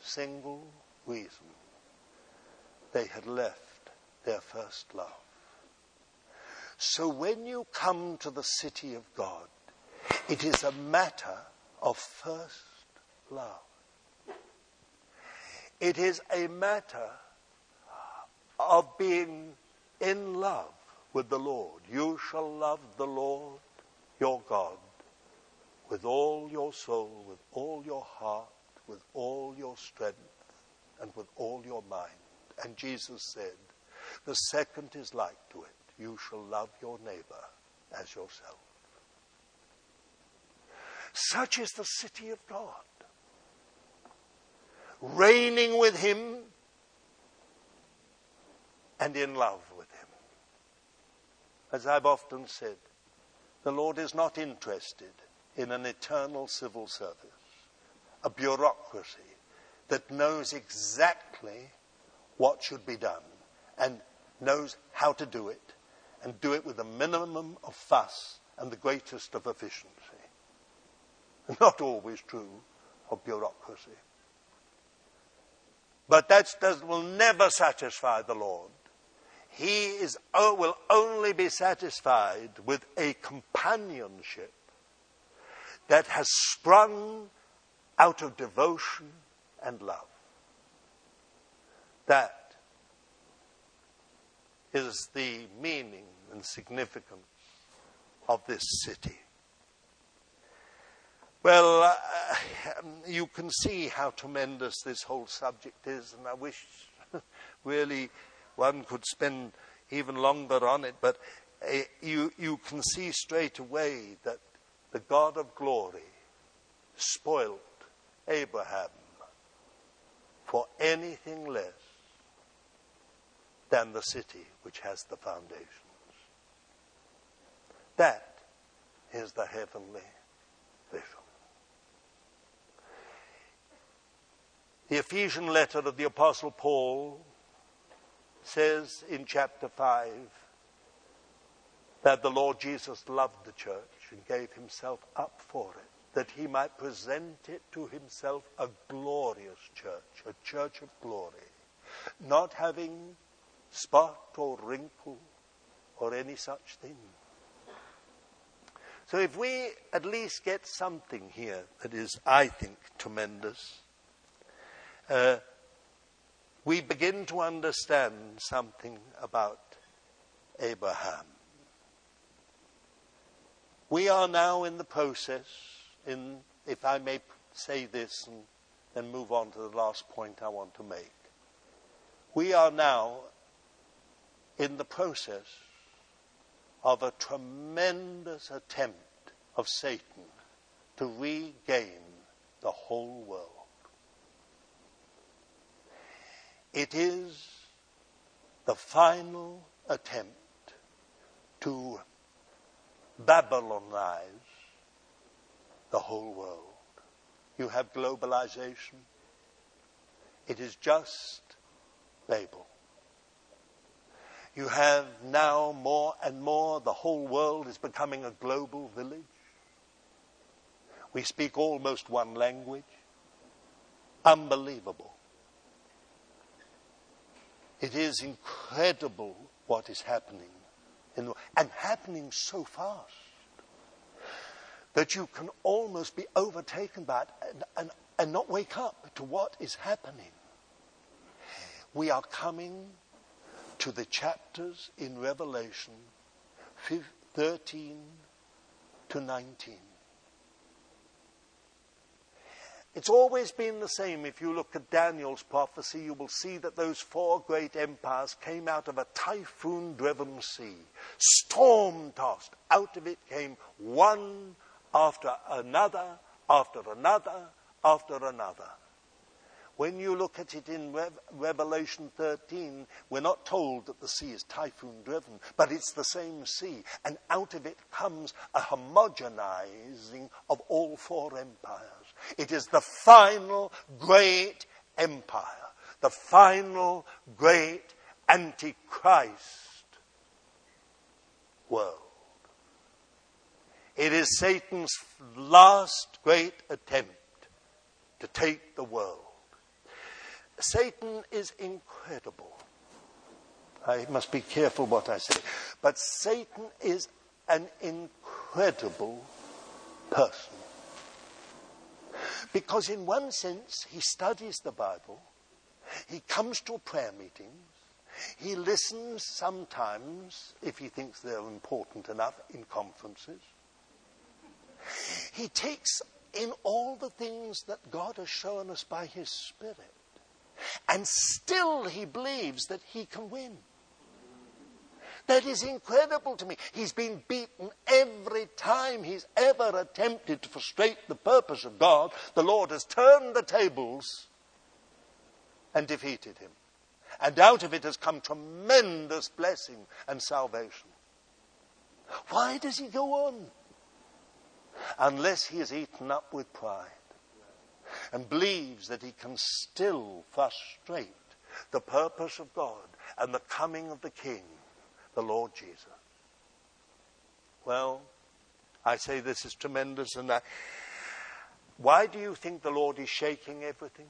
single 0.00 0.66
reason. 1.06 1.46
They 2.92 3.06
had 3.06 3.26
left 3.26 3.90
their 4.24 4.40
first 4.40 4.92
love. 4.92 5.22
So 6.78 7.08
when 7.08 7.46
you 7.46 7.64
come 7.72 8.16
to 8.18 8.30
the 8.30 8.42
city 8.42 8.94
of 8.94 9.04
God, 9.14 9.46
it 10.28 10.42
is 10.44 10.64
a 10.64 10.72
matter 10.72 11.38
of 11.84 11.98
first 11.98 12.64
love. 13.30 13.60
It 15.80 15.98
is 15.98 16.20
a 16.34 16.48
matter 16.48 17.10
of 18.58 18.88
being 18.98 19.52
in 20.00 20.34
love 20.34 20.72
with 21.12 21.28
the 21.28 21.38
Lord. 21.38 21.82
You 21.92 22.18
shall 22.30 22.50
love 22.50 22.80
the 22.96 23.06
Lord 23.06 23.60
your 24.18 24.40
God 24.48 24.78
with 25.90 26.06
all 26.06 26.48
your 26.50 26.72
soul, 26.72 27.24
with 27.28 27.38
all 27.52 27.82
your 27.84 28.02
heart, 28.02 28.48
with 28.86 29.04
all 29.12 29.54
your 29.56 29.76
strength, 29.76 30.16
and 31.02 31.10
with 31.14 31.26
all 31.36 31.62
your 31.66 31.82
mind. 31.90 32.10
And 32.62 32.76
Jesus 32.76 33.22
said, 33.34 33.52
the 34.24 34.34
second 34.34 34.96
is 34.96 35.14
like 35.14 35.36
to 35.50 35.62
it. 35.62 36.02
You 36.02 36.16
shall 36.28 36.42
love 36.42 36.70
your 36.80 36.98
neighbor 37.04 37.44
as 38.00 38.14
yourself. 38.14 38.58
Such 41.14 41.60
is 41.60 41.72
the 41.72 41.84
city 41.84 42.30
of 42.30 42.44
God. 42.48 42.84
Reigning 45.00 45.78
with 45.78 46.00
Him 46.00 46.38
and 48.98 49.16
in 49.16 49.36
love 49.36 49.60
with 49.78 49.90
Him. 49.92 50.08
As 51.72 51.86
I've 51.86 52.04
often 52.06 52.48
said, 52.48 52.76
the 53.62 53.70
Lord 53.72 53.98
is 53.98 54.14
not 54.14 54.38
interested 54.38 55.12
in 55.56 55.70
an 55.70 55.86
eternal 55.86 56.48
civil 56.48 56.88
service, 56.88 57.16
a 58.24 58.30
bureaucracy 58.30 59.18
that 59.88 60.10
knows 60.10 60.52
exactly 60.52 61.70
what 62.38 62.62
should 62.62 62.84
be 62.84 62.96
done 62.96 63.22
and 63.78 64.00
knows 64.40 64.76
how 64.92 65.12
to 65.12 65.26
do 65.26 65.48
it 65.48 65.74
and 66.24 66.40
do 66.40 66.54
it 66.54 66.66
with 66.66 66.80
a 66.80 66.84
minimum 66.84 67.56
of 67.62 67.74
fuss 67.74 68.40
and 68.58 68.72
the 68.72 68.76
greatest 68.76 69.34
of 69.34 69.46
efficiency. 69.46 69.90
Not 71.60 71.80
always 71.80 72.20
true 72.26 72.62
of 73.10 73.24
bureaucracy. 73.24 73.90
But 76.08 76.28
that 76.28 76.48
will 76.86 77.02
never 77.02 77.50
satisfy 77.50 78.22
the 78.22 78.34
Lord. 78.34 78.70
He 79.50 79.86
is, 79.86 80.18
will 80.34 80.76
only 80.90 81.32
be 81.32 81.48
satisfied 81.48 82.50
with 82.66 82.84
a 82.98 83.14
companionship 83.14 84.52
that 85.88 86.06
has 86.08 86.26
sprung 86.28 87.30
out 87.98 88.22
of 88.22 88.36
devotion 88.36 89.12
and 89.62 89.80
love. 89.80 90.06
That 92.06 92.54
is 94.72 95.08
the 95.14 95.46
meaning 95.62 96.04
and 96.32 96.44
significance 96.44 97.26
of 98.28 98.44
this 98.46 98.62
city. 98.84 99.16
Well, 101.44 101.82
uh, 101.82 101.94
you 103.06 103.26
can 103.26 103.50
see 103.50 103.88
how 103.88 104.12
tremendous 104.12 104.80
this 104.80 105.02
whole 105.02 105.26
subject 105.26 105.86
is, 105.86 106.14
and 106.16 106.26
I 106.26 106.32
wish 106.32 106.64
really 107.64 108.08
one 108.56 108.82
could 108.84 109.04
spend 109.04 109.52
even 109.90 110.16
longer 110.16 110.66
on 110.66 110.86
it, 110.86 110.94
but 111.02 111.18
uh, 111.62 111.80
you, 112.00 112.32
you 112.38 112.56
can 112.66 112.82
see 112.82 113.10
straight 113.12 113.58
away 113.58 114.16
that 114.24 114.38
the 114.92 115.00
God 115.00 115.36
of 115.36 115.54
glory 115.54 116.08
spoilt 116.96 117.60
Abraham 118.26 118.88
for 120.46 120.66
anything 120.80 121.46
less 121.46 121.74
than 123.68 123.92
the 123.92 124.00
city 124.00 124.46
which 124.62 124.80
has 124.80 125.04
the 125.10 125.18
foundations. 125.18 125.68
That 127.98 128.38
is 129.12 129.32
the 129.32 129.44
heavenly 129.44 130.00
vision. 130.90 131.18
The 134.94 135.00
Ephesian 135.00 135.48
letter 135.48 135.80
of 135.80 135.96
the 135.96 136.04
Apostle 136.04 136.52
Paul 136.52 137.20
says 138.44 139.02
in 139.08 139.24
chapter 139.24 139.68
5 139.68 140.12
that 142.04 142.22
the 142.22 142.30
Lord 142.30 142.60
Jesus 142.60 143.08
loved 143.08 143.44
the 143.44 143.50
church 143.54 144.12
and 144.12 144.24
gave 144.28 144.52
himself 144.52 145.00
up 145.16 145.40
for 145.40 145.72
it, 145.72 145.90
that 146.12 146.30
he 146.30 146.46
might 146.46 146.78
present 146.78 147.48
it 147.48 147.62
to 147.72 147.88
himself 147.88 148.44
a 148.56 148.68
glorious 148.86 149.58
church, 149.74 150.22
a 150.28 150.34
church 150.44 150.80
of 150.80 150.90
glory, 151.02 151.50
not 152.28 152.52
having 152.52 153.16
spot 153.72 154.20
or 154.36 154.60
wrinkle 154.62 155.18
or 155.96 156.14
any 156.14 156.36
such 156.36 156.76
thing. 156.80 156.98
So 159.06 159.18
if 159.18 159.36
we 159.36 159.70
at 159.92 160.06
least 160.06 160.44
get 160.44 160.68
something 160.68 161.30
here 161.32 161.64
that 161.82 161.94
is, 161.94 162.20
I 162.24 162.46
think, 162.46 162.78
tremendous, 162.96 163.80
uh, 165.10 165.36
we 166.64 166.80
begin 166.80 167.26
to 167.26 167.40
understand 167.40 168.14
something 168.38 168.98
about 169.20 169.60
Abraham. 170.60 171.24
We 173.90 174.08
are 174.08 174.28
now 174.28 174.64
in 174.64 174.78
the 174.78 174.84
process, 174.84 175.46
in, 176.06 176.38
if 176.66 176.84
I 176.84 176.98
may 176.98 177.20
say 177.52 177.86
this 177.86 178.26
and 178.26 178.42
then 178.94 179.12
move 179.12 179.30
on 179.30 179.50
to 179.52 179.58
the 179.58 179.76
last 179.76 180.08
point 180.08 180.40
I 180.42 180.48
want 180.48 180.74
to 180.74 180.82
make. 180.82 181.12
We 182.34 182.52
are 182.52 182.70
now 182.70 183.20
in 184.58 184.76
the 184.76 184.84
process 184.84 185.46
of 186.82 187.02
a 187.02 187.12
tremendous 187.18 188.50
attempt 188.50 188.98
of 189.56 189.68
Satan 189.68 190.24
to 190.96 191.06
regain 191.06 192.02
the 192.60 192.70
whole 192.70 193.22
world. 193.22 193.53
It 196.74 196.92
is 196.92 197.46
the 198.66 198.74
final 198.74 199.64
attempt 199.88 200.74
to 201.60 202.00
Babylonize 203.16 204.24
the 205.92 206.00
whole 206.00 206.34
world. 206.34 206.74
You 207.58 207.68
have 207.68 207.92
globalization. 207.92 208.98
It 210.48 210.58
is 210.58 210.74
just 210.74 211.42
Babel. 212.28 212.66
You 214.56 214.66
have 214.66 215.06
now 215.22 215.70
more 215.70 216.14
and 216.24 216.42
more, 216.42 216.80
the 216.80 216.92
whole 216.92 217.28
world 217.28 217.68
is 217.68 217.78
becoming 217.78 218.24
a 218.24 218.32
global 218.32 218.90
village. 218.96 219.22
We 221.12 221.22
speak 221.22 221.56
almost 221.56 222.10
one 222.10 222.34
language. 222.34 222.82
Unbelievable. 224.24 225.13
It 227.84 227.94
is 227.94 228.22
incredible 228.22 229.36
what 229.66 229.90
is 229.90 230.00
happening, 230.00 230.48
in 231.18 231.26
the, 231.26 231.34
and 231.54 231.68
happening 231.76 232.32
so 232.32 232.64
fast 232.64 233.12
that 234.94 235.14
you 235.14 235.28
can 235.34 235.50
almost 235.64 236.16
be 236.16 236.24
overtaken 236.34 237.04
by 237.04 237.22
it 237.22 237.28
and, 237.46 237.64
and, 237.76 237.90
and 238.18 238.32
not 238.32 238.48
wake 238.48 238.78
up 238.78 239.14
to 239.16 239.22
what 239.22 239.58
is 239.60 239.74
happening. 239.74 240.32
We 241.92 242.10
are 242.10 242.22
coming 242.22 242.88
to 243.80 243.92
the 243.92 244.06
chapters 244.06 244.90
in 244.96 245.18
Revelation 245.18 245.92
13 247.34 247.98
to 249.10 249.20
19. 249.20 249.74
It's 252.94 253.10
always 253.10 253.50
been 253.50 253.80
the 253.80 253.88
same. 253.88 254.24
If 254.24 254.40
you 254.40 254.54
look 254.54 254.76
at 254.76 254.88
Daniel's 254.88 255.42
prophecy, 255.42 256.02
you 256.02 256.14
will 256.14 256.28
see 256.28 256.58
that 256.58 256.76
those 256.76 257.00
four 257.00 257.42
great 257.44 257.74
empires 257.74 258.36
came 258.40 258.68
out 258.68 258.86
of 258.86 258.98
a 258.98 259.06
typhoon 259.14 259.94
driven 259.96 260.40
sea, 260.40 260.76
storm 261.18 262.12
tossed. 262.14 262.54
Out 262.70 262.96
of 262.96 263.08
it 263.08 263.18
came 263.28 263.56
one 263.78 264.54
after 264.94 265.32
another, 265.50 266.06
after 266.48 266.82
another, 266.92 267.48
after 267.84 268.14
another. 268.14 268.70
When 269.76 269.98
you 269.98 270.14
look 270.14 270.38
at 270.38 270.54
it 270.54 270.68
in 270.68 270.92
Re- 270.92 271.08
Revelation 271.32 272.12
13, 272.16 272.86
we're 273.10 273.18
not 273.18 273.44
told 273.44 273.86
that 273.86 274.00
the 274.00 274.06
sea 274.06 274.30
is 274.30 274.44
typhoon 274.44 275.02
driven, 275.04 275.40
but 275.56 275.72
it's 275.72 275.92
the 275.92 276.04
same 276.04 276.46
sea. 276.46 276.84
And 277.04 277.18
out 277.28 277.54
of 277.54 277.66
it 277.66 277.78
comes 277.90 278.34
a 278.54 278.60
homogenizing 278.60 280.30
of 280.48 280.60
all 280.68 280.96
four 280.96 281.36
empires. 281.36 282.03
It 282.38 282.52
is 282.52 282.66
the 282.66 282.80
final 282.80 283.72
great 283.98 284.66
empire, 284.98 285.44
the 286.00 286.10
final 286.10 287.06
great 287.36 287.94
antichrist 288.28 289.84
world. 291.68 291.98
It 293.96 294.12
is 294.12 294.38
Satan's 294.38 294.92
last 295.36 296.18
great 296.24 296.54
attempt 296.68 297.12
to 298.20 298.26
take 298.28 298.74
the 298.74 298.84
world. 298.84 299.20
Satan 300.58 301.22
is 301.30 301.52
incredible. 301.58 302.52
I 303.86 304.06
must 304.08 304.32
be 304.32 304.40
careful 304.40 304.86
what 304.86 305.08
I 305.08 305.18
say. 305.18 305.40
But 305.82 305.98
Satan 305.98 306.64
is 306.80 307.08
an 307.48 307.68
incredible 307.82 309.24
person. 310.10 310.53
Because, 312.54 312.88
in 312.88 313.04
one 313.04 313.32
sense, 313.32 313.84
he 313.90 313.98
studies 313.98 314.60
the 314.60 314.70
Bible, 314.70 315.20
he 316.06 316.22
comes 316.28 316.60
to 316.60 316.78
prayer 316.78 317.10
meetings, 317.18 317.66
he 318.38 318.54
listens 318.54 319.24
sometimes, 319.26 320.52
if 320.62 320.78
he 320.78 320.86
thinks 320.86 321.18
they're 321.18 321.40
important 321.40 322.08
enough, 322.08 322.34
in 322.50 322.62
conferences. 322.70 323.40
He 325.32 325.48
takes 325.48 326.00
in 326.32 326.52
all 326.62 326.94
the 326.94 327.10
things 327.10 327.64
that 327.66 327.90
God 327.90 328.18
has 328.18 328.28
shown 328.28 328.70
us 328.70 328.84
by 328.84 329.06
his 329.06 329.30
Spirit, 329.30 329.76
and 330.88 331.04
still 331.08 331.86
he 331.86 332.04
believes 332.04 332.66
that 332.66 332.82
he 332.86 333.04
can 333.06 333.30
win. 333.30 333.58
That 335.26 335.46
is 335.46 335.62
incredible 335.62 336.36
to 336.36 336.44
me. 336.44 336.56
He's 336.72 336.92
been 336.92 337.22
beaten 337.28 337.70
every 337.86 338.46
time 338.56 339.02
he's 339.02 339.26
ever 339.36 339.72
attempted 339.78 340.42
to 340.42 340.48
frustrate 340.48 340.98
the 341.08 341.14
purpose 341.14 341.64
of 341.64 341.78
God. 341.78 342.12
The 342.34 342.42
Lord 342.42 342.70
has 342.70 342.84
turned 342.84 343.34
the 343.34 343.42
tables 343.42 344.28
and 345.74 345.86
defeated 345.86 346.38
him. 346.38 346.50
And 347.20 347.38
out 347.38 347.62
of 347.62 347.72
it 347.72 347.84
has 347.84 347.96
come 347.96 348.20
tremendous 348.20 349.28
blessing 349.30 349.86
and 350.06 350.20
salvation. 350.20 350.88
Why 352.28 352.58
does 352.58 352.78
he 352.78 352.88
go 352.88 353.26
on? 353.26 353.46
Unless 354.98 355.46
he 355.46 355.60
is 355.60 355.72
eaten 355.72 356.10
up 356.10 356.34
with 356.34 356.52
pride 356.52 356.88
and 358.12 358.28
believes 358.28 358.88
that 358.88 359.02
he 359.02 359.12
can 359.12 359.36
still 359.36 360.24
frustrate 360.32 361.08
the 361.70 361.80
purpose 361.80 362.40
of 362.40 362.52
God 362.52 362.88
and 363.16 363.32
the 363.32 363.42
coming 363.48 363.90
of 363.90 364.00
the 364.00 364.10
King 364.10 364.42
the 365.14 365.22
Lord 365.22 365.52
Jesus. 365.54 365.86
Well, 367.64 368.02
I 368.84 368.96
say 368.96 369.20
this 369.20 369.44
is 369.44 369.54
tremendous, 369.54 370.16
and 370.16 370.30
I, 370.30 370.40
why 371.78 372.06
do 372.06 372.18
you 372.18 372.34
think 372.34 372.62
the 372.62 372.70
Lord 372.70 372.98
is 372.98 373.08
shaking 373.08 373.64
everything? 373.64 374.08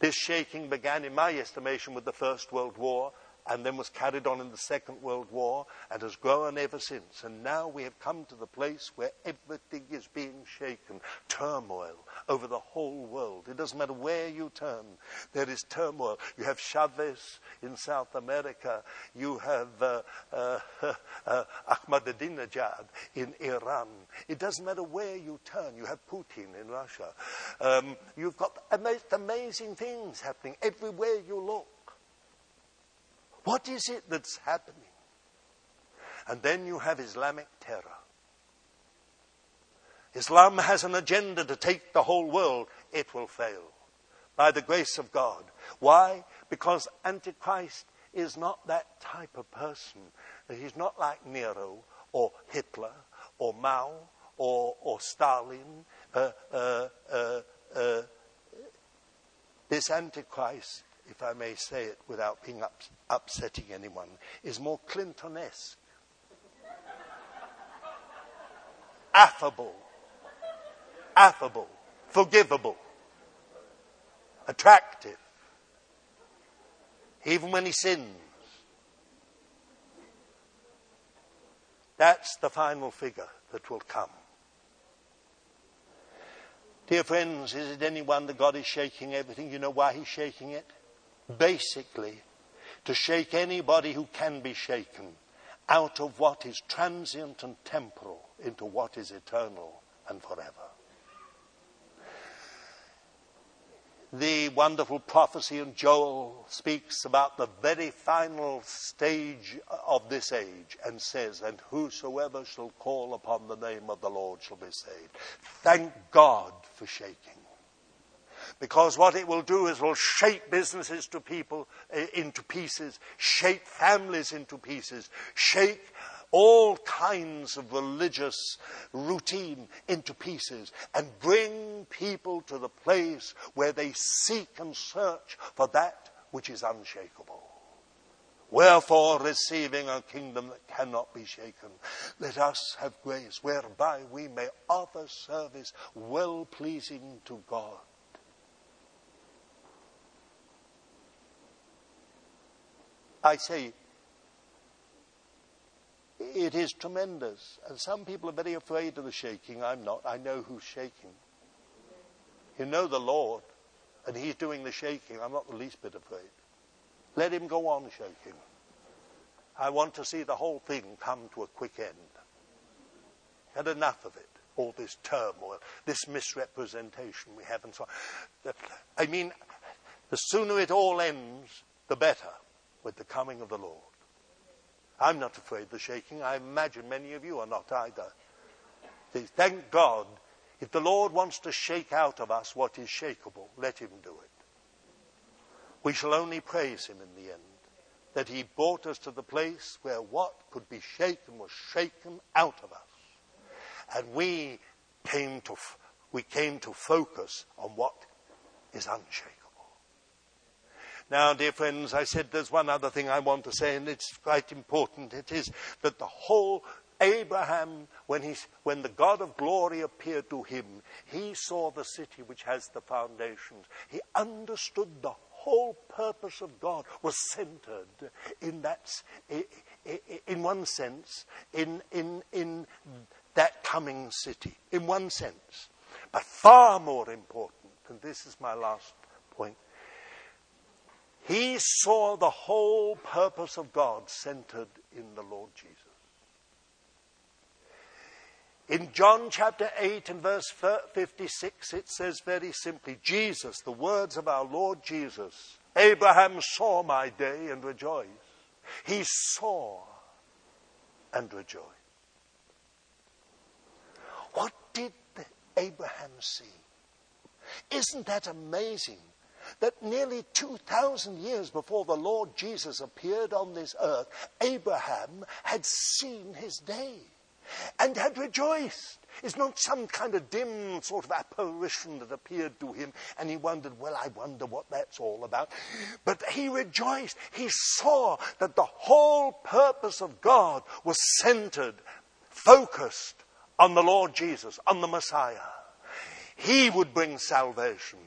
This 0.00 0.14
shaking 0.14 0.68
began, 0.68 1.04
in 1.04 1.14
my 1.14 1.32
estimation, 1.34 1.94
with 1.94 2.04
the 2.04 2.12
First 2.12 2.52
World 2.52 2.76
War, 2.78 3.12
and 3.50 3.66
then 3.66 3.76
was 3.76 3.88
carried 3.88 4.26
on 4.28 4.40
in 4.40 4.50
the 4.50 4.56
Second 4.56 5.02
World 5.02 5.26
War 5.30 5.66
and 5.90 6.00
has 6.02 6.14
grown 6.14 6.56
ever 6.56 6.78
since. 6.78 7.24
And 7.24 7.42
now 7.42 7.66
we 7.66 7.82
have 7.82 7.98
come 7.98 8.24
to 8.26 8.36
the 8.36 8.46
place 8.46 8.92
where 8.94 9.10
everything 9.24 9.84
is 9.90 10.06
being 10.06 10.44
shaken. 10.44 11.00
Turmoil 11.28 11.96
over 12.28 12.46
the 12.46 12.58
whole 12.58 13.06
world. 13.06 13.48
It 13.48 13.56
doesn't 13.56 13.76
matter 13.76 13.92
where 13.92 14.28
you 14.28 14.52
turn, 14.54 14.84
there 15.32 15.50
is 15.50 15.64
turmoil. 15.68 16.18
You 16.38 16.44
have 16.44 16.60
Chavez 16.60 17.40
in 17.62 17.76
South 17.76 18.14
America. 18.14 18.82
You 19.16 19.38
have 19.38 19.68
uh, 19.80 20.02
uh, 20.32 20.58
uh, 21.26 21.44
Ahmadinejad 21.68 22.84
in 23.16 23.34
Iran. 23.40 23.88
It 24.28 24.38
doesn't 24.38 24.64
matter 24.64 24.84
where 24.84 25.16
you 25.16 25.40
turn. 25.44 25.76
You 25.76 25.86
have 25.86 25.98
Putin 26.08 26.60
in 26.60 26.68
Russia. 26.68 27.08
Um, 27.60 27.96
you've 28.16 28.36
got 28.36 28.56
amazing 29.10 29.74
things 29.74 30.20
happening 30.20 30.56
everywhere 30.62 31.16
you 31.26 31.40
look. 31.40 31.66
What 33.44 33.68
is 33.68 33.88
it 33.88 34.04
that's 34.08 34.38
happening? 34.38 34.76
And 36.28 36.42
then 36.42 36.66
you 36.66 36.78
have 36.78 37.00
Islamic 37.00 37.46
terror. 37.60 37.82
Islam 40.14 40.58
has 40.58 40.84
an 40.84 40.94
agenda 40.94 41.44
to 41.44 41.56
take 41.56 41.92
the 41.92 42.02
whole 42.02 42.30
world. 42.30 42.66
It 42.92 43.14
will 43.14 43.26
fail 43.26 43.62
by 44.36 44.50
the 44.50 44.62
grace 44.62 44.98
of 44.98 45.12
God. 45.12 45.44
Why? 45.78 46.24
Because 46.48 46.88
Antichrist 47.04 47.86
is 48.12 48.36
not 48.36 48.66
that 48.66 49.00
type 49.00 49.36
of 49.36 49.50
person. 49.50 50.00
He's 50.50 50.76
not 50.76 50.98
like 50.98 51.24
Nero 51.26 51.84
or 52.12 52.32
Hitler 52.48 52.92
or 53.38 53.54
Mao 53.54 53.92
or, 54.36 54.74
or 54.82 55.00
Stalin. 55.00 55.84
Uh, 56.12 56.30
uh, 56.52 56.88
uh, 57.12 57.40
uh 57.74 58.02
this 59.68 59.88
Antichrist 59.88 60.82
if 61.10 61.22
I 61.22 61.32
may 61.32 61.54
say 61.56 61.84
it 61.84 61.98
without 62.08 62.42
being 62.44 62.62
up, 62.62 62.80
upsetting 63.10 63.66
anyone, 63.72 64.08
is 64.42 64.58
more 64.58 64.80
Clintonesque. 64.88 65.76
affable, 69.14 69.74
affable, 71.16 71.68
forgivable, 72.08 72.76
attractive, 74.46 75.18
even 77.24 77.50
when 77.50 77.66
he 77.66 77.72
sins. 77.72 78.16
That's 81.96 82.36
the 82.36 82.48
final 82.48 82.90
figure 82.90 83.28
that 83.52 83.68
will 83.68 83.80
come. 83.80 84.08
Dear 86.86 87.04
friends, 87.04 87.54
is 87.54 87.72
it 87.72 87.82
any 87.82 88.00
wonder 88.00 88.32
God 88.32 88.56
is 88.56 88.64
shaking 88.64 89.14
everything? 89.14 89.52
You 89.52 89.58
know 89.58 89.70
why 89.70 89.92
He's 89.92 90.08
shaking 90.08 90.52
it? 90.52 90.66
Basically 91.38 92.22
to 92.84 92.94
shake 92.94 93.34
anybody 93.34 93.92
who 93.92 94.08
can 94.12 94.40
be 94.40 94.54
shaken 94.54 95.14
out 95.68 96.00
of 96.00 96.18
what 96.18 96.44
is 96.46 96.60
transient 96.68 97.42
and 97.42 97.56
temporal 97.64 98.28
into 98.42 98.64
what 98.64 98.96
is 98.96 99.10
eternal 99.10 99.82
and 100.08 100.22
forever. 100.22 100.70
The 104.12 104.48
wonderful 104.48 104.98
prophecy 104.98 105.60
in 105.60 105.76
Joel 105.76 106.44
speaks 106.48 107.04
about 107.04 107.36
the 107.36 107.48
very 107.62 107.90
final 107.90 108.60
stage 108.64 109.56
of 109.86 110.08
this 110.08 110.32
age 110.32 110.76
and 110.84 111.00
says, 111.00 111.42
And 111.42 111.60
whosoever 111.70 112.44
shall 112.44 112.70
call 112.80 113.14
upon 113.14 113.46
the 113.46 113.54
name 113.54 113.88
of 113.88 114.00
the 114.00 114.10
Lord 114.10 114.42
shall 114.42 114.56
be 114.56 114.72
saved. 114.72 115.16
Thank 115.62 115.92
God 116.10 116.52
for 116.74 116.88
shaking. 116.88 117.39
Because 118.60 118.98
what 118.98 119.14
it 119.14 119.26
will 119.26 119.40
do 119.40 119.68
is 119.68 119.80
will 119.80 119.94
shape 119.94 120.50
businesses 120.50 121.06
to 121.08 121.20
people 121.20 121.66
uh, 121.96 122.04
into 122.12 122.44
pieces, 122.44 123.00
shape 123.16 123.66
families 123.66 124.32
into 124.32 124.58
pieces, 124.58 125.08
shake 125.34 125.82
all 126.30 126.76
kinds 126.76 127.56
of 127.56 127.72
religious 127.72 128.58
routine 128.92 129.66
into 129.88 130.12
pieces 130.12 130.72
and 130.94 131.06
bring 131.20 131.86
people 131.88 132.42
to 132.42 132.58
the 132.58 132.68
place 132.68 133.34
where 133.54 133.72
they 133.72 133.92
seek 133.92 134.48
and 134.60 134.76
search 134.76 135.38
for 135.54 135.66
that 135.68 136.10
which 136.30 136.50
is 136.50 136.62
unshakable. 136.62 137.42
Wherefore, 138.50 139.20
receiving 139.20 139.88
a 139.88 140.02
kingdom 140.02 140.48
that 140.48 140.76
cannot 140.76 141.14
be 141.14 141.24
shaken, 141.24 141.70
let 142.18 142.36
us 142.36 142.76
have 142.80 142.92
grace 143.02 143.42
whereby 143.42 144.02
we 144.10 144.28
may 144.28 144.48
offer 144.68 145.06
service 145.06 145.72
well 145.94 146.44
pleasing 146.44 147.20
to 147.24 147.42
God 147.48 147.78
I 153.22 153.36
say, 153.36 153.72
it 156.18 156.54
is 156.54 156.72
tremendous. 156.72 157.58
And 157.68 157.78
some 157.78 158.04
people 158.04 158.28
are 158.28 158.34
very 158.34 158.54
afraid 158.54 158.98
of 158.98 159.04
the 159.04 159.12
shaking. 159.12 159.62
I'm 159.62 159.84
not. 159.84 160.02
I 160.06 160.18
know 160.18 160.42
who's 160.42 160.62
shaking. 160.62 161.10
You 162.58 162.66
know 162.66 162.86
the 162.86 163.00
Lord, 163.00 163.42
and 164.06 164.16
He's 164.16 164.34
doing 164.34 164.64
the 164.64 164.72
shaking. 164.72 165.18
I'm 165.20 165.32
not 165.32 165.48
the 165.48 165.56
least 165.56 165.80
bit 165.82 165.94
afraid. 165.94 166.28
Let 167.16 167.32
Him 167.32 167.46
go 167.46 167.68
on 167.68 167.84
shaking. 167.90 168.38
I 169.58 169.70
want 169.70 169.94
to 169.94 170.04
see 170.04 170.22
the 170.22 170.36
whole 170.36 170.60
thing 170.60 170.84
come 171.00 171.30
to 171.34 171.42
a 171.42 171.46
quick 171.46 171.78
end. 171.78 171.88
Had 173.54 173.68
enough 173.68 174.04
of 174.04 174.16
it. 174.16 174.28
All 174.56 174.74
this 174.76 174.96
turmoil, 175.02 175.58
this 175.86 176.06
misrepresentation 176.06 177.34
we 177.36 177.44
have, 177.44 177.64
and 177.64 177.74
so 177.74 177.86
on. 178.46 178.52
I 178.98 179.06
mean, 179.06 179.32
the 180.10 180.16
sooner 180.16 180.60
it 180.60 180.70
all 180.70 181.00
ends, 181.00 181.62
the 181.88 181.96
better 181.96 182.28
with 182.84 182.96
the 182.96 183.04
coming 183.04 183.40
of 183.40 183.48
the 183.48 183.58
Lord. 183.58 183.76
I'm 185.00 185.18
not 185.18 185.36
afraid 185.38 185.62
of 185.64 185.70
the 185.70 185.78
shaking. 185.78 186.22
I 186.22 186.36
imagine 186.36 186.88
many 186.88 187.14
of 187.14 187.24
you 187.24 187.40
are 187.40 187.46
not 187.46 187.70
either. 187.72 188.12
Thank 189.12 189.70
God. 189.70 190.06
If 190.60 190.70
the 190.70 190.80
Lord 190.80 191.12
wants 191.12 191.38
to 191.40 191.52
shake 191.52 191.92
out 191.92 192.20
of 192.20 192.30
us 192.30 192.54
what 192.54 192.78
is 192.78 192.88
shakable, 192.88 193.48
let 193.56 193.78
him 193.78 193.88
do 194.02 194.10
it. 194.10 194.30
We 195.82 195.94
shall 195.94 196.12
only 196.12 196.40
praise 196.40 196.86
him 196.86 196.98
in 197.00 197.22
the 197.22 197.32
end 197.32 197.40
that 198.12 198.28
he 198.28 198.44
brought 198.56 198.86
us 198.86 198.98
to 198.98 199.10
the 199.10 199.22
place 199.22 199.78
where 199.82 200.02
what 200.02 200.34
could 200.50 200.68
be 200.68 200.80
shaken 200.80 201.38
was 201.38 201.50
shaken 201.72 202.20
out 202.34 202.58
of 202.62 202.72
us. 202.72 202.78
And 203.96 204.12
we 204.12 204.58
came 205.06 205.40
to, 205.42 205.54
we 206.12 206.22
came 206.22 206.58
to 206.60 206.72
focus 206.72 207.46
on 207.56 207.70
what 207.70 207.94
is 208.74 208.86
unshakable. 208.86 209.39
Now, 211.10 211.32
dear 211.34 211.50
friends, 211.50 211.92
I 211.92 212.04
said 212.04 212.30
there's 212.30 212.52
one 212.52 212.68
other 212.68 212.88
thing 212.88 213.08
I 213.08 213.18
want 213.18 213.42
to 213.44 213.52
say, 213.52 213.74
and 213.74 213.88
it's 213.88 214.16
quite 214.18 214.52
important. 214.52 215.12
It 215.12 215.32
is 215.32 215.50
that 215.82 215.98
the 215.98 216.06
whole 216.06 216.64
Abraham, 217.00 217.88
when, 218.06 218.22
he, 218.22 218.34
when 218.62 218.82
the 218.82 218.90
God 218.90 219.20
of 219.20 219.36
glory 219.36 219.80
appeared 219.80 220.30
to 220.30 220.44
him, 220.44 220.64
he 221.06 221.34
saw 221.34 221.70
the 221.70 221.84
city 221.84 222.22
which 222.22 222.44
has 222.44 222.68
the 222.68 222.80
foundations. 222.80 223.66
He 223.88 224.00
understood 224.14 224.88
the 225.02 225.14
whole 225.30 225.74
purpose 225.88 226.42
of 226.42 226.60
God 226.60 226.84
was 227.02 227.16
centered 227.32 228.10
in 228.40 228.62
that, 228.62 229.02
in 230.26 230.42
one 230.42 230.66
sense, 230.66 231.24
in, 231.54 231.82
in, 231.90 232.22
in 232.32 232.66
that 233.34 233.64
coming 233.64 234.10
city, 234.10 234.54
in 234.70 234.86
one 234.86 235.10
sense. 235.10 235.70
But 236.12 236.22
far 236.22 236.78
more 236.78 237.10
important, 237.10 237.72
and 237.88 238.00
this 238.00 238.26
is 238.26 238.36
my 238.40 238.54
last 238.54 238.92
point, 239.30 239.56
he 241.26 241.56
saw 241.58 242.16
the 242.16 242.30
whole 242.30 242.96
purpose 242.96 243.56
of 243.56 243.72
God 243.72 244.08
centered 244.08 244.68
in 244.96 245.14
the 245.14 245.22
Lord 245.22 245.50
Jesus. 245.54 245.76
In 248.68 248.92
John 248.92 249.30
chapter 249.30 249.68
8 249.78 250.10
and 250.10 250.22
verse 250.22 250.48
56, 250.94 251.74
it 251.74 251.88
says 251.88 252.20
very 252.24 252.52
simply 252.52 252.98
Jesus, 253.02 253.60
the 253.64 253.72
words 253.72 254.16
of 254.16 254.28
our 254.28 254.44
Lord 254.44 254.84
Jesus, 254.84 255.58
Abraham 255.74 256.38
saw 256.40 256.84
my 256.84 257.08
day 257.08 257.48
and 257.50 257.64
rejoiced. 257.64 258.08
He 258.86 259.02
saw 259.04 259.80
and 261.12 261.32
rejoiced. 261.34 261.64
What 264.34 264.52
did 264.72 264.92
Abraham 265.56 266.10
see? 266.20 266.44
Isn't 267.70 268.06
that 268.06 268.28
amazing? 268.28 269.02
That 269.60 269.82
nearly 269.82 270.24
2,000 270.32 271.18
years 271.18 271.50
before 271.50 271.84
the 271.84 271.96
Lord 271.96 272.36
Jesus 272.36 272.80
appeared 272.80 273.32
on 273.32 273.54
this 273.54 273.74
earth, 273.82 274.06
Abraham 274.40 275.24
had 275.42 275.64
seen 275.66 276.34
his 276.34 276.58
day 276.58 277.00
and 277.78 277.96
had 277.96 278.16
rejoiced. 278.16 278.98
It's 279.22 279.36
not 279.36 279.58
some 279.58 279.86
kind 279.86 280.14
of 280.14 280.30
dim 280.30 280.80
sort 280.82 281.04
of 281.04 281.12
apparition 281.12 281.98
that 281.98 282.12
appeared 282.12 282.58
to 282.60 282.72
him 282.72 282.92
and 283.18 283.28
he 283.28 283.36
wondered, 283.36 283.78
well, 283.78 283.96
I 284.00 284.08
wonder 284.08 284.46
what 284.46 284.70
that's 284.70 285.00
all 285.00 285.24
about. 285.24 285.50
But 286.04 286.22
he 286.30 286.48
rejoiced. 286.48 287.16
He 287.32 287.48
saw 287.50 288.18
that 288.38 288.56
the 288.56 288.66
whole 288.66 289.32
purpose 289.32 290.00
of 290.00 290.20
God 290.20 290.62
was 290.84 290.96
centered 291.18 291.76
focused 292.28 293.16
on 293.58 293.74
the 293.74 293.82
Lord 293.82 294.14
Jesus, 294.14 294.58
on 294.66 294.80
the 294.80 294.88
Messiah. 294.88 295.36
He 296.36 296.70
would 296.70 296.94
bring 296.94 297.18
salvation. 297.18 297.98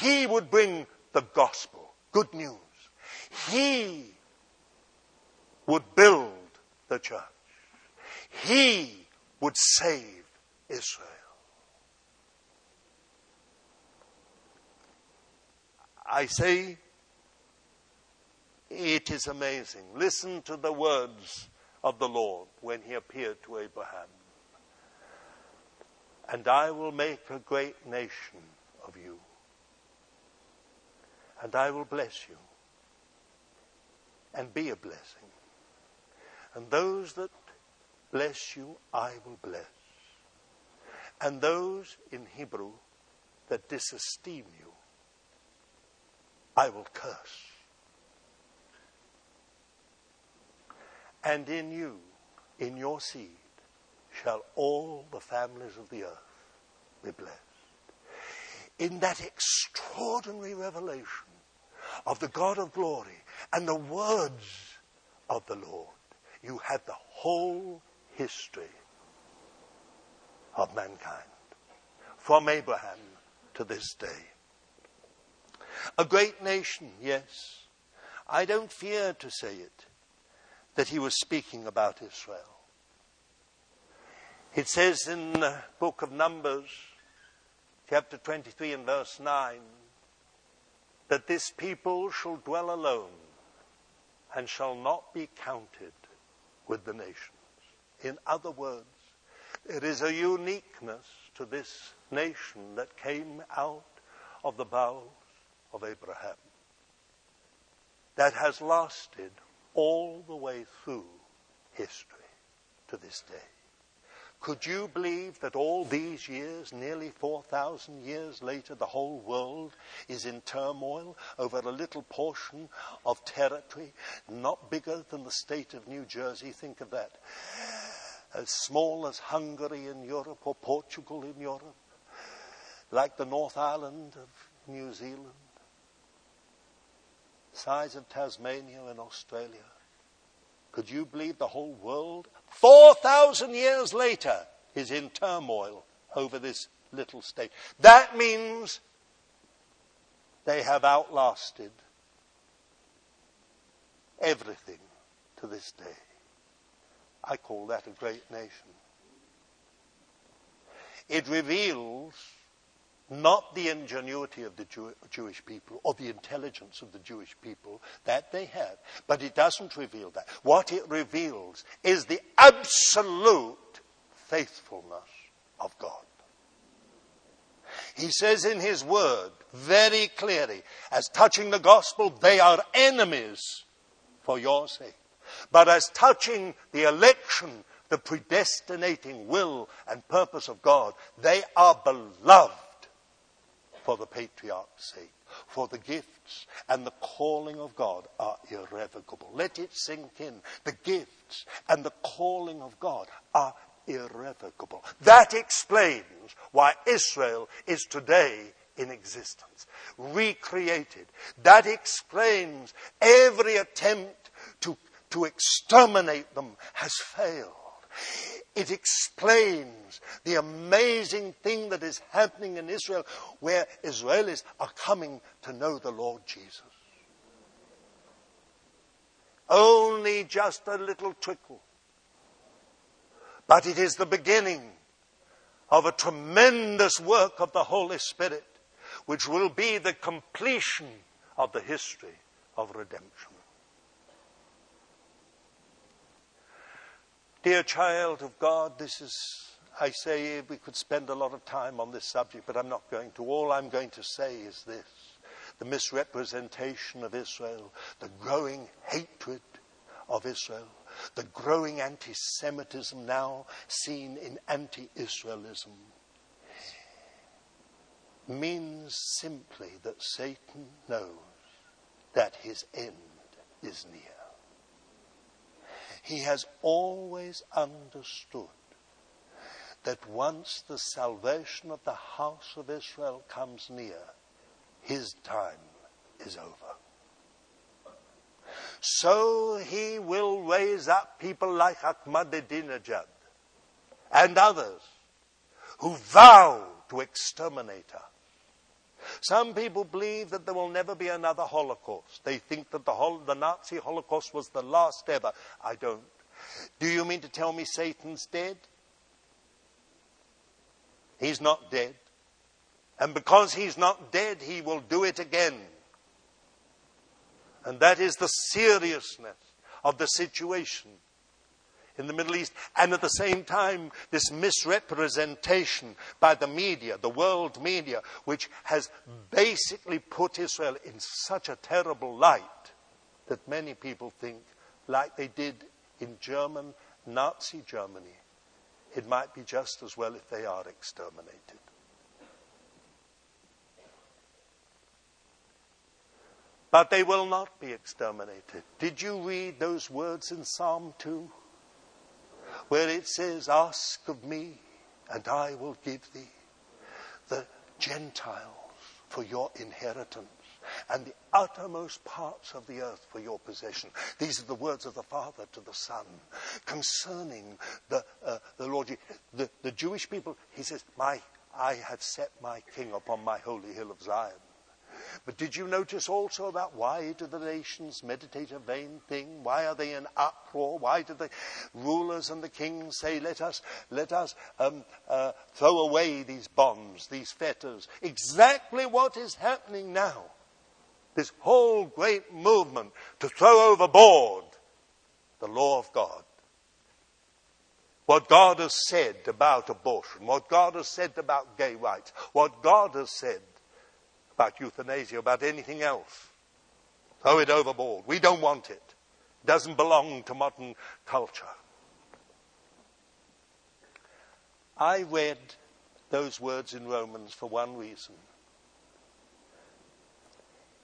He 0.00 0.26
would 0.26 0.50
bring 0.50 0.86
the 1.12 1.22
gospel, 1.22 1.94
good 2.12 2.32
news. 2.34 2.56
He 3.50 4.14
would 5.66 5.94
build 5.94 6.32
the 6.88 6.98
church. 6.98 7.20
He 8.44 9.06
would 9.40 9.56
save 9.56 10.24
Israel. 10.68 11.08
I 16.08 16.26
say 16.26 16.78
it 18.70 19.10
is 19.10 19.26
amazing. 19.26 19.82
Listen 19.94 20.42
to 20.42 20.56
the 20.56 20.72
words 20.72 21.48
of 21.82 21.98
the 21.98 22.08
Lord 22.08 22.48
when 22.60 22.82
he 22.82 22.94
appeared 22.94 23.42
to 23.44 23.58
Abraham. 23.58 24.08
And 26.28 26.46
I 26.48 26.70
will 26.70 26.92
make 26.92 27.30
a 27.30 27.38
great 27.38 27.86
nation. 27.86 28.40
And 31.42 31.54
I 31.54 31.70
will 31.70 31.84
bless 31.84 32.28
you 32.28 32.36
and 34.34 34.52
be 34.52 34.70
a 34.70 34.76
blessing. 34.76 35.28
And 36.54 36.70
those 36.70 37.12
that 37.14 37.30
bless 38.12 38.56
you, 38.56 38.76
I 38.92 39.12
will 39.24 39.38
bless. 39.42 39.64
And 41.20 41.40
those 41.40 41.96
in 42.10 42.26
Hebrew 42.36 42.72
that 43.48 43.68
disesteem 43.68 44.44
you, 44.58 44.72
I 46.56 46.68
will 46.68 46.86
curse. 46.92 47.44
And 51.24 51.48
in 51.48 51.70
you, 51.70 51.98
in 52.58 52.76
your 52.76 53.00
seed, 53.00 53.30
shall 54.22 54.42
all 54.54 55.04
the 55.10 55.20
families 55.20 55.76
of 55.78 55.88
the 55.90 56.04
earth 56.04 56.18
be 57.04 57.10
blessed. 57.10 57.45
In 58.78 59.00
that 59.00 59.20
extraordinary 59.20 60.54
revelation 60.54 61.06
of 62.06 62.18
the 62.18 62.28
God 62.28 62.58
of 62.58 62.72
glory 62.72 63.24
and 63.52 63.66
the 63.66 63.74
words 63.74 64.78
of 65.30 65.46
the 65.46 65.56
Lord, 65.56 65.88
you 66.42 66.58
have 66.58 66.84
the 66.84 66.92
whole 66.92 67.82
history 68.14 68.70
of 70.56 70.74
mankind 70.74 71.24
from 72.18 72.48
Abraham 72.48 72.98
to 73.54 73.64
this 73.64 73.94
day. 73.94 74.26
A 75.98 76.04
great 76.04 76.42
nation, 76.42 76.90
yes. 77.02 77.66
I 78.28 78.44
don't 78.44 78.72
fear 78.72 79.14
to 79.14 79.30
say 79.30 79.54
it, 79.54 79.86
that 80.74 80.88
he 80.88 80.98
was 80.98 81.18
speaking 81.20 81.66
about 81.66 82.02
Israel. 82.02 82.60
It 84.54 84.68
says 84.68 85.06
in 85.06 85.34
the 85.34 85.62
book 85.78 86.02
of 86.02 86.10
Numbers, 86.10 86.70
chapter 87.88 88.16
23 88.16 88.72
and 88.72 88.86
verse 88.86 89.20
9, 89.20 89.58
that 91.08 91.26
this 91.26 91.50
people 91.50 92.10
shall 92.10 92.36
dwell 92.36 92.74
alone 92.74 93.12
and 94.34 94.48
shall 94.48 94.74
not 94.74 95.14
be 95.14 95.28
counted 95.44 95.92
with 96.66 96.84
the 96.84 96.92
nations. 96.92 97.30
In 98.02 98.18
other 98.26 98.50
words, 98.50 98.84
there 99.66 99.84
is 99.84 100.02
a 100.02 100.12
uniqueness 100.12 101.06
to 101.36 101.44
this 101.44 101.92
nation 102.10 102.74
that 102.74 102.96
came 102.96 103.42
out 103.56 103.84
of 104.44 104.56
the 104.56 104.64
bowels 104.64 105.10
of 105.72 105.84
Abraham 105.84 106.36
that 108.16 108.32
has 108.32 108.60
lasted 108.60 109.30
all 109.74 110.24
the 110.26 110.36
way 110.36 110.64
through 110.82 111.04
history 111.72 112.18
to 112.88 112.96
this 112.96 113.22
day. 113.28 113.55
Could 114.46 114.64
you 114.64 114.88
believe 114.94 115.40
that 115.40 115.56
all 115.56 115.84
these 115.84 116.28
years, 116.28 116.72
nearly 116.72 117.10
4,000 117.10 118.04
years 118.04 118.44
later, 118.44 118.76
the 118.76 118.86
whole 118.86 119.18
world 119.18 119.74
is 120.06 120.24
in 120.24 120.40
turmoil 120.42 121.16
over 121.36 121.58
a 121.58 121.72
little 121.72 122.02
portion 122.02 122.68
of 123.04 123.24
territory 123.24 123.92
not 124.30 124.70
bigger 124.70 125.04
than 125.10 125.24
the 125.24 125.32
state 125.32 125.74
of 125.74 125.88
New 125.88 126.04
Jersey? 126.04 126.52
Think 126.52 126.80
of 126.80 126.90
that. 126.90 127.10
As 128.34 128.48
small 128.48 129.08
as 129.08 129.18
Hungary 129.18 129.88
in 129.88 130.04
Europe 130.04 130.46
or 130.46 130.54
Portugal 130.54 131.24
in 131.24 131.40
Europe, 131.40 131.74
like 132.92 133.16
the 133.16 133.26
North 133.26 133.56
Island 133.56 134.12
of 134.14 134.28
New 134.72 134.92
Zealand 134.92 135.34
size 137.52 137.96
of 137.96 138.08
Tasmania 138.08 138.82
in 138.92 139.00
Australia. 139.00 139.66
Could 140.70 140.88
you 140.88 141.04
believe 141.04 141.38
the 141.38 141.48
whole 141.48 141.72
world, 141.72 142.28
4,000 142.56 143.54
years 143.54 143.92
later, 143.92 144.46
is 144.74 144.90
in 144.90 145.10
turmoil 145.10 145.84
over 146.14 146.38
this 146.38 146.68
little 146.90 147.20
state? 147.20 147.52
That 147.80 148.16
means 148.16 148.80
they 150.46 150.62
have 150.62 150.82
outlasted 150.82 151.70
everything 154.18 154.78
to 155.36 155.46
this 155.46 155.72
day. 155.72 155.84
I 157.22 157.36
call 157.36 157.66
that 157.66 157.86
a 157.86 157.90
great 157.90 158.30
nation. 158.30 158.72
It 161.10 161.28
reveals 161.28 162.14
not 163.08 163.54
the 163.54 163.68
ingenuity 163.68 164.42
of 164.42 164.56
the 164.56 164.64
Jew- 164.64 164.94
Jewish 165.10 165.44
people 165.44 165.80
or 165.84 165.94
the 165.94 166.08
intelligence 166.08 166.82
of 166.82 166.92
the 166.92 166.98
Jewish 166.98 167.36
people 167.40 167.80
that 168.04 168.32
they 168.32 168.46
have. 168.46 168.78
But 169.06 169.22
it 169.22 169.34
doesn't 169.34 169.76
reveal 169.76 170.10
that. 170.10 170.28
What 170.42 170.72
it 170.72 170.88
reveals 170.88 171.64
is 171.84 172.04
the 172.04 172.20
absolute 172.36 173.80
faithfulness 174.14 175.08
of 175.60 175.76
God. 175.78 176.02
He 177.94 178.10
says 178.10 178.44
in 178.44 178.60
his 178.60 178.84
word 178.84 179.30
very 179.52 180.08
clearly, 180.16 180.62
as 180.90 181.08
touching 181.08 181.50
the 181.50 181.58
gospel, 181.58 182.10
they 182.10 182.40
are 182.40 182.62
enemies 182.74 183.64
for 184.22 184.38
your 184.38 184.68
sake. 184.68 184.94
But 185.50 185.68
as 185.68 185.90
touching 185.90 186.54
the 186.72 186.84
election, 186.84 187.64
the 187.88 187.98
predestinating 187.98 189.28
will 189.28 189.68
and 189.88 190.06
purpose 190.08 190.48
of 190.48 190.62
God, 190.62 190.94
they 191.20 191.42
are 191.56 191.80
beloved 191.84 192.65
for 193.86 193.96
the 193.96 194.04
patriarch's 194.04 194.92
sake. 194.96 195.12
For 195.46 195.68
the 195.68 195.78
gifts 195.78 196.46
and 196.68 196.84
the 196.84 196.92
calling 197.00 197.60
of 197.60 197.76
God 197.76 198.08
are 198.18 198.36
irrevocable. 198.50 199.30
Let 199.32 199.60
it 199.60 199.72
sink 199.72 200.10
in. 200.18 200.40
The 200.64 200.74
gifts 200.82 201.46
and 201.68 201.84
the 201.84 201.92
calling 202.02 202.62
of 202.62 202.78
God 202.80 203.06
are 203.32 203.54
irrevocable. 203.86 204.84
That 205.02 205.34
explains 205.34 206.34
why 206.50 206.74
Israel 206.84 207.48
is 207.68 207.84
today 207.88 208.52
in 208.76 208.90
existence, 208.90 209.66
recreated. 209.96 211.06
That 211.44 211.66
explains 211.66 212.74
every 213.00 213.56
attempt 213.56 214.30
to, 214.62 214.76
to 215.10 215.26
exterminate 215.26 216.34
them 216.34 216.56
has 216.72 216.94
failed. 216.96 217.52
It 218.56 218.70
explains 218.70 220.00
the 220.24 220.36
amazing 220.36 221.34
thing 221.42 221.68
that 221.68 221.82
is 221.82 222.00
happening 222.10 222.56
in 222.56 222.70
Israel 222.70 223.04
where 223.40 223.66
Israelis 223.84 224.44
are 224.58 224.70
coming 224.74 225.20
to 225.42 225.52
know 225.52 225.78
the 225.78 225.92
Lord 225.92 226.22
Jesus. 226.26 226.62
Only 229.50 230.24
just 230.24 230.66
a 230.68 230.78
little 230.78 231.12
trickle. 231.12 231.60
But 233.46 233.66
it 233.66 233.78
is 233.78 233.96
the 233.96 234.06
beginning 234.06 234.72
of 235.68 235.84
a 235.84 235.92
tremendous 235.92 236.98
work 236.98 237.34
of 237.38 237.52
the 237.52 237.64
Holy 237.64 237.98
Spirit, 237.98 238.46
which 239.04 239.28
will 239.28 239.50
be 239.50 239.76
the 239.76 239.92
completion 239.92 240.88
of 241.36 241.52
the 241.52 241.60
history 241.60 242.18
of 242.56 242.74
redemption. 242.74 243.35
Dear 247.46 247.62
child 247.62 248.22
of 248.22 248.36
God, 248.40 248.76
this 248.76 249.00
is, 249.00 249.16
I 249.80 249.90
say, 249.90 250.40
we 250.48 250.56
could 250.56 250.74
spend 250.74 251.10
a 251.10 251.14
lot 251.14 251.32
of 251.32 251.44
time 251.44 251.78
on 251.78 251.92
this 251.92 252.04
subject, 252.04 252.44
but 252.44 252.56
I'm 252.56 252.68
not 252.68 252.90
going 252.90 253.12
to. 253.12 253.22
All 253.22 253.52
I'm 253.52 253.68
going 253.68 253.90
to 253.90 254.02
say 254.02 254.38
is 254.38 254.64
this 254.64 254.82
the 255.60 255.64
misrepresentation 255.64 257.04
of 257.04 257.14
Israel, 257.14 257.72
the 258.00 258.10
growing 258.18 258.66
hatred 258.88 259.42
of 260.08 260.26
Israel, 260.26 260.66
the 261.14 261.22
growing 261.22 261.80
anti 261.80 262.14
Semitism 262.14 263.06
now 263.06 263.46
seen 263.68 264.16
in 264.16 264.40
anti 264.48 264.88
Israelism 264.96 265.70
means 268.26 268.98
simply 269.20 269.70
that 269.84 270.02
Satan 270.02 270.66
knows 270.88 271.14
that 272.12 272.34
his 272.42 272.64
end 272.74 272.96
is 273.62 273.86
near. 273.92 274.15
He 276.06 276.20
has 276.20 276.46
always 276.62 277.42
understood 277.52 278.46
that 279.82 280.08
once 280.08 280.62
the 280.68 280.78
salvation 280.78 281.72
of 281.72 281.80
the 281.82 281.94
house 281.94 282.54
of 282.56 282.70
Israel 282.70 283.24
comes 283.28 283.68
near, 283.68 283.98
his 284.82 285.14
time 285.24 285.58
is 286.24 286.36
over. 286.36 286.74
So 288.78 289.56
he 289.56 289.98
will 289.98 290.42
raise 290.42 290.86
up 290.86 291.18
people 291.18 291.52
like 291.52 291.78
Ahmadinejad 291.80 293.06
and 294.12 294.38
others 294.38 294.82
who 295.80 295.96
vow 295.96 296.68
to 296.88 297.00
exterminate 297.00 297.92
us. 297.92 298.15
Some 299.20 299.54
people 299.54 299.84
believe 299.84 300.30
that 300.30 300.44
there 300.44 300.54
will 300.54 300.68
never 300.68 300.94
be 300.94 301.08
another 301.08 301.42
Holocaust. 301.42 302.24
They 302.24 302.38
think 302.38 302.70
that 302.70 302.84
the, 302.84 302.92
Hol- 302.92 303.18
the 303.18 303.34
Nazi 303.34 303.76
Holocaust 303.76 304.34
was 304.34 304.48
the 304.48 304.62
last 304.62 305.08
ever. 305.08 305.32
I 305.64 305.74
don't. 305.74 306.02
Do 306.78 306.86
you 306.86 307.04
mean 307.04 307.20
to 307.20 307.28
tell 307.28 307.52
me 307.52 307.64
Satan's 307.64 308.26
dead? 308.26 308.56
He's 311.18 311.40
not 311.40 311.70
dead. 311.70 311.94
And 312.98 313.14
because 313.14 313.54
he's 313.54 313.76
not 313.76 314.12
dead, 314.12 314.38
he 314.40 314.60
will 314.60 314.80
do 314.80 315.04
it 315.04 315.18
again. 315.18 315.54
And 317.64 317.80
that 317.80 318.00
is 318.00 318.16
the 318.16 318.28
seriousness 318.28 319.36
of 319.84 319.98
the 319.98 320.06
situation 320.06 320.90
in 321.98 322.06
the 322.06 322.12
Middle 322.12 322.36
East. 322.36 322.52
And 322.76 322.92
at 322.92 323.00
the 323.00 323.08
same 323.08 323.44
time, 323.44 323.90
this 324.10 324.30
misrepresentation 324.30 325.96
by 326.20 326.34
the 326.34 326.46
media, 326.46 326.98
the 327.00 327.08
world 327.08 327.62
media, 327.62 328.02
which 328.24 328.50
has 328.64 328.90
basically 329.30 329.98
put 329.98 330.38
Israel 330.38 330.76
in 330.84 330.94
such 330.98 331.48
a 331.48 331.56
terrible 331.56 332.16
light 332.16 332.42
that 333.28 333.46
many 333.48 333.74
people 333.74 334.12
think, 334.20 334.38
like 334.86 335.16
they 335.16 335.28
did 335.28 335.64
in 336.00 336.16
German, 336.20 336.74
Nazi 337.06 337.62
Germany, 337.66 338.16
it 338.94 339.06
might 339.06 339.34
be 339.34 339.42
just 339.42 339.82
as 339.82 339.96
well 339.96 340.14
if 340.14 340.28
they 340.30 340.46
are 340.46 340.66
exterminated. 340.68 341.60
But 346.70 346.90
they 346.90 347.02
will 347.02 347.26
not 347.26 347.58
be 347.60 347.72
exterminated. 347.72 348.62
Did 348.78 349.00
you 349.00 349.20
read 349.20 349.58
those 349.58 349.90
words 349.90 350.30
in 350.30 350.44
Psalm 350.44 350.94
2? 350.98 351.30
Where 352.68 352.88
it 352.88 353.06
says, 353.06 353.48
Ask 353.48 354.08
of 354.08 354.24
me, 354.24 354.60
and 355.12 355.26
I 355.28 355.54
will 355.54 355.76
give 355.84 356.00
thee 356.12 356.30
the 357.28 357.46
Gentiles 357.78 358.52
for 359.08 359.24
your 359.24 359.50
inheritance 359.56 360.28
and 360.90 361.06
the 361.06 361.14
uttermost 361.32 362.04
parts 362.04 362.52
of 362.54 362.66
the 362.66 362.80
earth 362.80 363.06
for 363.10 363.20
your 363.20 363.38
possession. 363.38 363.90
These 364.18 364.42
are 364.42 364.46
the 364.46 364.54
words 364.54 364.84
of 364.84 364.94
the 364.94 365.02
Father 365.02 365.46
to 365.52 365.60
the 365.60 365.72
Son 365.72 366.04
concerning 366.64 367.58
the, 367.88 368.04
uh, 368.24 368.38
the 368.56 368.66
Lord. 368.66 368.96
The, 369.34 369.48
the 369.62 369.72
Jewish 369.72 370.08
people, 370.08 370.36
he 370.50 370.62
says, 370.62 370.84
my, 370.98 371.20
I 371.56 371.74
have 371.74 372.02
set 372.02 372.30
my 372.42 372.62
king 372.74 372.92
upon 372.92 373.24
my 373.24 373.38
holy 373.38 373.72
hill 373.72 373.90
of 373.90 374.02
Zion. 374.02 374.32
But 375.24 375.36
did 375.36 375.56
you 375.56 375.66
notice 375.66 376.08
also 376.08 376.46
about 376.46 376.74
why 376.74 377.12
do 377.12 377.26
the 377.26 377.38
nations 377.38 378.02
meditate 378.02 378.52
a 378.52 378.58
vain 378.58 379.00
thing? 379.08 379.42
Why 379.42 379.66
are 379.66 379.74
they 379.74 379.94
in 379.94 380.06
uproar? 380.16 380.78
Why 380.78 381.02
do 381.02 381.14
the 381.14 381.30
rulers 381.74 382.30
and 382.30 382.42
the 382.42 382.48
kings 382.48 382.98
say, 382.98 383.20
let 383.20 383.40
us, 383.40 383.62
let 383.90 384.12
us 384.12 384.34
um, 384.58 384.84
uh, 385.08 385.32
throw 385.54 385.78
away 385.80 386.22
these 386.22 386.48
bonds, 386.48 387.06
these 387.08 387.32
fetters? 387.32 387.88
Exactly 388.02 388.86
what 388.86 389.16
is 389.16 389.34
happening 389.34 389.92
now. 389.92 390.24
This 391.14 391.32
whole 391.40 391.86
great 391.86 392.32
movement 392.32 392.92
to 393.20 393.28
throw 393.28 393.72
overboard 393.72 394.44
the 395.40 395.48
law 395.48 395.78
of 395.78 395.92
God. 395.92 396.22
What 398.06 398.28
God 398.28 398.60
has 398.60 398.86
said 398.86 399.16
about 399.26 399.68
abortion, 399.68 400.26
what 400.26 400.48
God 400.48 400.76
has 400.76 400.88
said 400.88 401.14
about 401.16 401.58
gay 401.58 401.74
rights, 401.74 402.12
what 402.32 402.62
God 402.62 402.94
has 402.94 403.10
said 403.10 403.40
about 404.36 404.60
euthanasia, 404.60 405.18
about 405.18 405.42
anything 405.42 405.82
else. 405.82 406.28
Throw 407.22 407.38
it 407.38 407.48
overboard. 407.48 408.04
We 408.06 408.18
don't 408.18 408.42
want 408.42 408.68
it. 408.68 408.82
It 409.42 409.46
doesn't 409.46 409.76
belong 409.76 410.22
to 410.24 410.34
modern 410.34 410.74
culture. 411.06 411.46
I 414.76 415.02
read 415.02 415.38
those 416.10 416.38
words 416.38 416.74
in 416.74 416.86
Romans 416.86 417.32
for 417.32 417.48
one 417.48 417.76
reason. 417.76 418.14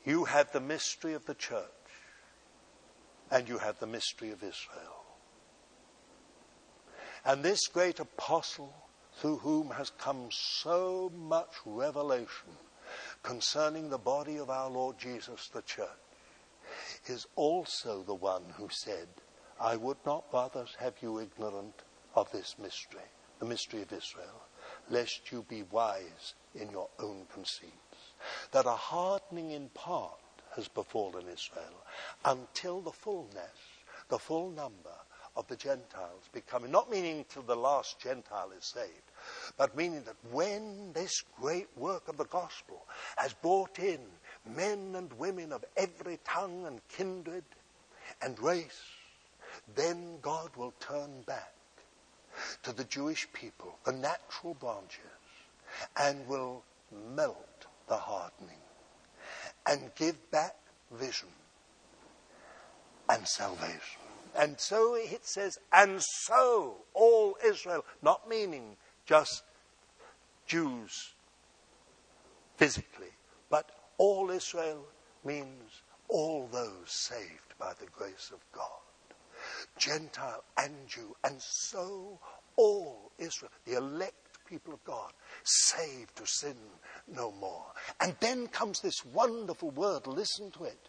You 0.04 0.24
have 0.24 0.50
the 0.52 0.60
mystery 0.60 1.12
of 1.12 1.26
the 1.26 1.34
church, 1.34 1.68
and 3.30 3.48
you 3.48 3.58
have 3.58 3.78
the 3.78 3.86
mystery 3.86 4.30
of 4.30 4.42
Israel. 4.42 5.04
And 7.24 7.42
this 7.42 7.68
great 7.68 8.00
apostle, 8.00 8.74
through 9.18 9.36
whom 9.38 9.70
has 9.70 9.90
come 9.90 10.28
so 10.30 11.12
much 11.14 11.50
revelation, 11.66 12.56
concerning 13.22 13.88
the 13.88 13.98
body 13.98 14.38
of 14.38 14.50
our 14.50 14.68
Lord 14.68 14.98
Jesus, 14.98 15.48
the 15.48 15.62
church, 15.62 15.88
is 17.06 17.26
also 17.36 18.02
the 18.02 18.14
one 18.14 18.44
who 18.56 18.68
said, 18.70 19.08
I 19.60 19.76
would 19.76 19.98
not, 20.04 20.30
brothers, 20.30 20.76
have 20.78 20.94
you 21.00 21.20
ignorant 21.20 21.82
of 22.14 22.30
this 22.32 22.56
mystery, 22.60 23.00
the 23.38 23.46
mystery 23.46 23.82
of 23.82 23.92
Israel, 23.92 24.42
lest 24.90 25.30
you 25.30 25.44
be 25.48 25.62
wise 25.70 26.34
in 26.54 26.70
your 26.70 26.88
own 26.98 27.26
conceits. 27.32 27.72
That 28.52 28.66
a 28.66 28.70
hardening 28.70 29.50
in 29.50 29.68
part 29.70 30.18
has 30.56 30.68
befallen 30.68 31.28
Israel 31.28 31.84
until 32.24 32.80
the 32.80 32.92
fullness, 32.92 33.58
the 34.08 34.18
full 34.18 34.50
number 34.50 34.94
of 35.36 35.46
the 35.48 35.56
Gentiles 35.56 36.28
becoming, 36.32 36.70
not 36.70 36.90
meaning 36.90 37.24
till 37.28 37.42
the 37.42 37.56
last 37.56 37.98
Gentile 37.98 38.50
is 38.56 38.64
saved, 38.64 39.10
but 39.56 39.76
meaning 39.76 40.02
that 40.04 40.16
when 40.30 40.92
this 40.92 41.22
great 41.40 41.68
work 41.76 42.08
of 42.08 42.16
the 42.16 42.24
gospel 42.24 42.82
has 43.16 43.32
brought 43.32 43.78
in 43.78 44.00
men 44.54 44.94
and 44.96 45.12
women 45.14 45.52
of 45.52 45.64
every 45.76 46.18
tongue 46.24 46.66
and 46.66 46.80
kindred 46.88 47.44
and 48.20 48.38
race, 48.40 48.82
then 49.74 50.18
God 50.20 50.50
will 50.56 50.74
turn 50.80 51.22
back 51.26 51.52
to 52.62 52.72
the 52.72 52.84
Jewish 52.84 53.28
people, 53.32 53.78
the 53.84 53.92
natural 53.92 54.54
branches, 54.54 55.00
and 55.96 56.26
will 56.26 56.62
melt 57.14 57.66
the 57.88 57.96
hardening 57.96 58.56
and 59.66 59.90
give 59.94 60.30
back 60.30 60.56
vision 60.90 61.28
and 63.08 63.26
salvation. 63.26 64.01
And 64.38 64.58
so 64.58 64.94
it 64.94 65.26
says, 65.26 65.58
and 65.72 66.02
so 66.02 66.76
all 66.94 67.36
Israel, 67.44 67.84
not 68.02 68.28
meaning 68.28 68.76
just 69.04 69.42
Jews 70.46 71.12
physically, 72.56 73.12
but 73.50 73.70
all 73.98 74.30
Israel 74.30 74.84
means 75.24 75.82
all 76.08 76.48
those 76.52 76.86
saved 76.86 77.54
by 77.58 77.72
the 77.78 77.86
grace 77.86 78.30
of 78.32 78.40
God. 78.52 78.68
Gentile 79.76 80.44
and 80.56 80.74
Jew, 80.86 81.16
and 81.24 81.40
so 81.40 82.18
all 82.56 83.10
Israel, 83.18 83.50
the 83.64 83.76
elect 83.76 84.44
people 84.46 84.74
of 84.74 84.84
God, 84.84 85.12
saved 85.44 86.16
to 86.16 86.26
sin 86.26 86.56
no 87.08 87.32
more. 87.32 87.66
And 88.00 88.14
then 88.20 88.46
comes 88.46 88.80
this 88.80 89.04
wonderful 89.04 89.70
word, 89.70 90.06
listen 90.06 90.50
to 90.52 90.64
it. 90.64 90.88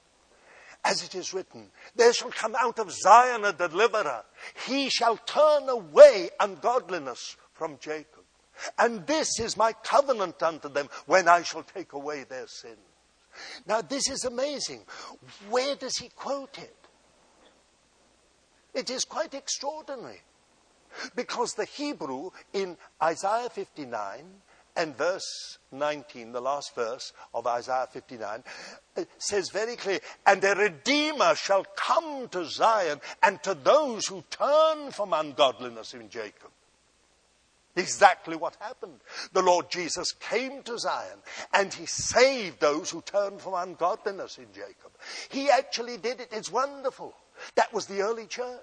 As 0.85 1.03
it 1.03 1.15
is 1.15 1.33
written, 1.33 1.69
there 1.95 2.11
shall 2.11 2.31
come 2.31 2.55
out 2.59 2.77
of 2.77 2.91
Zion 2.91 3.45
a 3.45 3.53
deliverer. 3.53 4.23
He 4.67 4.89
shall 4.89 5.17
turn 5.17 5.69
away 5.69 6.29
ungodliness 6.39 7.37
from 7.53 7.77
Jacob. 7.79 8.23
And 8.77 9.07
this 9.07 9.39
is 9.39 9.55
my 9.57 9.73
covenant 9.73 10.43
unto 10.43 10.69
them 10.69 10.89
when 11.05 11.27
I 11.27 11.43
shall 11.43 11.63
take 11.63 11.93
away 11.93 12.23
their 12.23 12.47
sins. 12.47 12.77
Now, 13.65 13.81
this 13.81 14.09
is 14.09 14.25
amazing. 14.25 14.81
Where 15.49 15.75
does 15.75 15.97
he 15.97 16.09
quote 16.09 16.57
it? 16.59 16.75
It 18.73 18.89
is 18.89 19.05
quite 19.05 19.33
extraordinary. 19.33 20.21
Because 21.15 21.53
the 21.53 21.65
Hebrew 21.65 22.29
in 22.51 22.77
Isaiah 23.01 23.49
59 23.49 24.23
and 24.75 24.97
verse 24.97 25.59
19, 25.71 26.31
the 26.31 26.41
last 26.41 26.73
verse 26.75 27.13
of 27.33 27.45
Isaiah 27.45 27.87
59, 27.91 28.43
says 29.17 29.49
very 29.49 29.75
clearly, 29.75 30.01
And 30.25 30.43
a 30.43 30.55
Redeemer 30.55 31.35
shall 31.35 31.65
come 31.75 32.27
to 32.29 32.45
Zion 32.45 32.99
and 33.21 33.41
to 33.43 33.53
those 33.53 34.07
who 34.07 34.23
turn 34.29 34.91
from 34.91 35.13
ungodliness 35.13 35.93
in 35.93 36.09
Jacob. 36.09 36.49
Exactly 37.75 38.35
what 38.35 38.55
happened. 38.59 38.99
The 39.31 39.41
Lord 39.41 39.71
Jesus 39.71 40.11
came 40.11 40.61
to 40.63 40.77
Zion 40.77 41.19
and 41.53 41.73
he 41.73 41.87
saved 41.87 42.59
those 42.59 42.91
who 42.91 43.01
turned 43.01 43.41
from 43.41 43.55
ungodliness 43.55 44.37
in 44.37 44.47
Jacob. 44.53 44.91
He 45.29 45.49
actually 45.49 45.97
did 45.97 46.19
it. 46.19 46.29
It's 46.31 46.51
wonderful. 46.51 47.15
That 47.55 47.73
was 47.73 47.87
the 47.87 48.01
early 48.01 48.27
church. 48.27 48.61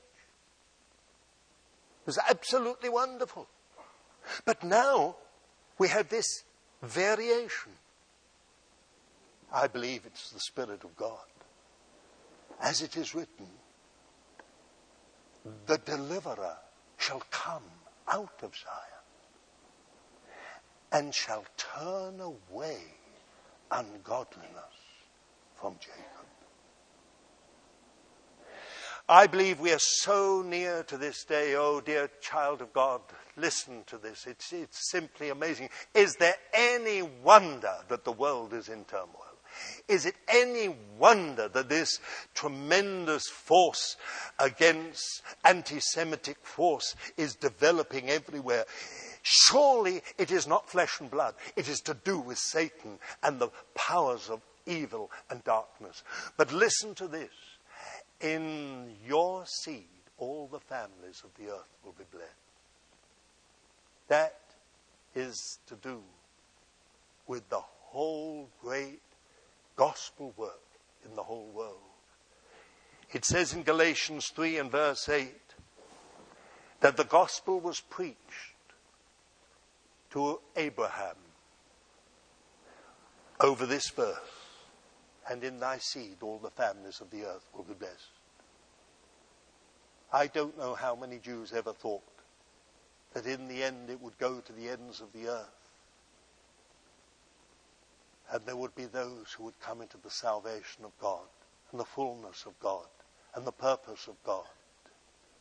It 2.03 2.07
was 2.07 2.19
absolutely 2.28 2.89
wonderful. 2.89 3.49
But 4.45 4.62
now 4.62 5.16
we 5.81 5.89
have 5.89 6.11
this 6.11 6.44
variation. 6.82 7.73
I 9.51 9.66
believe 9.66 10.02
it's 10.05 10.31
the 10.31 10.39
Spirit 10.39 10.85
of 10.85 10.94
God. 10.94 11.24
As 12.61 12.82
it 12.82 12.98
is 12.98 13.15
written, 13.15 13.48
the 15.65 15.78
deliverer 15.78 16.59
shall 16.98 17.23
come 17.31 17.62
out 18.07 18.43
of 18.43 18.55
Zion 18.55 19.05
and 20.93 21.15
shall 21.15 21.47
turn 21.57 22.20
away 22.20 22.82
ungodliness 23.70 24.77
from 25.55 25.77
Jacob. 25.81 26.27
I 29.09 29.27
believe 29.27 29.61
we 29.61 29.73
are 29.73 29.78
so 29.78 30.43
near 30.47 30.82
to 30.82 30.98
this 30.98 31.24
day. 31.24 31.55
Oh, 31.57 31.81
dear 31.81 32.11
child 32.20 32.61
of 32.61 32.74
God, 32.74 33.01
listen 33.41 33.85
to 33.87 33.99
this. 33.99 34.27
It's, 34.27 34.53
it's 34.53 34.91
simply 34.91 35.31
amazing. 35.31 35.69
Is 35.95 36.17
there 36.17 36.37
any 36.53 37.03
wonder 37.03 37.75
that 37.89 38.05
the 38.05 38.12
world 38.12 38.53
is 38.53 38.69
in 38.69 38.85
turmoil? 38.85 39.31
Is 39.89 40.07
it 40.07 40.15
any 40.29 40.75
wonder 40.99 41.49
that 41.49 41.69
this 41.69 41.99
tremendous 42.35 43.29
force 43.29 43.97
against 44.39 45.23
anti 45.45 45.81
Semitic 45.81 46.39
force 46.43 46.95
is 47.17 47.35
developing 47.35 48.09
everywhere? 48.09 48.65
Surely 49.23 50.03
it 50.19 50.31
is 50.31 50.47
not 50.47 50.71
flesh 50.71 51.01
and 51.01 51.11
blood. 51.11 51.35
It 51.57 51.69
is 51.69 51.81
to 51.83 51.95
do 51.95 52.21
with 52.21 52.39
Satan 52.39 52.99
and 53.23 53.39
the 53.39 53.51
powers 53.75 54.31
of 54.31 54.41
evil 54.67 55.11
and 55.29 55.43
darkness. 55.45 56.03
But 56.37 56.53
listen 56.53 56.95
to 56.95 57.09
this 57.09 57.31
in 58.21 58.95
your 59.07 59.45
seed, 59.47 59.89
all 60.19 60.49
the 60.51 60.61
families 60.61 61.23
of 61.25 61.35
the 61.35 61.53
earth 61.53 61.69
will 61.85 61.93
be 61.93 62.05
blessed. 62.11 62.40
That 64.11 64.41
is 65.15 65.61
to 65.69 65.77
do 65.77 66.03
with 67.28 67.49
the 67.49 67.61
whole 67.61 68.49
great 68.61 69.03
gospel 69.77 70.35
work 70.37 70.61
in 71.09 71.15
the 71.15 71.23
whole 71.23 71.49
world. 71.55 71.77
It 73.12 73.24
says 73.24 73.53
in 73.53 73.62
Galatians 73.62 74.32
3 74.35 74.59
and 74.59 74.70
verse 74.70 75.09
8 75.09 75.32
that 76.81 76.97
the 76.97 77.05
gospel 77.05 77.61
was 77.61 77.78
preached 77.78 78.16
to 80.11 80.41
Abraham 80.57 81.16
over 83.39 83.65
this 83.65 83.91
verse 83.91 84.19
and 85.31 85.45
in 85.45 85.61
thy 85.61 85.78
seed 85.78 86.16
all 86.20 86.39
the 86.39 86.51
families 86.51 87.01
of 87.01 87.11
the 87.12 87.23
earth 87.23 87.47
will 87.55 87.62
be 87.62 87.74
blessed. 87.74 88.11
I 90.12 90.27
don't 90.27 90.59
know 90.59 90.74
how 90.74 90.97
many 90.97 91.19
Jews 91.19 91.53
ever 91.53 91.73
thought 91.73 92.03
that 93.12 93.27
in 93.27 93.49
the 93.49 93.62
end 93.62 93.91
it 93.91 94.01
would 94.01 94.19
go 94.19 94.41
to 94.41 94.53
the 94.53 94.69
ends 94.69 95.01
of 95.01 95.12
the 95.12 95.28
earth. 95.28 95.70
And 98.32 98.47
there 98.47 98.57
would 98.57 98.74
be 98.74 98.85
those 98.85 99.32
who 99.32 99.45
would 99.45 99.59
come 99.61 99.82
into 99.82 99.97
the 99.99 100.11
salvation 100.11 100.85
of 100.85 100.97
God 101.01 101.27
and 101.70 101.81
the 101.81 101.85
fullness 101.85 102.45
of 102.47 102.59
God 102.61 102.87
and 103.35 103.45
the 103.45 103.53
purpose 103.53 104.07
of 104.07 104.15
God, 104.24 104.47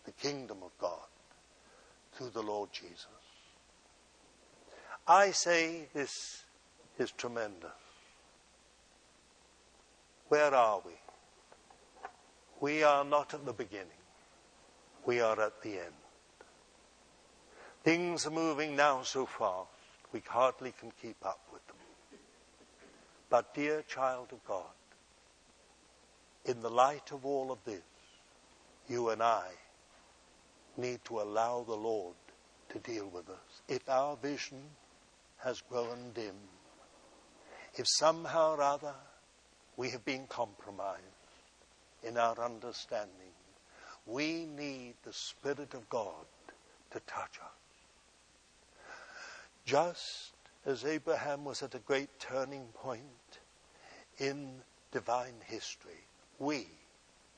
the 0.05 0.11
kingdom 0.11 0.57
of 0.63 0.71
God 0.79 1.07
through 2.13 2.31
the 2.31 2.41
Lord 2.41 2.69
Jesus. 2.71 3.05
I 5.07 5.31
say 5.31 5.87
this 5.93 6.43
is 6.97 7.11
tremendous. 7.11 7.69
Where 10.27 10.53
are 10.53 10.81
we? 10.85 10.91
We 12.59 12.83
are 12.83 13.03
not 13.03 13.33
at 13.33 13.45
the 13.45 13.53
beginning. 13.53 13.87
We 15.05 15.21
are 15.21 15.39
at 15.39 15.61
the 15.61 15.79
end. 15.79 15.98
Things 17.83 18.25
are 18.25 18.31
moving 18.31 18.75
now 18.75 19.03
so 19.03 19.25
fast, 19.25 19.69
we 20.11 20.21
hardly 20.27 20.73
can 20.79 20.91
keep 21.01 21.17
up 21.25 21.39
with 21.51 21.65
them. 21.67 21.75
But, 23.29 23.53
dear 23.53 23.83
child 23.83 24.29
of 24.31 24.43
God, 24.45 24.63
in 26.45 26.61
the 26.61 26.69
light 26.69 27.11
of 27.11 27.25
all 27.25 27.51
of 27.51 27.63
this, 27.63 27.81
you 28.87 29.09
and 29.09 29.21
I 29.21 29.47
need 30.77 30.99
to 31.05 31.19
allow 31.21 31.63
the 31.63 31.75
Lord 31.75 32.15
to 32.69 32.79
deal 32.79 33.07
with 33.07 33.29
us. 33.29 33.61
If 33.67 33.87
our 33.87 34.15
vision 34.15 34.61
has 35.37 35.61
grown 35.61 36.11
dim, 36.13 36.35
if 37.75 37.85
somehow 37.87 38.55
or 38.55 38.61
other 38.61 38.95
we 39.79 39.89
have 39.91 40.03
been 40.03 40.27
compromised 40.27 40.99
in 42.03 42.17
our 42.17 42.37
understanding. 42.43 43.31
We 44.05 44.45
need 44.45 44.95
the 45.05 45.13
Spirit 45.13 45.73
of 45.73 45.87
God 45.87 46.25
to 46.91 46.99
touch 47.07 47.39
us. 47.41 47.58
Just 49.65 50.33
as 50.65 50.85
Abraham 50.85 51.45
was 51.45 51.61
at 51.63 51.75
a 51.75 51.79
great 51.79 52.19
turning 52.19 52.67
point 52.73 53.39
in 54.17 54.61
divine 54.91 55.35
history, 55.45 56.05
we 56.39 56.67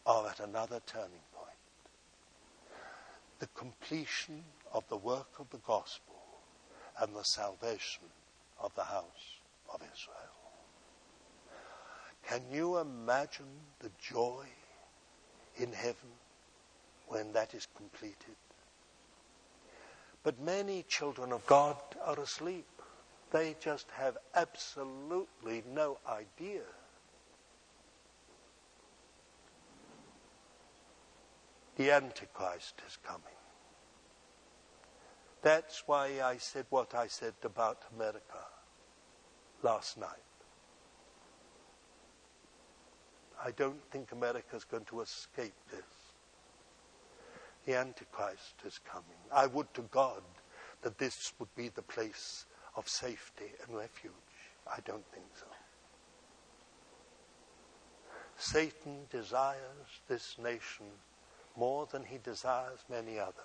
are 0.06 0.28
at 0.28 0.40
another 0.40 0.82
turning 0.86 1.26
point. 1.34 1.48
The 3.40 3.48
completion 3.48 4.44
of 4.74 4.88
the 4.90 4.98
work 4.98 5.40
of 5.40 5.50
the 5.50 5.60
gospel 5.60 6.16
and 7.00 7.16
the 7.16 7.24
salvation 7.24 8.04
of 8.60 8.74
the 8.76 8.84
house 8.84 9.40
of 9.74 9.82
Israel. 9.94 10.18
Can 12.28 12.42
you 12.52 12.78
imagine 12.78 13.60
the 13.80 13.92
joy 14.00 14.46
in 15.58 15.72
heaven 15.74 16.12
when 17.08 17.34
that 17.34 17.54
is 17.54 17.68
completed? 17.76 18.36
But 20.24 20.40
many 20.40 20.84
children 20.84 21.32
of 21.32 21.46
God 21.48 21.78
are 22.06 22.20
asleep. 22.20 22.68
They 23.32 23.56
just 23.60 23.88
have 23.92 24.18
absolutely 24.36 25.64
no 25.74 25.98
idea. 26.08 26.62
The 31.78 31.92
Antichrist 31.92 32.82
is 32.88 32.98
coming. 33.04 33.24
That's 35.42 35.84
why 35.88 36.22
I 36.22 36.38
said 36.38 36.66
what 36.70 36.94
I 36.94 37.08
said 37.08 37.34
about 37.44 37.80
America 37.96 38.46
last 39.64 39.98
night. 39.98 40.10
I 43.44 43.52
don't 43.52 43.82
think 43.90 44.12
America 44.12 44.56
is 44.56 44.66
going 44.66 44.86
to 44.86 45.02
escape 45.02 45.56
this. 45.72 46.01
The 47.66 47.76
Antichrist 47.76 48.56
is 48.66 48.80
coming. 48.80 49.06
I 49.32 49.46
would 49.48 49.74
to 49.76 49.82
God 49.84 50.24
that 50.82 50.98
this 50.98 51.34
would 51.40 51.54
be 51.56 51.70
the 51.70 51.84
place 51.84 52.46
of 52.76 52.88
safety 52.88 53.52
and 53.66 53.78
refuge. 53.78 54.14
I 54.68 54.80
don't 54.86 55.06
think 55.14 55.26
so. 55.36 55.46
Satan 58.38 59.06
desires 59.12 60.02
this 60.08 60.38
nation 60.42 60.88
more 61.56 61.88
than 61.92 62.04
he 62.04 62.18
desires 62.24 62.80
many 62.90 63.20
others. 63.20 63.36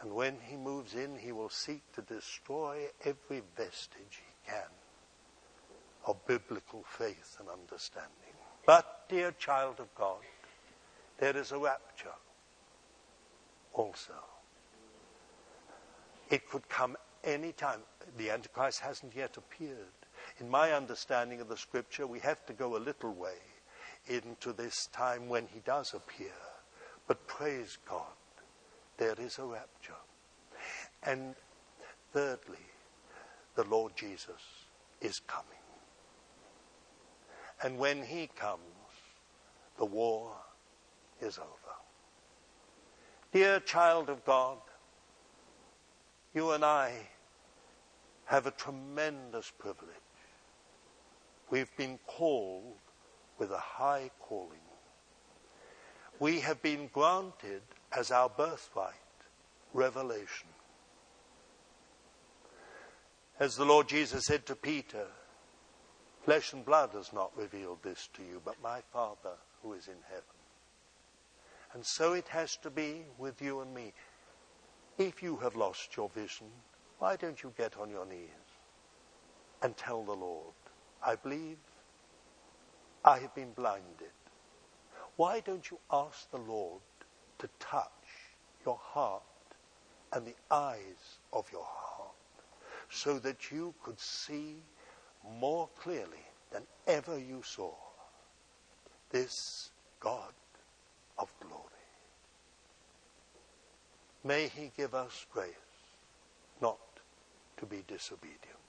And 0.00 0.12
when 0.12 0.36
he 0.42 0.56
moves 0.56 0.94
in, 0.94 1.16
he 1.16 1.30
will 1.30 1.48
seek 1.48 1.80
to 1.92 2.02
destroy 2.02 2.86
every 3.04 3.42
vestige 3.56 4.20
he 4.20 4.50
can 4.50 4.70
of 6.06 6.26
biblical 6.26 6.84
faith 6.88 7.36
and 7.38 7.48
understanding. 7.48 8.10
But, 8.66 9.08
dear 9.08 9.32
child 9.32 9.76
of 9.78 9.94
God, 9.94 10.18
there 11.18 11.36
is 11.36 11.52
a 11.52 11.58
rapture 11.58 12.10
also. 13.74 14.14
It 16.30 16.48
could 16.48 16.68
come 16.68 16.96
any 17.22 17.52
time. 17.52 17.80
The 18.16 18.30
Antichrist 18.30 18.80
hasn't 18.80 19.14
yet 19.14 19.36
appeared. 19.36 19.76
In 20.40 20.48
my 20.48 20.72
understanding 20.72 21.40
of 21.40 21.48
the 21.48 21.56
scripture, 21.56 22.06
we 22.06 22.20
have 22.20 22.44
to 22.46 22.52
go 22.52 22.76
a 22.76 22.78
little 22.78 23.12
way 23.12 23.38
into 24.08 24.52
this 24.52 24.86
time 24.92 25.28
when 25.28 25.46
he 25.52 25.60
does 25.60 25.94
appear. 25.94 26.32
But 27.06 27.26
praise 27.26 27.78
God, 27.88 28.02
there 28.96 29.14
is 29.18 29.38
a 29.38 29.44
rapture. 29.44 29.92
And 31.02 31.34
thirdly, 32.12 32.58
the 33.54 33.64
Lord 33.64 33.92
Jesus 33.96 34.42
is 35.00 35.20
coming. 35.26 35.48
And 37.62 37.78
when 37.78 38.02
he 38.02 38.28
comes, 38.34 38.60
the 39.78 39.84
war 39.84 40.32
is 41.20 41.38
over. 41.38 41.83
Dear 43.34 43.58
child 43.58 44.10
of 44.10 44.24
God, 44.24 44.58
you 46.34 46.52
and 46.52 46.64
I 46.64 46.92
have 48.26 48.46
a 48.46 48.52
tremendous 48.52 49.50
privilege. 49.58 49.90
We've 51.50 51.76
been 51.76 51.98
called 52.06 52.76
with 53.36 53.50
a 53.50 53.58
high 53.58 54.12
calling. 54.20 54.60
We 56.20 56.38
have 56.40 56.62
been 56.62 56.88
granted 56.92 57.62
as 57.90 58.12
our 58.12 58.28
birthright 58.28 58.94
revelation. 59.72 60.48
As 63.40 63.56
the 63.56 63.64
Lord 63.64 63.88
Jesus 63.88 64.26
said 64.26 64.46
to 64.46 64.54
Peter, 64.54 65.08
Flesh 66.24 66.52
and 66.52 66.64
blood 66.64 66.90
has 66.92 67.12
not 67.12 67.36
revealed 67.36 67.82
this 67.82 68.08
to 68.14 68.22
you, 68.22 68.40
but 68.44 68.62
my 68.62 68.80
Father 68.92 69.34
who 69.60 69.72
is 69.72 69.88
in 69.88 69.98
heaven. 70.08 70.33
And 71.74 71.84
so 71.84 72.12
it 72.12 72.28
has 72.28 72.56
to 72.58 72.70
be 72.70 73.02
with 73.18 73.42
you 73.42 73.60
and 73.60 73.74
me. 73.74 73.92
If 74.96 75.22
you 75.22 75.36
have 75.38 75.56
lost 75.56 75.96
your 75.96 76.08
vision, 76.08 76.46
why 77.00 77.16
don't 77.16 77.42
you 77.42 77.52
get 77.58 77.76
on 77.76 77.90
your 77.90 78.06
knees 78.06 78.30
and 79.60 79.76
tell 79.76 80.04
the 80.04 80.12
Lord, 80.12 80.54
I 81.04 81.16
believe 81.16 81.58
I 83.04 83.18
have 83.18 83.34
been 83.34 83.52
blinded. 83.52 84.12
Why 85.16 85.40
don't 85.40 85.68
you 85.70 85.78
ask 85.90 86.30
the 86.30 86.38
Lord 86.38 86.80
to 87.38 87.48
touch 87.58 87.90
your 88.64 88.78
heart 88.80 89.22
and 90.12 90.24
the 90.24 90.36
eyes 90.50 91.18
of 91.32 91.50
your 91.50 91.66
heart 91.66 92.10
so 92.88 93.18
that 93.18 93.50
you 93.50 93.74
could 93.82 93.98
see 93.98 94.56
more 95.40 95.68
clearly 95.76 96.24
than 96.52 96.62
ever 96.86 97.18
you 97.18 97.42
saw 97.42 97.72
this 99.10 99.70
God 99.98 100.32
of 101.18 101.32
glory. 101.40 101.62
May 104.24 104.48
He 104.48 104.72
give 104.76 104.94
us 104.94 105.26
grace 105.32 105.54
not 106.60 106.78
to 107.58 107.66
be 107.66 107.84
disobedient. 107.86 108.63